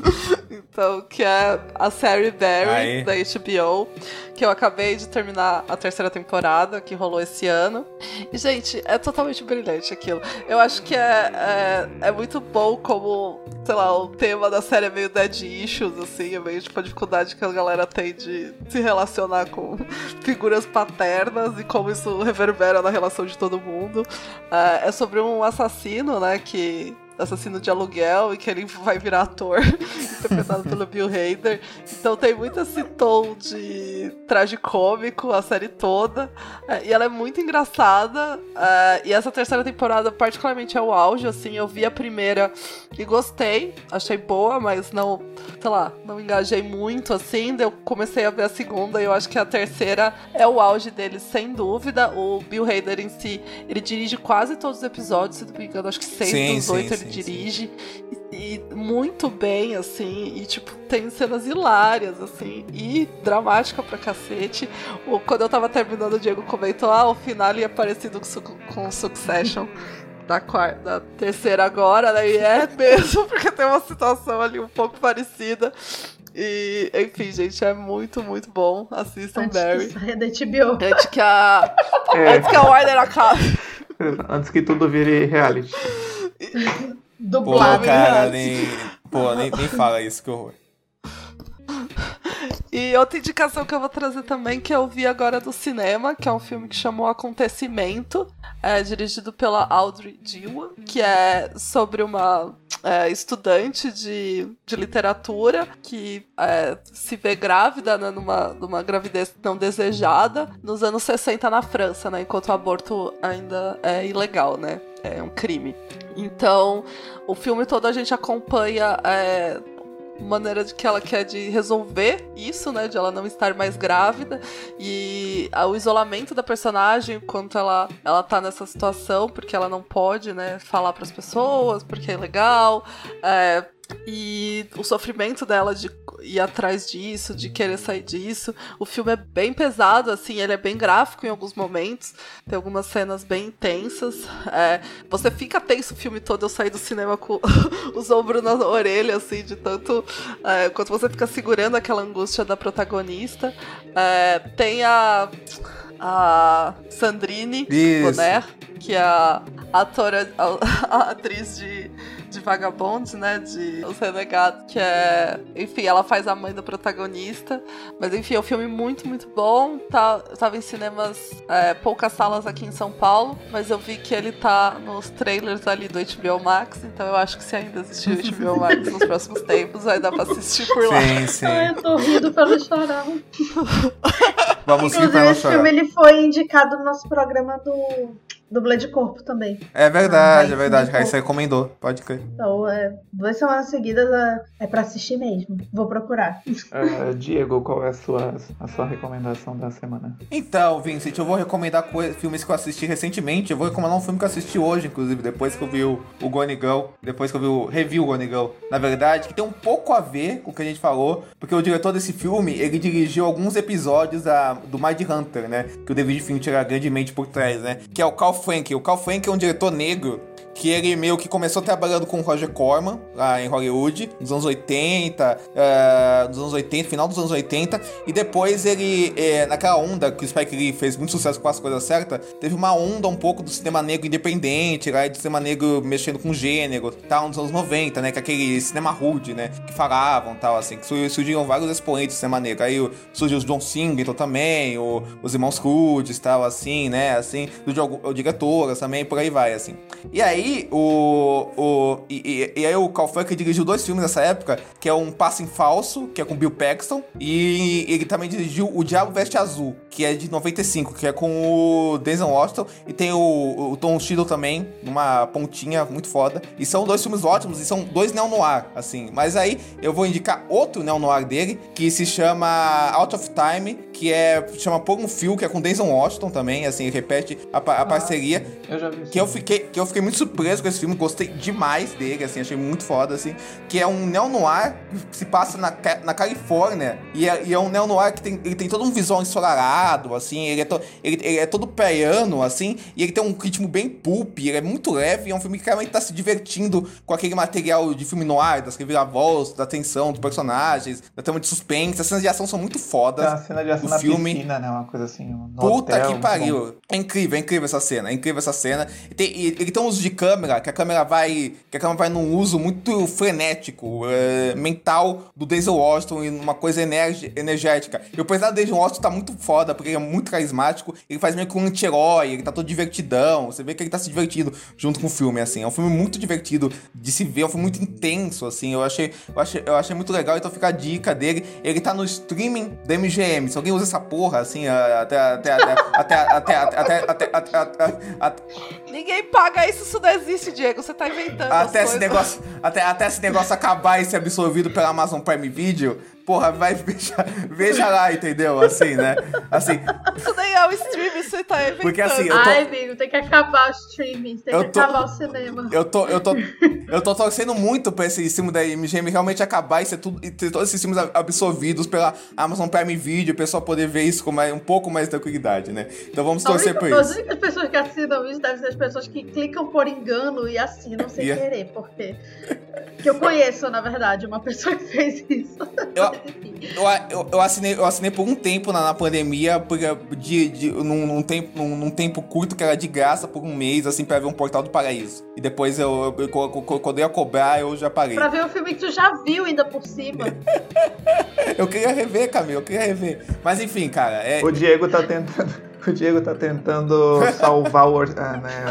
[0.50, 3.04] então, que é a série Barry, Aí.
[3.04, 3.86] da HBO,
[4.34, 7.84] que eu acabei de terminar a terceira temporada, que rolou esse ano.
[8.32, 10.22] E, gente, é totalmente brilhante aquilo.
[10.48, 14.86] Eu acho que é, é, é muito bom como, sei lá, o tema da série
[14.86, 18.54] é meio dead issues, assim, é meio tipo a dificuldade que a galera tem de
[18.70, 19.76] se relacionar com
[20.22, 24.02] figuras paternas e como isso reverbera na relação de todo mundo.
[24.50, 29.22] É, é sobre um assassino, né, que assassino de aluguel e que ele vai virar
[29.22, 29.60] ator,
[30.18, 31.60] interpretado pelo Bill Hader.
[31.98, 36.30] Então tem muito esse tom de tragicômico a série toda.
[36.68, 38.38] É, e ela é muito engraçada.
[38.56, 41.26] é, e essa terceira temporada, particularmente, é o auge.
[41.26, 42.52] Assim, eu vi a primeira
[42.98, 45.22] e gostei, achei boa, mas não,
[45.60, 47.56] sei lá, não engajei muito assim.
[47.58, 50.90] Eu comecei a ver a segunda e eu acho que a terceira é o auge
[50.90, 52.10] dele, sem dúvida.
[52.10, 55.88] O Bill Hader em si, ele dirige quase todos os episódios, se não me engano,
[55.88, 57.70] acho que seis Sim, dos sim, oito ele dirige.
[58.32, 64.68] E, e muito bem, assim, e tipo, tem cenas hilárias, assim, e dramática pra cacete.
[65.06, 68.90] O, quando eu tava terminando, o Diego comentou: ah, o final ia parecido com, com
[68.90, 69.66] Succession.
[70.26, 72.30] Da, quarta, da terceira agora, né?
[72.30, 75.72] E é mesmo, porque tem uma situação ali um pouco parecida.
[76.34, 78.86] E, enfim, gente, é muito, muito bom.
[78.90, 79.88] Assistam Antes Barry.
[79.88, 80.84] que da HBO.
[80.84, 81.74] Antes que a.
[82.14, 82.36] É.
[82.36, 83.58] Antes que a Warner acabe.
[84.28, 85.72] Antes que tudo vire reality.
[86.40, 87.84] Pô, Dublado.
[87.84, 88.66] cara, nem.
[89.10, 90.54] Pô, nem, nem fala isso, que horror.
[92.72, 96.28] E outra indicação que eu vou trazer também, que eu vi agora do cinema, que
[96.28, 98.26] é um filme que chamou Acontecimento,
[98.62, 106.26] é dirigido pela Audrey Diwa, que é sobre uma é, estudante de, de literatura que
[106.38, 112.10] é, se vê grávida, né, numa, numa gravidez não desejada, nos anos 60 na França,
[112.10, 115.74] né, enquanto o aborto ainda é ilegal, né, é um crime.
[116.16, 116.84] Então,
[117.26, 119.60] o filme todo a gente acompanha é,
[120.20, 124.40] maneira de que ela quer de resolver isso, né, de ela não estar mais grávida.
[124.78, 130.32] E o isolamento da personagem enquanto ela ela tá nessa situação porque ela não pode,
[130.32, 132.84] né, falar para as pessoas porque é ilegal,
[133.22, 133.64] é,
[134.06, 135.90] e o sofrimento dela de
[136.22, 138.54] ir atrás disso, de querer sair disso.
[138.78, 142.14] O filme é bem pesado, assim, ele é bem gráfico em alguns momentos.
[142.48, 144.24] Tem algumas cenas bem intensas.
[144.52, 146.44] É, você fica tenso o filme todo.
[146.44, 147.40] Eu saí do cinema com
[147.94, 150.04] os ombros na orelha, assim, de tanto.
[150.44, 153.54] É, quando você fica segurando aquela angústia da protagonista.
[153.94, 155.28] É, tem a.
[156.02, 157.68] A Sandrine.
[158.02, 158.42] Bonner,
[158.78, 161.90] que é a atora, a, a atriz de,
[162.30, 163.38] de Vagabondes, né?
[163.38, 165.40] De Os Renegados, que é.
[165.56, 167.62] Enfim, ela faz a mãe do protagonista.
[168.00, 169.78] Mas enfim, é um filme muito, muito bom.
[169.90, 174.14] Tá, tava em cinemas, é, poucas salas aqui em São Paulo, mas eu vi que
[174.14, 178.10] ele tá nos trailers ali do HBO Max, então eu acho que se ainda existir
[178.12, 181.00] o HBO Max nos próximos tempos, vai dar pra assistir por lá.
[181.00, 181.46] Sim, sim.
[181.46, 183.04] Ai, eu tô rindo pelo chorar.
[184.66, 185.54] Vamos Inclusive, pra esse chorar.
[185.54, 188.14] filme ele foi indicado no nosso programa do
[188.50, 189.58] dublê de corpo também.
[189.72, 190.90] É verdade, Ah, é verdade.
[190.90, 191.70] Raíssa recomendou.
[191.80, 192.20] Pode crer.
[192.34, 195.56] Então, é, duas semanas seguidas é, é pra assistir mesmo.
[195.72, 196.40] Vou procurar.
[196.72, 200.16] É, Diego, qual é a sua, a sua recomendação da semana?
[200.30, 203.50] Então, Vincent, eu vou recomendar filmes que eu assisti recentemente.
[203.50, 206.00] Eu vou recomendar um filme que eu assisti hoje, inclusive, depois que eu vi o,
[206.22, 206.86] o Gone Girl.
[207.02, 208.46] Depois que eu vi o review Gone Girl.
[208.70, 211.54] Na verdade, que tem um pouco a ver com o que a gente falou, porque
[211.54, 215.64] o diretor desse filme, ele dirigiu alguns episódios da, do Mind Hunter, né?
[215.84, 217.78] Que o David Fincher era grandemente por trás, né?
[217.92, 218.74] Que é o Carl Frank.
[218.74, 220.20] O Frank é um diretor negro
[220.60, 224.44] que ele meio que começou trabalhando com o Roger Corman lá em Hollywood, nos anos
[224.44, 230.12] 80, eh, nos anos 80, final dos anos 80, e depois ele, eh, naquela onda
[230.12, 233.16] que o Spike Lee fez muito sucesso com as coisas certas, teve uma onda um
[233.16, 237.50] pouco do cinema negro independente, lá, do cinema negro mexendo com gênero, tal, nos anos
[237.50, 241.46] 90, né, que é aquele cinema rude, né, que falavam, tal, assim, que sur- surgiram
[241.46, 246.18] vários expoentes do cinema negro, aí surgiu o John Singleton também, o- os irmãos Rudes,
[246.18, 249.74] tal, assim, né, assim, do o diretoras também, por aí vai, assim.
[250.12, 251.48] E aí, o.
[251.56, 255.10] o e, e- e aí, o Frank dirigiu dois filmes nessa época, que é um
[255.10, 259.36] Passo em Falso, que é com Bill Paxton, e ele também dirigiu O Diabo Veste
[259.38, 263.76] Azul, que é de 95, que é com o Denzel Washington, e tem o, o
[263.76, 266.40] Tom Shiddle também, numa pontinha muito foda.
[266.58, 269.10] E são dois filmes ótimos, e são dois neo-noir, assim.
[269.12, 274.12] Mas aí, eu vou indicar outro neo-noir dele, que se chama Out of Time, que
[274.12, 274.46] é.
[274.58, 278.46] chama Por um Fio, que é com Denzel Washington também, assim, repete a, a parceria.
[278.68, 281.26] Eu já vi Que eu fiquei, que eu fiquei muito surpreso com esse filme, gostei
[281.26, 283.34] demais dele, assim, achei muito foda, assim.
[283.68, 284.76] Que é um neo-noir
[285.10, 286.98] que se passa na, na Califórnia.
[287.12, 289.79] E é, e é um neo-noir que tem, ele tem todo um visual ensolarado,
[290.14, 293.66] assim, ele é, to- ele, ele é todo praiano, assim, e ele tem um ritmo
[293.68, 297.14] bem pulp, ele é muito leve, é um filme que realmente tá se divertindo com
[297.14, 302.00] aquele material de filme noir, das reviravoltas, da tensão dos personagens, da trama de suspense,
[302.00, 303.24] as cenas de ação são muito fodas.
[303.26, 304.34] a cena de ação na filme.
[304.34, 304.68] piscina, né?
[304.70, 305.24] Uma coisa assim.
[305.26, 306.66] no Puta hotel, que pariu.
[306.66, 306.72] bom.
[306.90, 308.10] É incrível, é incrível essa cena.
[308.10, 308.86] É incrível essa cena.
[309.10, 311.52] E tem, e ele tem um uso de câmera, que a câmera vai.
[311.70, 316.54] Que a câmera vai num uso muito frenético, é, mental do Denzel Washington e numa
[316.54, 318.00] coisa energética.
[318.16, 320.94] E o personagem do Denzel Washington tá muito foda, foda, porque ele é muito carismático.
[321.08, 323.46] Ele faz meio que um anti-herói, ele tá todo divertidão.
[323.46, 325.62] Você vê que ele tá se divertindo junto com o filme, assim.
[325.62, 328.72] É um filme muito divertido de se ver, é um filme muito intenso, assim.
[328.72, 331.44] Eu achei, eu achei, eu achei muito legal, então fica a dica dele.
[331.62, 333.48] Ele tá no streaming da MGM.
[333.48, 335.18] Se alguém usa essa porra, assim, até.
[335.18, 335.52] Até.
[335.52, 336.54] Até.
[336.54, 337.30] Até.
[337.32, 337.66] Até.
[338.20, 338.42] Até.
[338.90, 340.82] Ninguém paga isso, isso não existe, Diego.
[340.82, 341.52] Você tá inventando.
[341.52, 342.42] Até esse negócio.
[342.62, 346.00] Até, até esse negócio acabar e ser absorvido pela Amazon Prime Video,
[346.30, 347.16] porra, vai veja,
[347.50, 348.60] veja lá, entendeu?
[348.60, 349.16] Assim, né?
[349.50, 349.80] Assim,
[350.16, 351.80] Isso nem é o stream, você tá inventando.
[351.82, 354.78] Porque, assim, eu tô- Ai, amigo, tem que acabar o streaming, tem Eu que tô-
[354.80, 355.68] acabar o cinema.
[355.72, 356.36] eu tô, eu tô,
[356.88, 360.30] eu tô torcendo muito pra esse filme da MGM realmente acabar e ser tudo, e
[360.30, 364.22] ter todos esses filmes ab- absorvidos pela Amazon Prime Video, o pessoal poder ver isso
[364.22, 365.88] com mais, um pouco mais de tranquilidade, né?
[366.08, 367.18] Então vamos torcer única- por As isso.
[367.18, 371.08] únicas pessoas que assinam isso devem ser as pessoas que clicam por engano e assinam
[371.08, 371.42] sem Yeah.
[371.42, 372.14] querer, porque.
[373.02, 375.56] Que eu conheço, na verdade, uma pessoa que fez isso.
[375.94, 376.12] Eu,
[376.76, 379.78] eu, eu, eu assinei, eu assinei por um tempo na, na pandemia, por,
[380.16, 383.54] de, de, num, num tempo, num, num tempo curto que era de graça por um
[383.54, 385.24] mês, assim, pra ver um portal do paraíso.
[385.36, 386.30] E depois eu, eu, eu-
[386.68, 388.16] eu- quando eu ia cobrar, eu já parei.
[388.16, 390.26] Pra ver um filme que tu já viu ainda por cima.
[391.58, 393.26] Eu queria rever, Camilo, eu queria rever.
[393.42, 394.42] Mas enfim, cara, é.
[394.42, 395.70] O Diego tá tentando.
[395.86, 398.64] O Diego tá tentando salvar o, ah, né,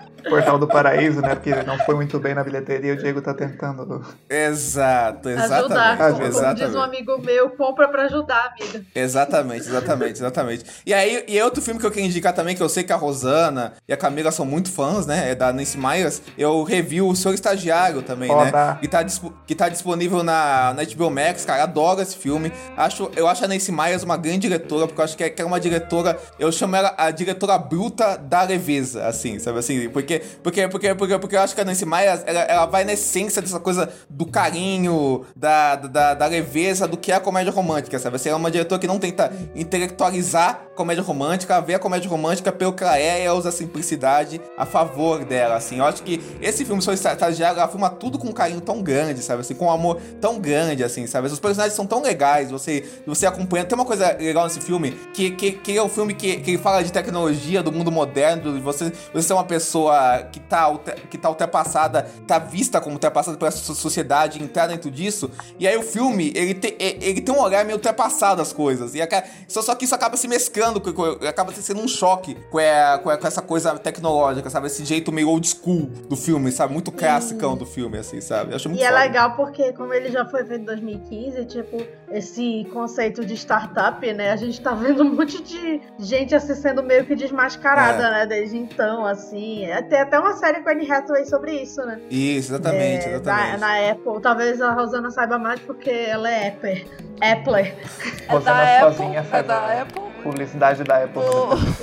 [0.00, 1.34] o Portal do Paraíso, né?
[1.34, 2.94] Porque não foi muito bem na bilheteria.
[2.94, 4.04] O Diego tá tentando.
[4.28, 5.44] Exato, Ajudar.
[5.44, 5.96] exatamente.
[5.98, 6.76] Como, como diz um exatamente.
[6.76, 8.84] amigo meu, compra pra ajudar, amiga.
[8.94, 10.64] Exatamente, exatamente, exatamente.
[10.84, 12.96] E aí, e outro filme que eu queria indicar também, que eu sei que a
[12.96, 15.30] Rosana e a Camila são muito fãs, né?
[15.30, 16.22] É da Nancy Myers.
[16.36, 18.44] Eu review o Senhor Estagiário também, Foda.
[18.50, 18.78] né?
[18.80, 21.62] Que tá, dispo- que tá disponível na, na HBO Max, cara.
[21.64, 22.52] Adoro esse filme.
[22.76, 25.40] Acho, eu acho a Nancy Myers uma grande diretora, porque eu acho que é, que
[25.42, 26.18] é uma diretora.
[26.38, 29.88] Eu chamo ela a diretora bruta da leveza, assim, sabe assim?
[29.88, 32.92] Porque, porque, porque, porque, porque eu acho que a Nancy Myers, ela, ela vai na
[32.92, 37.98] essência dessa coisa do carinho, da, da, da leveza, do que é a comédia romântica,
[37.98, 38.16] sabe?
[38.16, 41.78] Assim, ela é uma diretora que não tenta intelectualizar a comédia romântica, ela vê a
[41.78, 45.78] comédia romântica pelo que ela é e ela usa a simplicidade a favor dela, assim.
[45.78, 49.22] Eu acho que esse filme sobre estagiário, ela filma tudo com um carinho tão grande,
[49.22, 49.40] sabe?
[49.40, 51.26] Assim, com um amor tão grande, assim, sabe?
[51.28, 53.64] Os personagens são tão legais, você, você acompanha.
[53.64, 56.82] Tem uma coisa legal nesse filme, que, que, que é um filme que, que fala
[56.82, 59.95] de tecnologia, do mundo moderno, de você, você ser uma pessoa
[60.32, 60.66] que tá,
[61.10, 65.30] que tá ultrapassada, tá vista como ultrapassada pela so- sociedade, entrar dentro disso.
[65.58, 68.94] E aí o filme, ele, te, ele tem um olhar meio ultrapassado das coisas.
[68.94, 70.82] E aca- só, só que isso acaba se mesclando,
[71.28, 74.66] acaba sendo um choque com, a- com, a- com essa coisa tecnológica, sabe?
[74.66, 76.72] Esse jeito meio old school do filme, sabe?
[76.72, 78.52] Muito classicão do filme, assim, sabe?
[78.52, 79.00] Eu acho muito E é foda.
[79.00, 84.30] legal porque, como ele já foi feito em 2015, tipo, esse conceito de startup, né?
[84.32, 88.10] A gente tá vendo um monte de gente assim sendo meio que desmascarada, É.
[88.10, 88.26] né?
[88.26, 89.66] Desde então, assim.
[89.88, 92.00] Tem até uma série com a Anne Hathaway sobre isso, né?
[92.10, 93.52] Isso, exatamente, É, exatamente.
[93.52, 94.20] Na, na Apple.
[94.22, 96.86] Talvez a Rosana saiba mais porque ela é Apple.
[97.20, 97.74] Appler.
[98.30, 100.02] Você da não Apple, sozinha é da Apple.
[100.22, 101.22] Publicidade da Apple.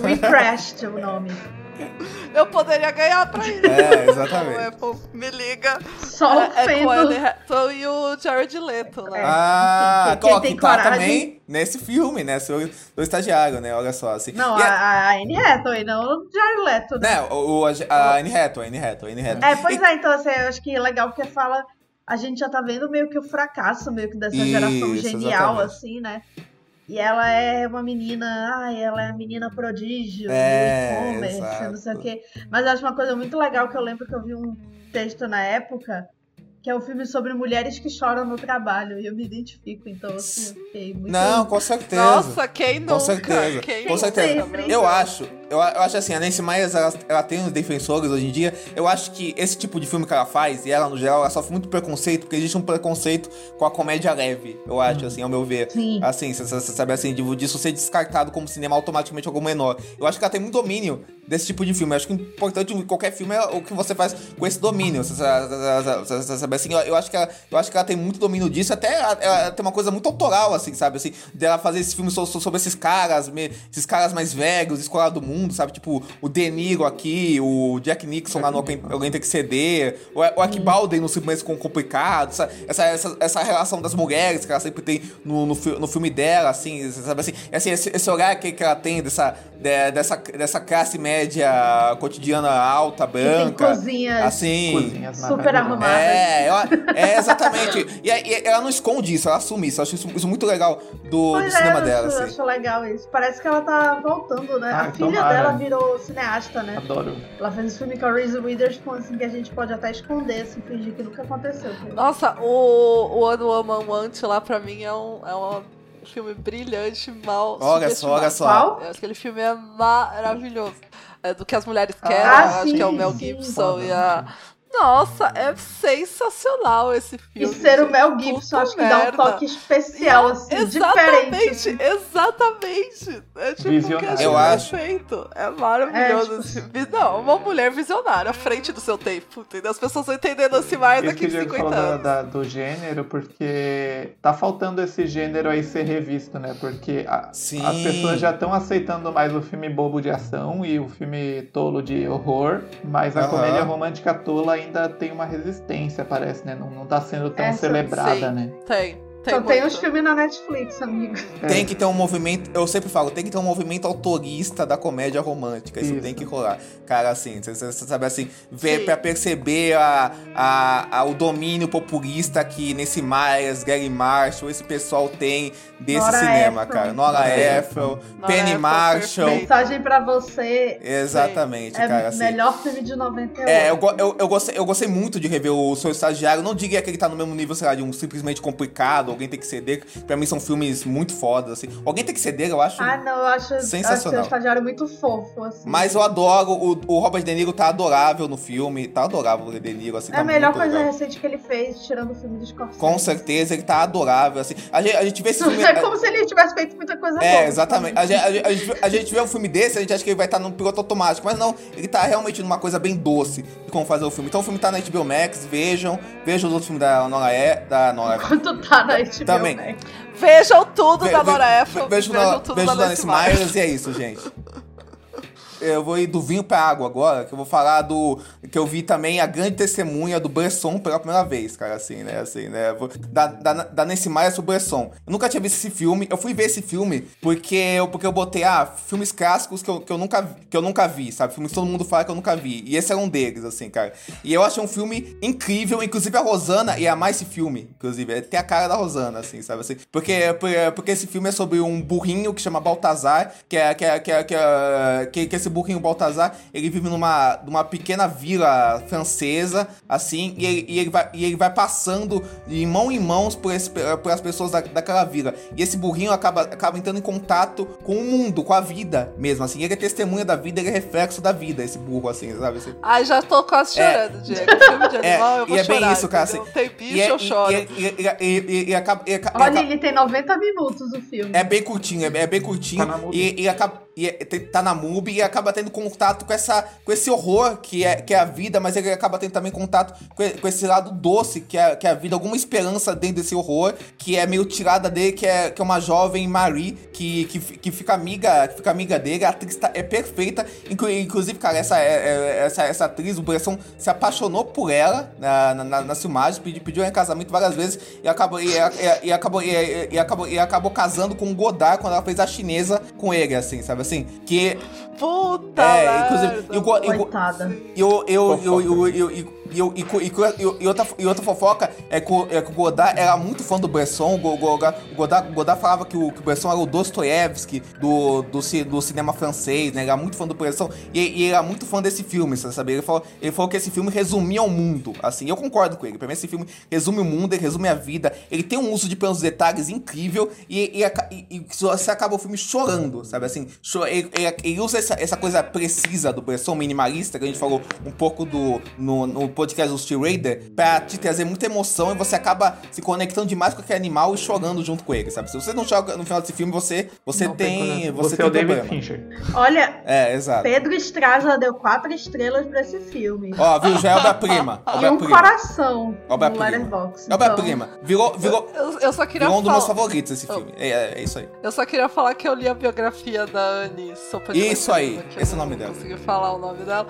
[0.02, 1.32] Refreshed o nome.
[2.34, 3.66] Eu poderia ganhar pra isso.
[3.66, 4.58] É, exatamente.
[4.58, 5.80] O Apple me liga.
[6.00, 9.22] Só é, é com a Anne Hathaway e o Jared Leto, né?
[9.24, 12.40] Ah, Quem- tem que tá coragem- também nesse filme, né?
[12.40, 13.74] Seu, seu estagiário, né?
[13.76, 14.32] Olha só, assim.
[14.32, 17.00] Não, E a, a Anne Hathaway, não o Jared Leto.
[17.00, 17.10] Né?
[17.10, 19.52] Né, o, o- a, a Anne Hathaway, Anne Hathaway, Anne Hathaway.
[19.54, 21.64] É, pois é, então assim, eu acho que é legal porque fala.
[22.06, 25.54] A gente já tá vendo meio que o fracasso meio que dessa geração Isso, genial,
[25.54, 25.64] exatamente.
[25.64, 26.22] assim, né?
[26.88, 28.26] E ela é uma menina,
[28.58, 32.22] ai, ela é a menina prodígio É, do e-commerce, não sei o quê.
[32.50, 34.56] Mas eu acho uma coisa muito legal que eu lembro que eu vi um
[34.92, 36.08] texto na época,
[36.62, 39.00] que é um filme sobre mulheres que choram no trabalho.
[39.00, 41.12] E eu me identifico, então assim, eu fiquei muito.
[41.12, 42.02] Não, com certeza.
[42.02, 42.94] Nossa, quem nunca?
[42.94, 43.60] Com certeza.
[43.62, 44.44] Quem com certeza.
[44.44, 44.72] Sempre.
[44.72, 48.28] Eu acho, eu, eu acho assim, a Nancy Myers, ela, ela tem uns defensores hoje
[48.28, 48.54] em dia.
[48.76, 51.30] Eu acho que esse tipo de filme que ela faz, e ela no geral, ela
[51.30, 55.30] sofre muito preconceito, porque existe um preconceito com a comédia leve, eu acho, assim, ao
[55.30, 55.72] meu ver.
[55.72, 56.00] Sim.
[56.04, 59.78] Assim, você sabe assim, de- disso ser descartado como cinema automaticamente algo menor.
[60.00, 61.94] Eu acho que ela tem muito domínio desse tipo de filme.
[61.94, 64.60] Eu acho que o importante em qualquer filme é o que você faz com esse
[64.60, 65.04] domínio.
[65.04, 65.14] Você
[66.38, 68.94] sabe assim, eu, acho que ela, eu acho que ela tem muito domínio disso, até
[68.94, 70.98] ela, ela tem uma coisa muito autoral, assim, sabe?
[70.98, 73.32] Assim, dela fazer esse filme so- so- sobre esses caras,
[73.72, 75.72] esses caras mais velhos, escolar do mundo, sabe?
[75.72, 80.20] Tipo, o De Niro aqui, o Jack Nixon lá no Alguém, Tem Que Ceder, o,
[80.20, 84.60] o Akibalden no Silêncio com Complicado, essa, essa, essa, essa relação das mulheres que ela
[84.62, 87.34] sempre tem no, no, no filme dela, assim, sabe assim?
[87.52, 91.52] Assim, esse, esse olhar que, que ela tem dessa, de- dessa, dessa classe média
[92.00, 93.68] cotidiana alta, branca.
[93.76, 95.96] cozinhas assim, Cozinhas super arrumadas.
[95.98, 97.88] é, eu- é, exatamente.
[98.04, 99.80] E, aí, ela não esconde isso, ela assume isso.
[99.80, 100.80] Eu acho isso, isso muito legal
[101.10, 102.34] do, do é, cinema eu dela, acho, assim.
[102.34, 103.08] acho legal isso.
[103.12, 104.72] Parece que ela tá voltando, né?
[104.74, 105.44] Ai, a filha tomara.
[105.44, 106.78] dela virou cineasta, né?
[106.78, 107.16] Adoro.
[107.40, 110.42] Ela fez esse filme com a Reese Witherspoon, assim, que a gente pode até esconder,
[110.42, 111.72] assim, fingir que nunca aconteceu.
[111.94, 115.64] Nossa, o, o One Woman Want lá pra mim é um, é um
[116.06, 118.46] filme brilhante, mal Olha só, olha só.
[118.46, 118.82] Qual?
[118.82, 120.76] Eu acho que aquele filme é maravilhoso.
[121.22, 123.20] É do que as mulheres Ah, querem, eu acho sim, que é o Mel sim.
[123.20, 124.26] Gibson e a...
[124.74, 127.56] Nossa, é sensacional esse E filme.
[127.56, 127.90] ser o.
[127.92, 129.18] Mel Gibson, Puta acho que dá um merda.
[129.18, 131.50] toque especial, assim, diferente.
[131.50, 131.78] assim.
[131.80, 134.18] Exatamente, É tipo Visionário.
[134.18, 134.72] que Eu acho.
[134.72, 135.30] perfeito.
[135.36, 136.88] É maravilhoso É, tipo- esse filme.
[136.92, 139.72] Não, uma mulher visionária, à frente do seu tempo, entendeu?
[139.72, 141.92] As pessoas vão entendendo assim mais Isso daqui que o de Diego 50 falou da-
[141.94, 142.04] anos.
[142.04, 146.56] da- do gênero, porque tá faltando esse gênero aí ser revisto, né?
[146.60, 150.88] Porque a- as pessoas já estão aceitando mais o filme bobo de ação e o
[150.90, 153.30] filme tolo de horror, mas a Aham.
[153.30, 156.56] comédia romântica tola ainda tem uma resistência, parece, né?
[156.56, 158.36] Não, não tá sendo tão Essa- celebrada, Sim.
[158.36, 158.52] né?
[158.66, 161.16] Tem, tem Só tem uns filmes na Netflix, amigo.
[161.42, 161.48] É.
[161.48, 164.76] Tem que ter um movimento, eu sempre falo, tem que ter um movimento autorista da
[164.78, 165.80] comédia romântica.
[165.80, 166.02] Isso, Isso.
[166.02, 166.60] tem que rolar.
[166.86, 168.86] Cara, assim, você sabe assim, ver Sim.
[168.86, 175.08] pra perceber a, a, a- o domínio populista que nesse Myers, Gary Marshall, esse pessoal
[175.08, 176.94] tem desse Nora cinema, cara.
[176.94, 179.28] Nora Nora Ephron, Nora Penny Marshall.
[179.28, 179.42] perfeito.
[179.42, 182.20] Mensagem pra você Exatamente, é cara, assim.
[182.20, 183.50] melhor filme de 98.
[183.50, 186.42] É, eu, eu, eu, gostei, eu gostei muito de rever o Seu Estagiário.
[186.44, 189.28] Não diria que ele tá no mesmo nível, sei lá, de um simplesmente complicado, alguém
[189.28, 189.84] tem que ceder.
[190.06, 191.68] Pra mim são filmes muito fodas, assim.
[191.86, 192.82] Alguém tem que ceder, eu acho.
[192.82, 194.22] Ah, não, eu acho, acho Sensacional.
[194.22, 195.70] o estagiário muito fofo, assim.
[195.70, 199.60] Mas eu adoro, o, o Robert De Niro tá adorável no filme, tá adorável o
[199.60, 200.92] De Niro, assim, é tá a melhor coisa legal.
[200.92, 202.80] recente que ele fez, tirando o filme do Scorsese.
[202.80, 204.56] Com certeza, ele tá adorável, assim.
[204.72, 205.64] A gente, a gente vê esse filme...
[205.74, 207.32] É como se ele tivesse feito muita coisa boa.
[207.32, 207.98] É, exatamente.
[207.98, 210.18] A gente, a, gente, a, gente, vê um filme desse, a gente acha que ele
[210.18, 213.72] vai estar num piloto automático, mas não, ele tá realmente numa coisa bem doce de
[213.72, 214.30] como fazer o filme.
[214.30, 217.56] Então o filme tá na HBO Max, vejam, vejam os outros filmes da Nora E,
[217.68, 219.56] da Nora Quanto tá na HBO Também.
[219.56, 219.76] Max.
[220.20, 221.88] Vejam tudo Ve- da Nora Ephron.
[221.88, 223.06] vejam na, tudo da Nancy.
[223.06, 224.22] Myers e é isso, gente.
[225.64, 228.20] Eu vou ir do vinho pra água agora, que eu vou falar do.
[228.52, 232.20] Que eu vi também a grande testemunha do Bresson pela primeira vez, cara, assim, né?
[232.20, 232.76] Assim, né?
[233.10, 234.92] Da, da, da Nancy Myers pro Bresson.
[235.06, 236.08] Eu nunca tinha visto esse filme.
[236.10, 239.80] Eu fui ver esse filme porque eu, porque eu botei, ah, filmes clássicos que eu,
[239.82, 241.34] que, eu nunca, que eu nunca vi, sabe?
[241.34, 242.64] Filmes que todo mundo fala que eu nunca vi.
[242.66, 243.94] E esse era um deles, assim, cara.
[244.24, 245.82] E eu achei um filme incrível.
[245.82, 248.14] Inclusive a Rosana ia amar esse filme, inclusive.
[248.14, 249.62] É, Tem a cara da Rosana, assim, sabe?
[249.62, 253.74] Assim, porque, porque, porque esse filme é sobre um burrinho que chama Baltazar, que é,
[253.74, 257.64] que é, que é, que é, que, que esse burrinho Baltazar, ele vive numa, numa
[257.64, 262.92] pequena vila francesa, assim, e ele, e ele, vai, e ele vai passando de mão
[262.92, 265.34] em mãos por, esse, por as pessoas da, daquela vila.
[265.56, 269.44] E esse burrinho acaba, acaba entrando em contato com o mundo, com a vida mesmo,
[269.44, 269.62] assim.
[269.64, 272.58] Ele é testemunha da vida, ele é reflexo da vida, esse burro, assim, sabe?
[272.58, 272.74] Assim.
[272.82, 273.92] Ai, já tô quase É.
[273.94, 274.42] chorando, Diego.
[274.64, 276.96] Filme de É, animal, eu vou e é bem chorar, isso, cara, assim, Tem bicho,
[276.96, 277.52] E, é- eu choro.
[277.54, 279.04] e- acaba-
[279.36, 281.32] Olha, ele tem 90 minutos o filme.
[281.34, 282.84] é bem curtinho, é, é bem curtinho.
[283.12, 283.84] e, e acaba.
[283.96, 284.14] E é-
[284.52, 288.14] tá na MUBI e acaba tendo contato com, essa, com esse horror que é, que
[288.14, 291.58] é a vida, mas ele acaba tendo também contato com, com esse lado doce que
[291.58, 295.12] é, que é a vida, alguma esperança dentro desse horror, que é meio tirada dele,
[295.12, 298.98] que é, que é uma jovem Marie, que, que, que fica amiga que fica amiga
[298.98, 300.44] dele, a atriz tá- é perfeita.
[300.70, 305.14] Inclu- inclusive, cara, essa, é- é- essa, essa atriz, o Bresson se apaixonou por ela
[305.20, 309.08] na, na, na, nas filmagens, pediu, pediu em casamento várias vezes e acabou, e, e-
[309.08, 312.26] e acabou, e, e acabou, e acabou casando com o Godard quando ela fez a
[312.26, 314.06] chinesa com ele, assim, sabe assim?
[314.26, 314.58] Que.
[314.98, 315.62] Puta!
[315.62, 316.46] É, inclusive.
[316.52, 317.58] E e Go- Coitada.
[317.76, 322.12] e eu, eu, eu, eu, eu, eu, e, eu- outra, e outra fofoca é que,
[322.12, 324.16] o- é que o Godard era muito fã do Bresson.
[324.16, 326.66] O Go- Godard, o Godard, o Godard falava que o, que o Bresson era o
[326.66, 329.82] Dostoiévski do, do, do cinema francês, né?
[329.82, 330.70] Ele era muito fã do Bresson.
[330.94, 332.74] E, e ele era muito fã desse filme, você sabe?
[332.74, 334.94] Ele falou, ele falou que esse filme resumia o mundo.
[335.04, 335.98] Assim, eu concordo com ele.
[335.98, 338.14] Pra mim, esse filme resume o mundo, ele resume a vida.
[338.32, 340.32] Ele tem um uso de pequenos detalhes incrível.
[340.50, 343.26] E, e, e- e você acaba o filme chorando, sabe?
[343.26, 343.48] Assim,
[343.88, 347.62] ele, ele- ele usa essa, essa coisa precisa do Bresson minimalista, que a gente falou
[347.86, 351.96] um pouco do, no, no podcast do Steel Raider, pra te trazer muita emoção e
[351.96, 355.30] você acaba se conectando demais com aquele animal e chorando junto com ele, sabe?
[355.32, 358.26] Se você não chora no final desse filme, você, você Não tem você, você tem
[358.26, 358.70] é o David problema.
[358.82, 359.08] Fincher.
[359.34, 360.44] Olha, É, exato.
[360.44, 363.34] Pedro Estraza deu quatro estrelas pra esse filme.
[363.38, 363.78] Ó, viu?
[363.80, 364.62] Já é obra-prima.
[364.68, 365.16] E um Obra-prima.
[365.16, 366.46] coração no Obra-prima.
[366.50, 367.12] Letterboxd.
[367.12, 367.70] É Obra-prima.
[367.84, 370.54] Virou, virou, Eu, eu só queria virou um dos meus favoritos esse filme.
[370.58, 371.30] É, é, é isso aí.
[371.42, 375.04] Eu só queria falar que eu li a biografia da Anne Sopa de Isso aí,
[375.18, 375.74] esse é o nome dela.
[375.74, 376.88] consegui falar o nome dela.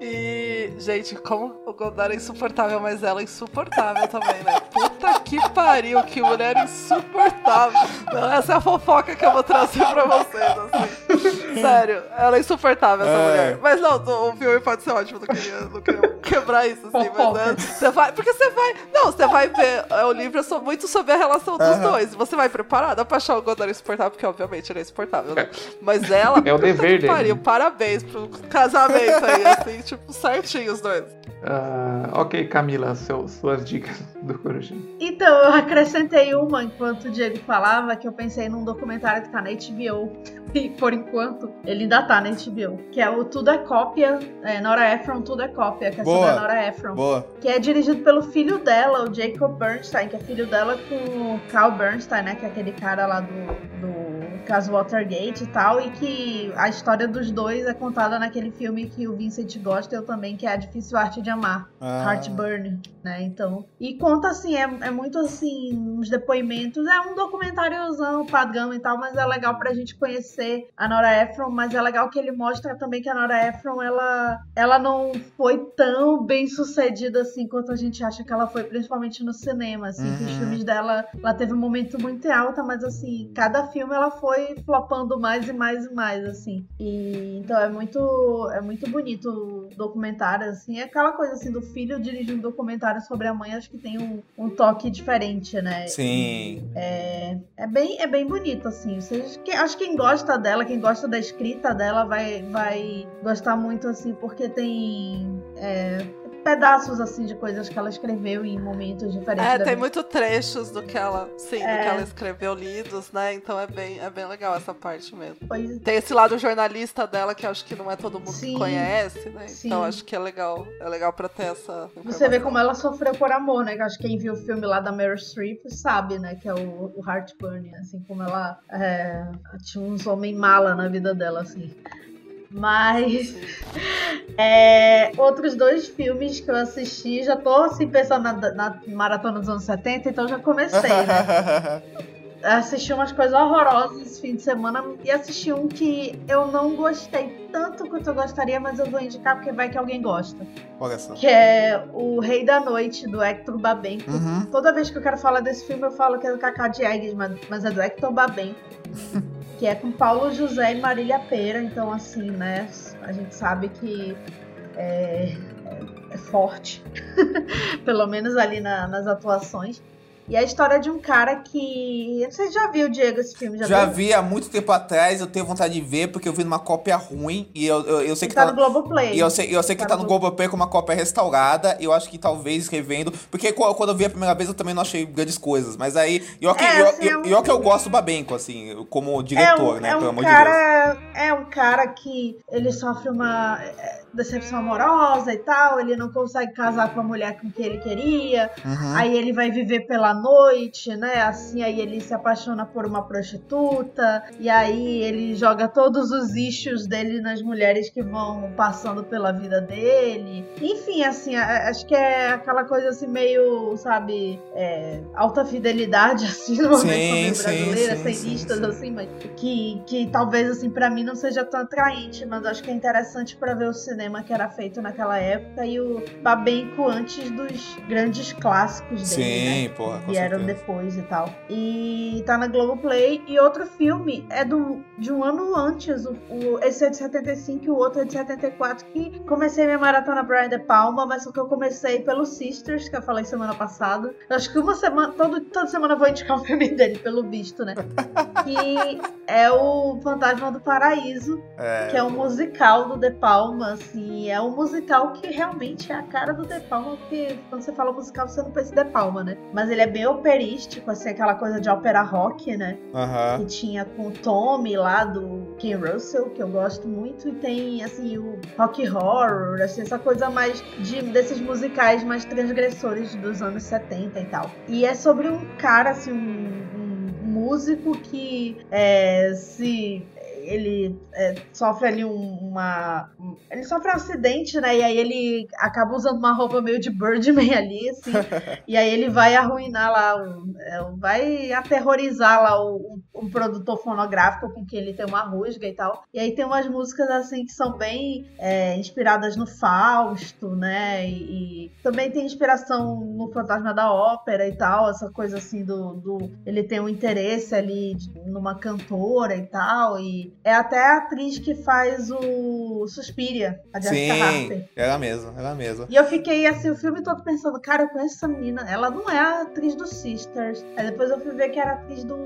[0.00, 4.60] E, gente, como o Godard é insuportável, mas ela é insuportável também, né?
[4.72, 7.78] Puta que pariu, que mulher insuportável.
[8.12, 11.60] Não, essa é a fofoca que eu vou trazer pra vocês, assim.
[11.60, 13.28] Sério, ela é insuportável, essa É.
[13.28, 13.58] mulher.
[13.60, 17.32] Mas não, o filme pode ser ótimo, não queria, não queria quebrar isso, assim, mas
[17.34, 18.12] né, você vai.
[18.12, 18.74] Porque você vai.
[18.92, 19.84] Não, você vai ver.
[19.90, 21.90] é, O livro é só muito sobre a relação dos Aham.
[21.90, 22.14] dois.
[22.14, 25.48] Você vai preparada pra achar o Godard insuportável, porque obviamente ele é insuportável, né?
[25.82, 26.42] Mas ela.
[26.44, 27.06] É o dever dele.
[27.12, 31.04] Pariu, parabéns pro casamento aí, assim, tipo, certinho os dois.
[31.42, 34.96] Ah, ok, Camila, seu- suas dicas do Corujinho.
[35.00, 39.40] Então, eu acrescentei uma enquanto o Diego falava, que eu pensei num documentário que tá
[39.40, 40.12] na HBO.
[40.52, 42.76] E por enquanto, ele ainda tá na HBO.
[42.92, 44.18] Que é o Tudo é Cópia.
[44.42, 46.18] É, Nora Ephron, Tudo é Cópia, que é Boa.
[46.18, 46.94] sobre a Nora Ephron.
[46.94, 47.26] Boa.
[47.40, 51.40] Que é dirigido pelo filho dela, o Jacob Bernstein, que é filho dela com o
[51.50, 52.34] Carl Bernstein, né?
[52.34, 53.30] Que é aquele cara lá do,
[53.80, 54.09] do
[54.46, 55.80] caso Watergate e tal.
[55.80, 60.04] E que a história dos dois é contada naquele filme que o Vincent gosta, eu
[60.04, 61.68] também, que é A Difícil Arte de Amar.
[61.80, 62.12] Ah.
[62.14, 63.22] Heartburn, né?
[63.22, 63.64] Então.
[63.78, 66.86] E conta assim, é, é muito assim, uns depoimentos.
[66.86, 71.50] É um documentáriozão padrão e tal, mas é legal pra gente conhecer a Nora Ephron.
[71.50, 75.58] Mas é legal que ele mostra também que a Nora Ephron, ela, ela não foi
[75.76, 79.88] tão bem sucedida assim quanto a gente acha que ela foi, principalmente no cinema.
[79.88, 80.38] Assim, que os Uhum.
[80.38, 85.18] filmes dela, ela teve um momento muito alta, mas assim, cada filme ela foi flopando
[85.18, 86.66] mais e mais e mais, assim.
[86.78, 90.78] E então é muito, é muito bonito o documentário, assim.
[90.78, 93.98] É aquela coisa assim do filho dirigir um documentário sobre a mãe, acho que tem
[93.98, 95.86] um, um toque diferente, né?
[95.88, 96.70] Sim.
[96.74, 99.00] É, é bem, é bem bonito, assim.
[99.00, 103.56] Vocês, que, acho que quem gosta dela, quem gosta da escrita dela, vai, vai gostar
[103.56, 106.06] muito, assim, porque tem é,
[106.40, 109.50] pedaços, assim, de coisas que ela escreveu em momentos diferentes.
[109.52, 111.82] É, tem muito trechos do que ela, sim, do É.
[111.82, 113.34] que ela escreveu lidos, né?
[113.34, 115.46] Então é bem, é bem legal essa parte mesmo.
[115.46, 118.52] Pois- Tem esse lado jornalista dela que acho que não é todo mundo Sim.
[118.54, 119.48] que conhece, né?
[119.48, 119.68] Sim.
[119.68, 121.90] Então acho que é legal, é legal pra ter essa.
[122.04, 123.76] Você vê como ela sofreu por amor, né?
[123.76, 126.34] Que acho que quem viu o filme lá da Meryl Streep sabe, né?
[126.34, 129.24] Que é o, o Heartburn, assim, como ela é,
[129.64, 131.70] tinha uns homens mala na vida dela, assim.
[132.50, 133.36] Mas
[134.36, 139.48] é, outros dois filmes que eu assisti, já tô assim pensando na, na maratona dos
[139.48, 141.82] anos 70, então já comecei, né?
[142.42, 147.48] assisti umas coisas horrorosas esse fim de semana e assisti um que eu não gostei
[147.52, 150.46] tanto quanto eu gostaria, mas eu vou indicar porque vai que alguém gosta.
[150.78, 151.14] Olha só.
[151.14, 154.10] Que é O Rei da Noite, do Hector Babenco.
[154.10, 154.46] Uhum.
[154.46, 157.14] Toda vez que eu quero falar desse filme, eu falo que é do Cacá Diegues,
[157.14, 158.58] mas, mas é do Hector Babenco.
[159.60, 161.62] que é com Paulo José e Marília Pera.
[161.62, 162.66] Então, assim, né?
[163.02, 164.16] A gente sabe que
[164.74, 165.36] é,
[166.10, 166.82] é- forte.
[167.84, 169.82] Pelo menos ali na- nas atuações.
[170.30, 172.24] E é a história de um cara que.
[172.30, 173.58] Você já viu, Diego, esse filme?
[173.58, 173.94] Já, Já viu?
[173.94, 176.96] vi há muito tempo atrás, eu tenho vontade de ver, porque eu vi numa cópia
[176.96, 179.12] ruim e eu, eu, eu sei que Tá no Globoplay.
[179.14, 181.76] E eu sei, eu sei que Tá tá, no no Globoplay com uma cópia restaurada,
[181.80, 184.72] e eu acho que talvez revendo, porque quando eu vi a primeira vez eu também
[184.72, 187.42] não achei grandes coisas, mas aí, e ó que, É, e ó- assim, é um-
[187.42, 190.24] que eu gosto do Babenco, assim, como É diretor, um, né, é pelo um amor
[190.24, 190.42] de Deus.
[190.44, 196.10] cara, é um cara que ele sofre uma é, decepção amorosa e tal, ele não
[196.12, 198.96] consegue casar com a mulher com que ele queria, Uhum.
[198.96, 201.22] aí ele vai viver pela noite, né?
[201.22, 206.86] Assim, aí ele se apaixona por uma prostituta, e aí ele joga todos os issues
[206.86, 210.44] dele nas mulheres que vão passando pela vida dele.
[210.60, 216.78] Enfim, assim, acho que é aquela coisa assim meio, sabe, é, alta fidelidade, assim, numa
[216.78, 218.64] Sim, versão meio sim, brasileira, sim, sem sim, listas, sim.
[218.66, 222.70] assim, mas que, que talvez, assim, pra mim não seja tão atraente, mas acho que
[222.70, 227.30] é interessante pra ver o cinema que era feito naquela época e o Babenco antes
[227.30, 229.74] dos grandes clássicos dele, Sim, né?
[229.76, 230.58] porra, com Vieram certeza.
[230.58, 231.28] depois e tal.
[231.50, 233.22] E tá na Globoplay.
[233.26, 236.06] E outro filme é do, de um ano antes.
[236.06, 238.86] O, o- esse é de 75 e o outro é de 74.
[238.86, 242.96] Que comecei minha maratona Brian De Palma, mas só que eu comecei pelo Sisters, que
[242.96, 244.14] eu falei semana passada.
[244.28, 247.22] Eu acho que uma semana, todo, toda semana eu vou indicar um filme dele, pelo
[247.24, 247.74] visto, né?
[248.44, 251.88] que é o Fantasma do Paraíso, É.
[251.90, 256.02] que é um musical do De Palma, assim, é um musical que realmente é a
[256.02, 259.24] cara do De Palma, porque quando você fala musical você não pensa em De Palma,
[259.24, 259.36] né?
[259.52, 262.78] Mas ele é bem operístico, assim, aquela coisa de ópera rock, né?
[262.94, 263.38] Aham.
[263.38, 267.82] Que tinha com o Tommy lá do Ken Russell, que eu gosto muito, e tem,
[267.82, 273.62] assim, o rock horror, assim, essa coisa mais de, desses musicais mais transgressores dos anos
[273.64, 274.50] 70 e tal.
[274.68, 280.06] E é sobre um cara, assim, um, um músico que é, se
[280.42, 283.10] ele é, sofre ali um- uma.
[283.18, 284.76] um- Ele sofre um acidente, né?
[284.78, 288.10] E aí ele acaba usando uma roupa meio de Birdman ali, assim.
[288.66, 290.14] e aí ele vai arruinar lá,
[290.60, 295.74] é, vai aterrorizar lá o, um produtor fonográfico com quem ele tem uma rusga e
[295.74, 296.02] tal.
[296.12, 301.08] E aí tem umas músicas assim que são bem é, inspiradas no Fausto, né?
[301.08, 305.94] E, e também tem inspiração no Fantasma da Ópera e tal, essa coisa assim do,
[305.94, 309.98] do ele tem um interesse ali de- numa cantora e tal.
[309.98, 314.68] E é até a atriz que faz o Suspiria, a Jessica Sim, Harper.
[314.76, 315.86] ela mesma, ela mesma.
[315.88, 318.66] E eu fiquei assim, o filme todo pensando, cara, eu conheço essa menina.
[318.68, 320.64] Ela não é a atriz do Sisters.
[320.76, 322.16] Aí depois eu fui ver que era a atriz do.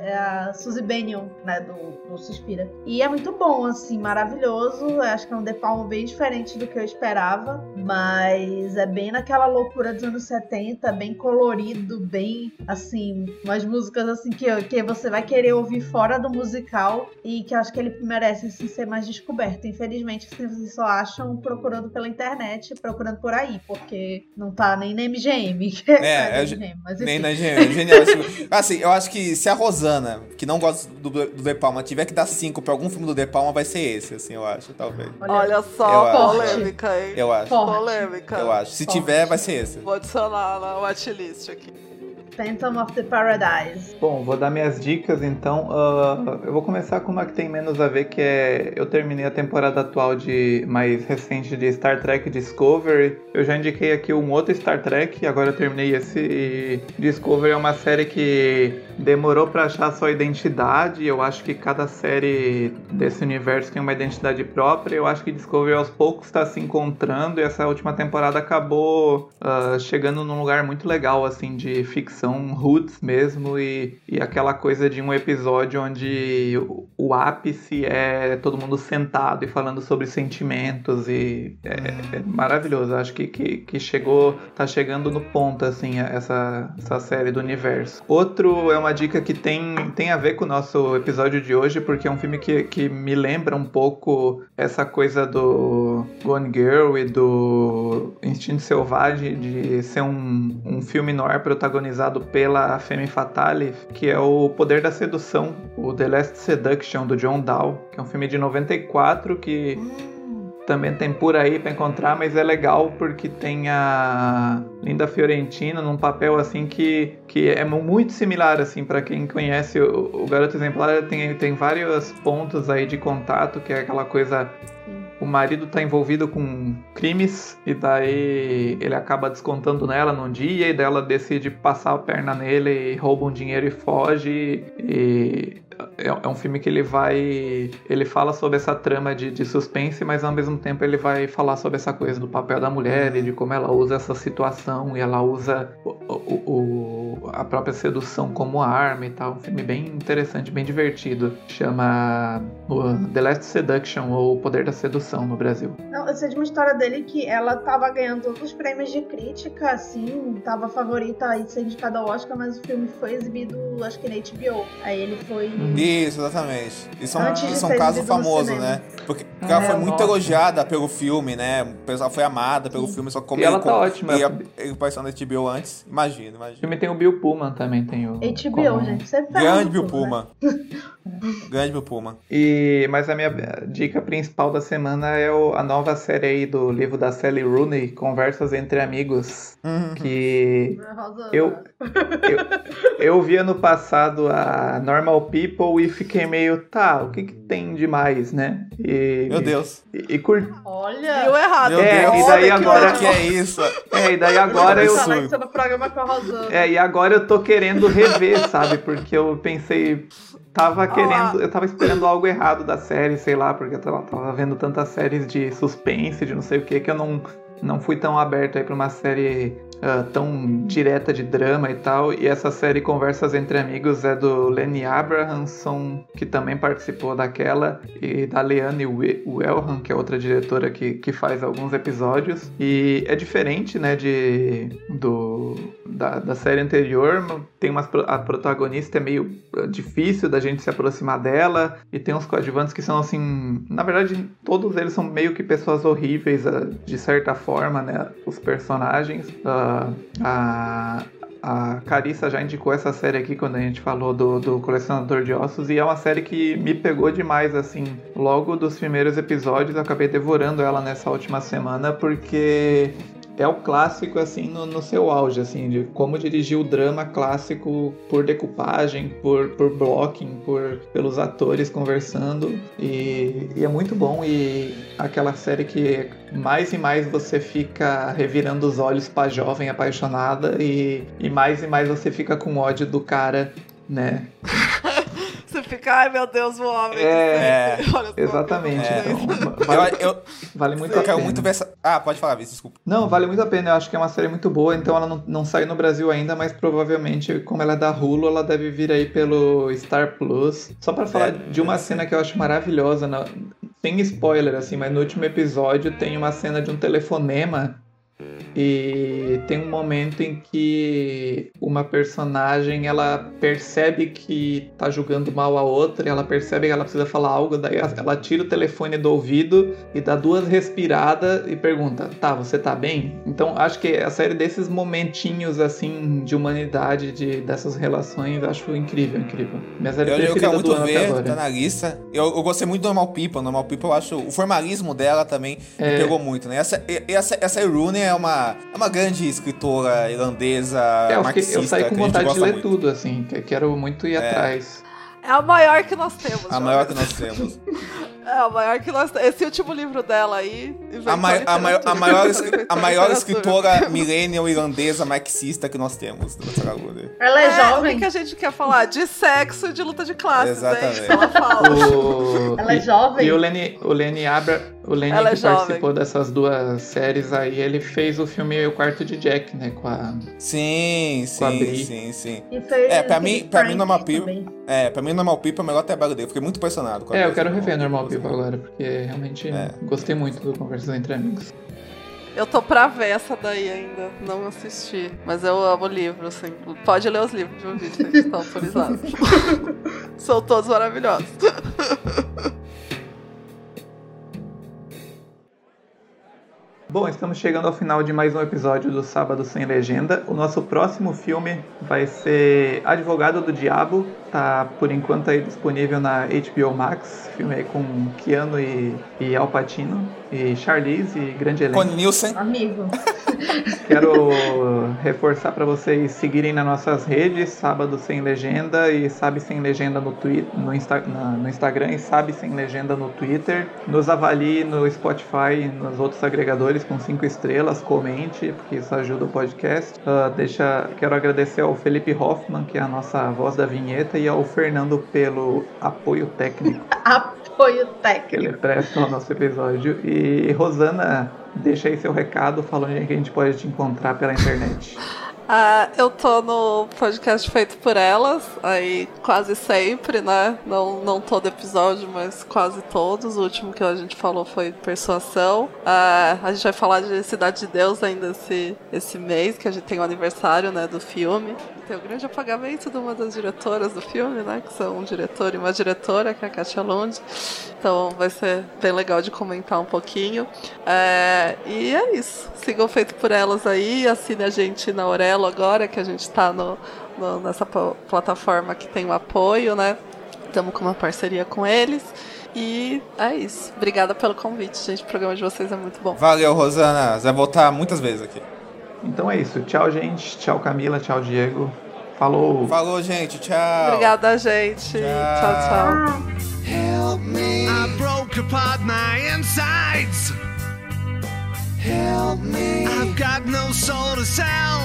[0.00, 1.60] É a Suzy Bennion, né?
[1.60, 2.70] Do, do Suspira.
[2.84, 4.86] E é muito bom, assim, maravilhoso.
[4.88, 7.64] Eu acho que é um De Palma bem diferente do que eu esperava.
[7.76, 14.30] Mas é bem naquela loucura dos anos 70, bem colorido, bem assim, umas músicas assim
[14.30, 17.98] que, que você vai querer ouvir fora do musical e que eu acho que ele
[18.02, 19.66] merece assim, ser mais descoberto.
[19.66, 24.94] Infelizmente, assim, vocês só acham procurando pela internet, procurando por aí, porque não tá nem
[24.94, 25.72] na MGM.
[25.88, 27.22] É, na é ge- MGM, mas nem enfim.
[27.22, 27.72] na genial.
[27.72, 31.54] genial assim, assim, eu acho que se a Rosana, que não gosta do, do De
[31.54, 34.34] Palma, tiver que dar 5 pra algum filme do De Palma, vai ser esse, assim,
[34.34, 35.10] eu acho, talvez.
[35.20, 36.32] Olha Eu só, acho.
[36.32, 37.14] polêmica, hein?
[37.16, 37.48] Eu acho.
[37.48, 38.36] Polêmica.
[38.36, 38.72] Eu acho.
[38.72, 38.98] Se Forte.
[38.98, 39.78] tiver, vai ser esse.
[39.78, 41.72] Vou adicionar na watchlist aqui.
[42.36, 43.94] Phantom of the Paradise.
[44.00, 45.68] Bom, vou dar minhas dicas então.
[45.70, 48.72] Ah, eu vou começar com uma que tem menos a ver, que é.
[48.74, 53.18] Eu terminei a temporada atual de mais recente de Star Trek Discovery.
[53.32, 56.18] Eu já indiquei aqui um outro Star Trek, agora eu terminei esse.
[56.18, 61.06] e Discovery é uma série que demorou pra achar sua identidade.
[61.06, 64.96] Eu acho que cada série desse universo tem uma identidade própria.
[64.96, 69.76] Eu acho que Discovery aos poucos está se encontrando e essa última temporada acabou ah,
[69.78, 75.00] chegando num lugar muito legal, assim, de ficção roots mesmo e, e aquela coisa de
[75.00, 81.56] um episódio onde o, o ápice é todo mundo sentado e falando sobre sentimentos e
[81.64, 82.92] é, é maravilhoso.
[82.92, 87.40] Eu Acho que, que, que chegou, tá chegando no ponto, assim, essa, essa série do
[87.40, 88.02] universo.
[88.08, 91.80] Outro é uma dica que tem, tem a ver com o nosso episódio de hoje,
[91.80, 95.83] porque é um filme que, que me lembra um pouco essa coisa do
[96.24, 103.06] Gone Girl e do Instinto Selvagem, de ser um, um filme noir protagonizado pela Femme
[103.06, 108.00] Fatale, que é o Poder da Sedução, o The Last Seduction, do John Dow, que
[108.00, 109.78] é um filme de 94 que
[110.66, 115.96] também tem por aí pra encontrar, mas é legal porque tem a Linda Fiorentina num
[115.96, 121.02] papel assim que, que é muito similar assim para quem conhece o, o Garoto Exemplar,
[121.02, 124.50] tem, tem vários pontos aí de contato, que é aquela coisa
[125.24, 130.74] o marido tá envolvido com crimes e daí ele acaba descontando nela num dia e
[130.74, 135.62] dela decide passar a perna nele e rouba um dinheiro e foge e
[135.98, 137.70] é, é um filme que ele vai.
[137.88, 141.56] Ele fala sobre essa trama de, de suspense, mas ao mesmo tempo ele vai falar
[141.56, 145.00] sobre essa coisa do papel da mulher e de como ela usa essa situação e
[145.00, 149.32] ela usa o, o, o, a própria sedução como arma e tal.
[149.32, 151.36] Um filme bem interessante, bem divertido.
[151.48, 152.42] Chama
[153.12, 155.74] The Last Seduction ou O Poder da Sedução no Brasil.
[155.90, 159.02] Não, eu sei de uma história dele que ela tava ganhando todos os prêmios de
[159.02, 163.98] crítica, assim, tava favorita a ser indicada ao Oscar, mas o filme foi exibido, acho
[164.00, 164.64] que na HBO.
[164.82, 165.48] Aí ele foi.
[165.84, 166.88] Isso, exatamente.
[167.00, 168.80] É um, Antes de isso é ser um caso famoso, né?
[169.06, 170.02] Porque É, ela foi muito gosto.
[170.04, 171.62] elogiada pelo filme, né?
[171.62, 174.12] O pessoal foi amada pelo filme, só que como E ela ele, tá como- ótima.
[174.14, 175.84] Ele, ele apareceu na HBO antes.
[175.88, 176.58] Imagina, O imagina.
[176.60, 178.14] filme tem o Bill Pullman também, tem o.
[178.14, 179.06] HBO, como- gente.
[179.06, 180.08] Você Grande Bill tudo, né?
[180.08, 180.28] Puma.
[181.50, 182.16] Grande Bill Puma.
[182.30, 183.28] E, mas a minha
[183.68, 187.88] dica principal da semana é o- a nova série aí do livro da Sally Rooney,
[187.88, 189.56] Conversas entre Amigos.
[189.96, 190.78] Que
[191.32, 191.52] eu,
[192.22, 192.36] eu,
[192.98, 197.74] eu vi ano passado a Normal People e fiquei meio, tá, o que, que tem
[197.74, 198.66] de mais, né?
[198.78, 199.82] E, Meu Deus.
[199.92, 200.48] E, e curti.
[200.64, 201.24] Olha!
[201.24, 201.70] Viu errado.
[201.72, 203.60] Meu É, Deus, e daí olha que agora- que é isso?
[203.92, 204.94] É, e daí agora eu.
[205.52, 206.48] Programa com a Rosana.
[206.54, 208.78] É, e agora eu tô querendo rever, sabe?
[208.78, 210.08] Porque eu pensei.
[210.52, 211.40] Tava querendo.
[211.40, 214.88] Eu tava esperando algo errado da série, sei lá, porque eu tava, tava vendo tantas
[214.88, 217.20] séries de suspense, de não sei o que, que eu não,
[217.60, 222.12] não fui tão aberto aí pra uma série ah, tão direta de drama e tal.
[222.12, 228.26] E essa série Conversas Entre Amigos é do Lenny Abrahamson, que também participou daquela, e
[228.26, 232.50] da Leanne We- Wellham, que é outra diretora que, que faz alguns episódios.
[232.58, 235.56] E é diferente, né, de, do,
[235.86, 237.40] da, da série anterior.
[237.58, 242.14] Tem umas, a protagonista é meio eh, difícil da gente se aproximar dela, e tem
[242.14, 243.64] uns coadjuvantes que são assim.
[243.70, 248.06] Na verdade, todos eles são meio que pessoas horríveis, ah, de certa forma, né?
[248.26, 249.26] Os personagens.
[249.44, 249.73] Ah,
[250.20, 251.04] a,
[251.42, 255.32] a Carissa já indicou essa série aqui quando a gente falou do, do Colecionador de
[255.32, 257.84] Ossos e é uma série que me pegou demais, assim.
[258.16, 262.94] Logo dos primeiros episódios, eu acabei devorando ela nessa última semana porque
[263.36, 267.94] é o clássico, assim, no, no seu auge, assim, de como dirigir o drama clássico
[268.08, 272.58] por decupagem, por, por blocking, por, pelos atores conversando.
[272.78, 274.24] E, e é muito bom.
[274.24, 280.56] E aquela série que mais e mais você fica revirando os olhos pra jovem apaixonada
[280.62, 283.52] e, e mais e mais você fica com ódio do cara,
[283.88, 284.26] né?
[285.68, 286.98] Fica, ai meu Deus, o homem.
[286.98, 288.04] É, só.
[288.16, 288.86] exatamente.
[288.86, 289.04] É.
[289.08, 290.22] Então, vale, Eu, eu,
[290.54, 291.24] vale muito eu a quero pena.
[291.24, 291.72] muito ver essa.
[291.82, 292.80] Ah, pode falar, Vitor, desculpa.
[292.84, 293.70] Não, vale muito a pena.
[293.70, 294.74] Eu acho que é uma série muito boa.
[294.74, 298.28] Então ela não, não saiu no Brasil ainda, mas provavelmente, como ela é da Hulu,
[298.28, 300.72] ela deve vir aí pelo Star Plus.
[300.80, 303.24] Só pra falar É, de uma cena que eu acho maravilhosa, na-
[303.82, 307.82] sem spoiler, assim, mas no último episódio tem uma cena de um telefonema.
[308.56, 315.62] E tem um momento em que uma personagem ela percebe que tá julgando mal a
[315.62, 319.10] outra, e ela percebe que ela precisa falar algo, daí ela tira o telefone do
[319.12, 323.20] ouvido e dá duas respiradas e pergunta: "Tá, você tá bem?".
[323.26, 329.20] Então, acho que a série desses momentinhos assim de humanidade, de dessas relações, acho incrível,
[329.20, 329.60] incrível.
[329.80, 331.22] Minha série Eu, eu quero do muito ver, agora.
[331.22, 331.98] tá na lista.
[332.12, 333.42] Eu, eu gostei muito do Normal People.
[333.42, 334.16] Normal People, eu acho.
[334.16, 335.90] O formalismo dela também É.
[335.92, 336.56] me pegou muito, né?
[336.56, 341.58] Essa, essa, essa Rooney é uma, é uma grande escritora irlandesa, É, eu, fiquei- marxista.
[341.58, 342.68] eu saí com vontade de ler muito.
[342.68, 344.28] tudo, assim, que quero muito ir É.
[344.30, 344.82] atrás.
[345.22, 346.46] É a maior que nós temos.
[346.50, 347.58] A maior que nós temos.
[348.26, 349.28] É a maior que nós temos.
[349.28, 350.74] Esse último livro dela aí.
[351.06, 352.26] A, mai- a, maior, a, maior,
[352.68, 356.36] a maior escritora millennial irlandesa marxista que nós temos.
[357.20, 357.94] Ela é, O jovem.
[357.94, 358.86] que, que a gente quer falar?
[358.86, 360.86] De sexo e de luta de classes, Exatamente.
[360.86, 361.70] é isso que ela fala.
[361.70, 363.26] O- Ela é jovem?
[363.26, 365.56] E o Lenny, o Lenny Abra, o Lenny Ela é que jovem.
[365.58, 369.70] participou dessas duas séries aí, ele fez o filme O Quarto de Jack, né?
[369.70, 370.14] Com a.
[370.38, 371.84] Sim, Com a sim, Bri.
[371.84, 372.42] sim, sim.
[372.50, 372.56] E
[372.88, 374.20] É, pra mim, pra mim Normal People.
[374.20, 374.46] também.
[374.66, 376.28] É, pra mim Normal People é o melhor trabalho dele.
[376.28, 379.48] Fiquei muito impressionado com a É, eu quero rever Normal Normal People agora, porque realmente
[379.48, 379.70] É.
[379.82, 381.52] gostei muito do Conversas Entre Amigos.
[382.36, 385.10] Eu tô pra ver essa daí ainda, não assisti.
[385.24, 386.48] Mas eu amo livro, assim.
[386.84, 389.00] Pode ler os livros de ouvir, vocês estão autorizados.
[390.18, 391.28] São todos maravilhosos.
[396.88, 400.22] Bom, estamos chegando ao final de mais um episódio do Sábado Sem Legenda.
[400.28, 404.06] O nosso próximo filme vai ser Advogado do Diabo.
[404.34, 407.30] Tá por enquanto aí disponível na HBO Max.
[407.36, 407.84] Filme aí com
[408.16, 411.78] Keanu e, e Al Pacino e Charlize e grande elenco.
[411.80, 412.34] Connie Nielsen.
[412.36, 412.84] Amigo.
[413.86, 414.30] Quero
[415.02, 420.12] reforçar para vocês seguirem nas nossas redes, Sábado Sem Legenda e Sabe Sem Legenda no,
[420.12, 423.68] Twitter, no, Insta, na- no Instagram e Sabe Sem Legenda no Twitter.
[423.86, 429.26] Nos avalie no Spotify e nos outros agregadores com cinco estrelas, comente, porque isso ajuda
[429.26, 430.00] o podcast.
[430.06, 434.28] Ah, deixa, quero agradecer ao Felipe Hoffman, que é a nossa voz da vinheta, aí
[434.28, 438.44] ao Fernando pelo apoio técnico Apoio que técnico.
[438.44, 440.00] ele presta ao nosso episódio.
[440.04, 444.32] E Rosana, deixa aí seu recado, fala onde que a gente pode te encontrar pela
[444.32, 444.98] internet.
[445.46, 450.58] Ah, eu tô no podcast feito por elas, aí quase sempre, né?
[450.66, 453.36] Não, não todo episódio, mas quase todos.
[453.36, 455.68] O último que a gente falou foi Persuasão.
[455.84, 459.70] Ah, a gente vai falar de Cidade de Deus ainda esse, esse mês, que a
[459.70, 461.54] gente tem o aniversário né, do filme.
[461.86, 464.62] Tem o grande apagamento de uma das diretoras do filme, né?
[464.66, 467.20] Que são um diretor e uma diretora, que é a Katia Lund.
[467.78, 470.46] Então vai ser bem legal de comentar um pouquinho.
[470.86, 472.48] É, e é isso.
[472.56, 474.08] Sigam feito por elas aí.
[474.08, 476.78] Assine a gente na Aurelo agora, que a gente tá no,
[477.18, 479.98] no- nessa pl- plataforma que tem o apoio, né?
[480.46, 482.02] Estamos com uma parceria com eles.
[482.56, 483.72] E é isso.
[483.76, 485.02] Obrigada pelo convite, gente.
[485.02, 486.14] O programa de vocês é muito bom.
[486.14, 487.18] Valeu, Rosana.
[487.18, 488.40] Você vai voltar muitas vezes aqui.
[489.04, 489.60] Então é isso.
[489.62, 490.38] Tchau, gente.
[490.38, 490.98] Tchau, Camila.
[490.98, 491.70] Tchau, Diego.
[492.18, 492.66] Falou.
[492.68, 493.38] Falou, gente.
[493.38, 493.88] Tchau.
[493.88, 494.92] Obrigada, gente.
[494.92, 496.34] Tchau, tchau.
[496.64, 497.66] Help me.
[497.66, 500.32] I broke apart my insides.
[501.78, 502.86] Help me.
[502.86, 504.80] I've got no soul to sell.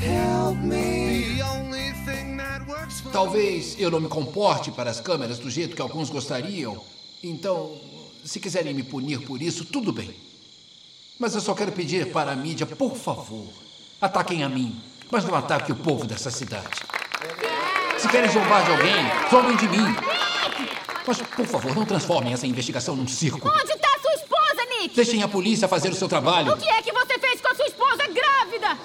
[0.00, 1.36] Help me.
[1.36, 5.48] The only thing that works for Talvez eu não me comporte para as câmeras do
[5.48, 6.78] jeito que alguns gostariam.
[7.22, 7.72] Então,
[8.24, 10.31] se quiserem me punir por isso, tudo bem.
[11.22, 13.46] Mas eu só quero pedir para a mídia, por favor,
[14.00, 16.66] ataquem a mim, mas não ataquem o povo dessa cidade.
[17.96, 19.94] Se querem zombar de alguém, zombem de mim.
[21.06, 23.48] Mas, por favor, não transformem essa investigação num circo.
[23.48, 24.96] Onde está sua esposa, Nick?
[24.96, 26.54] Deixem a polícia fazer o seu trabalho.
[26.54, 28.78] O que é que você fez com a sua esposa grávida?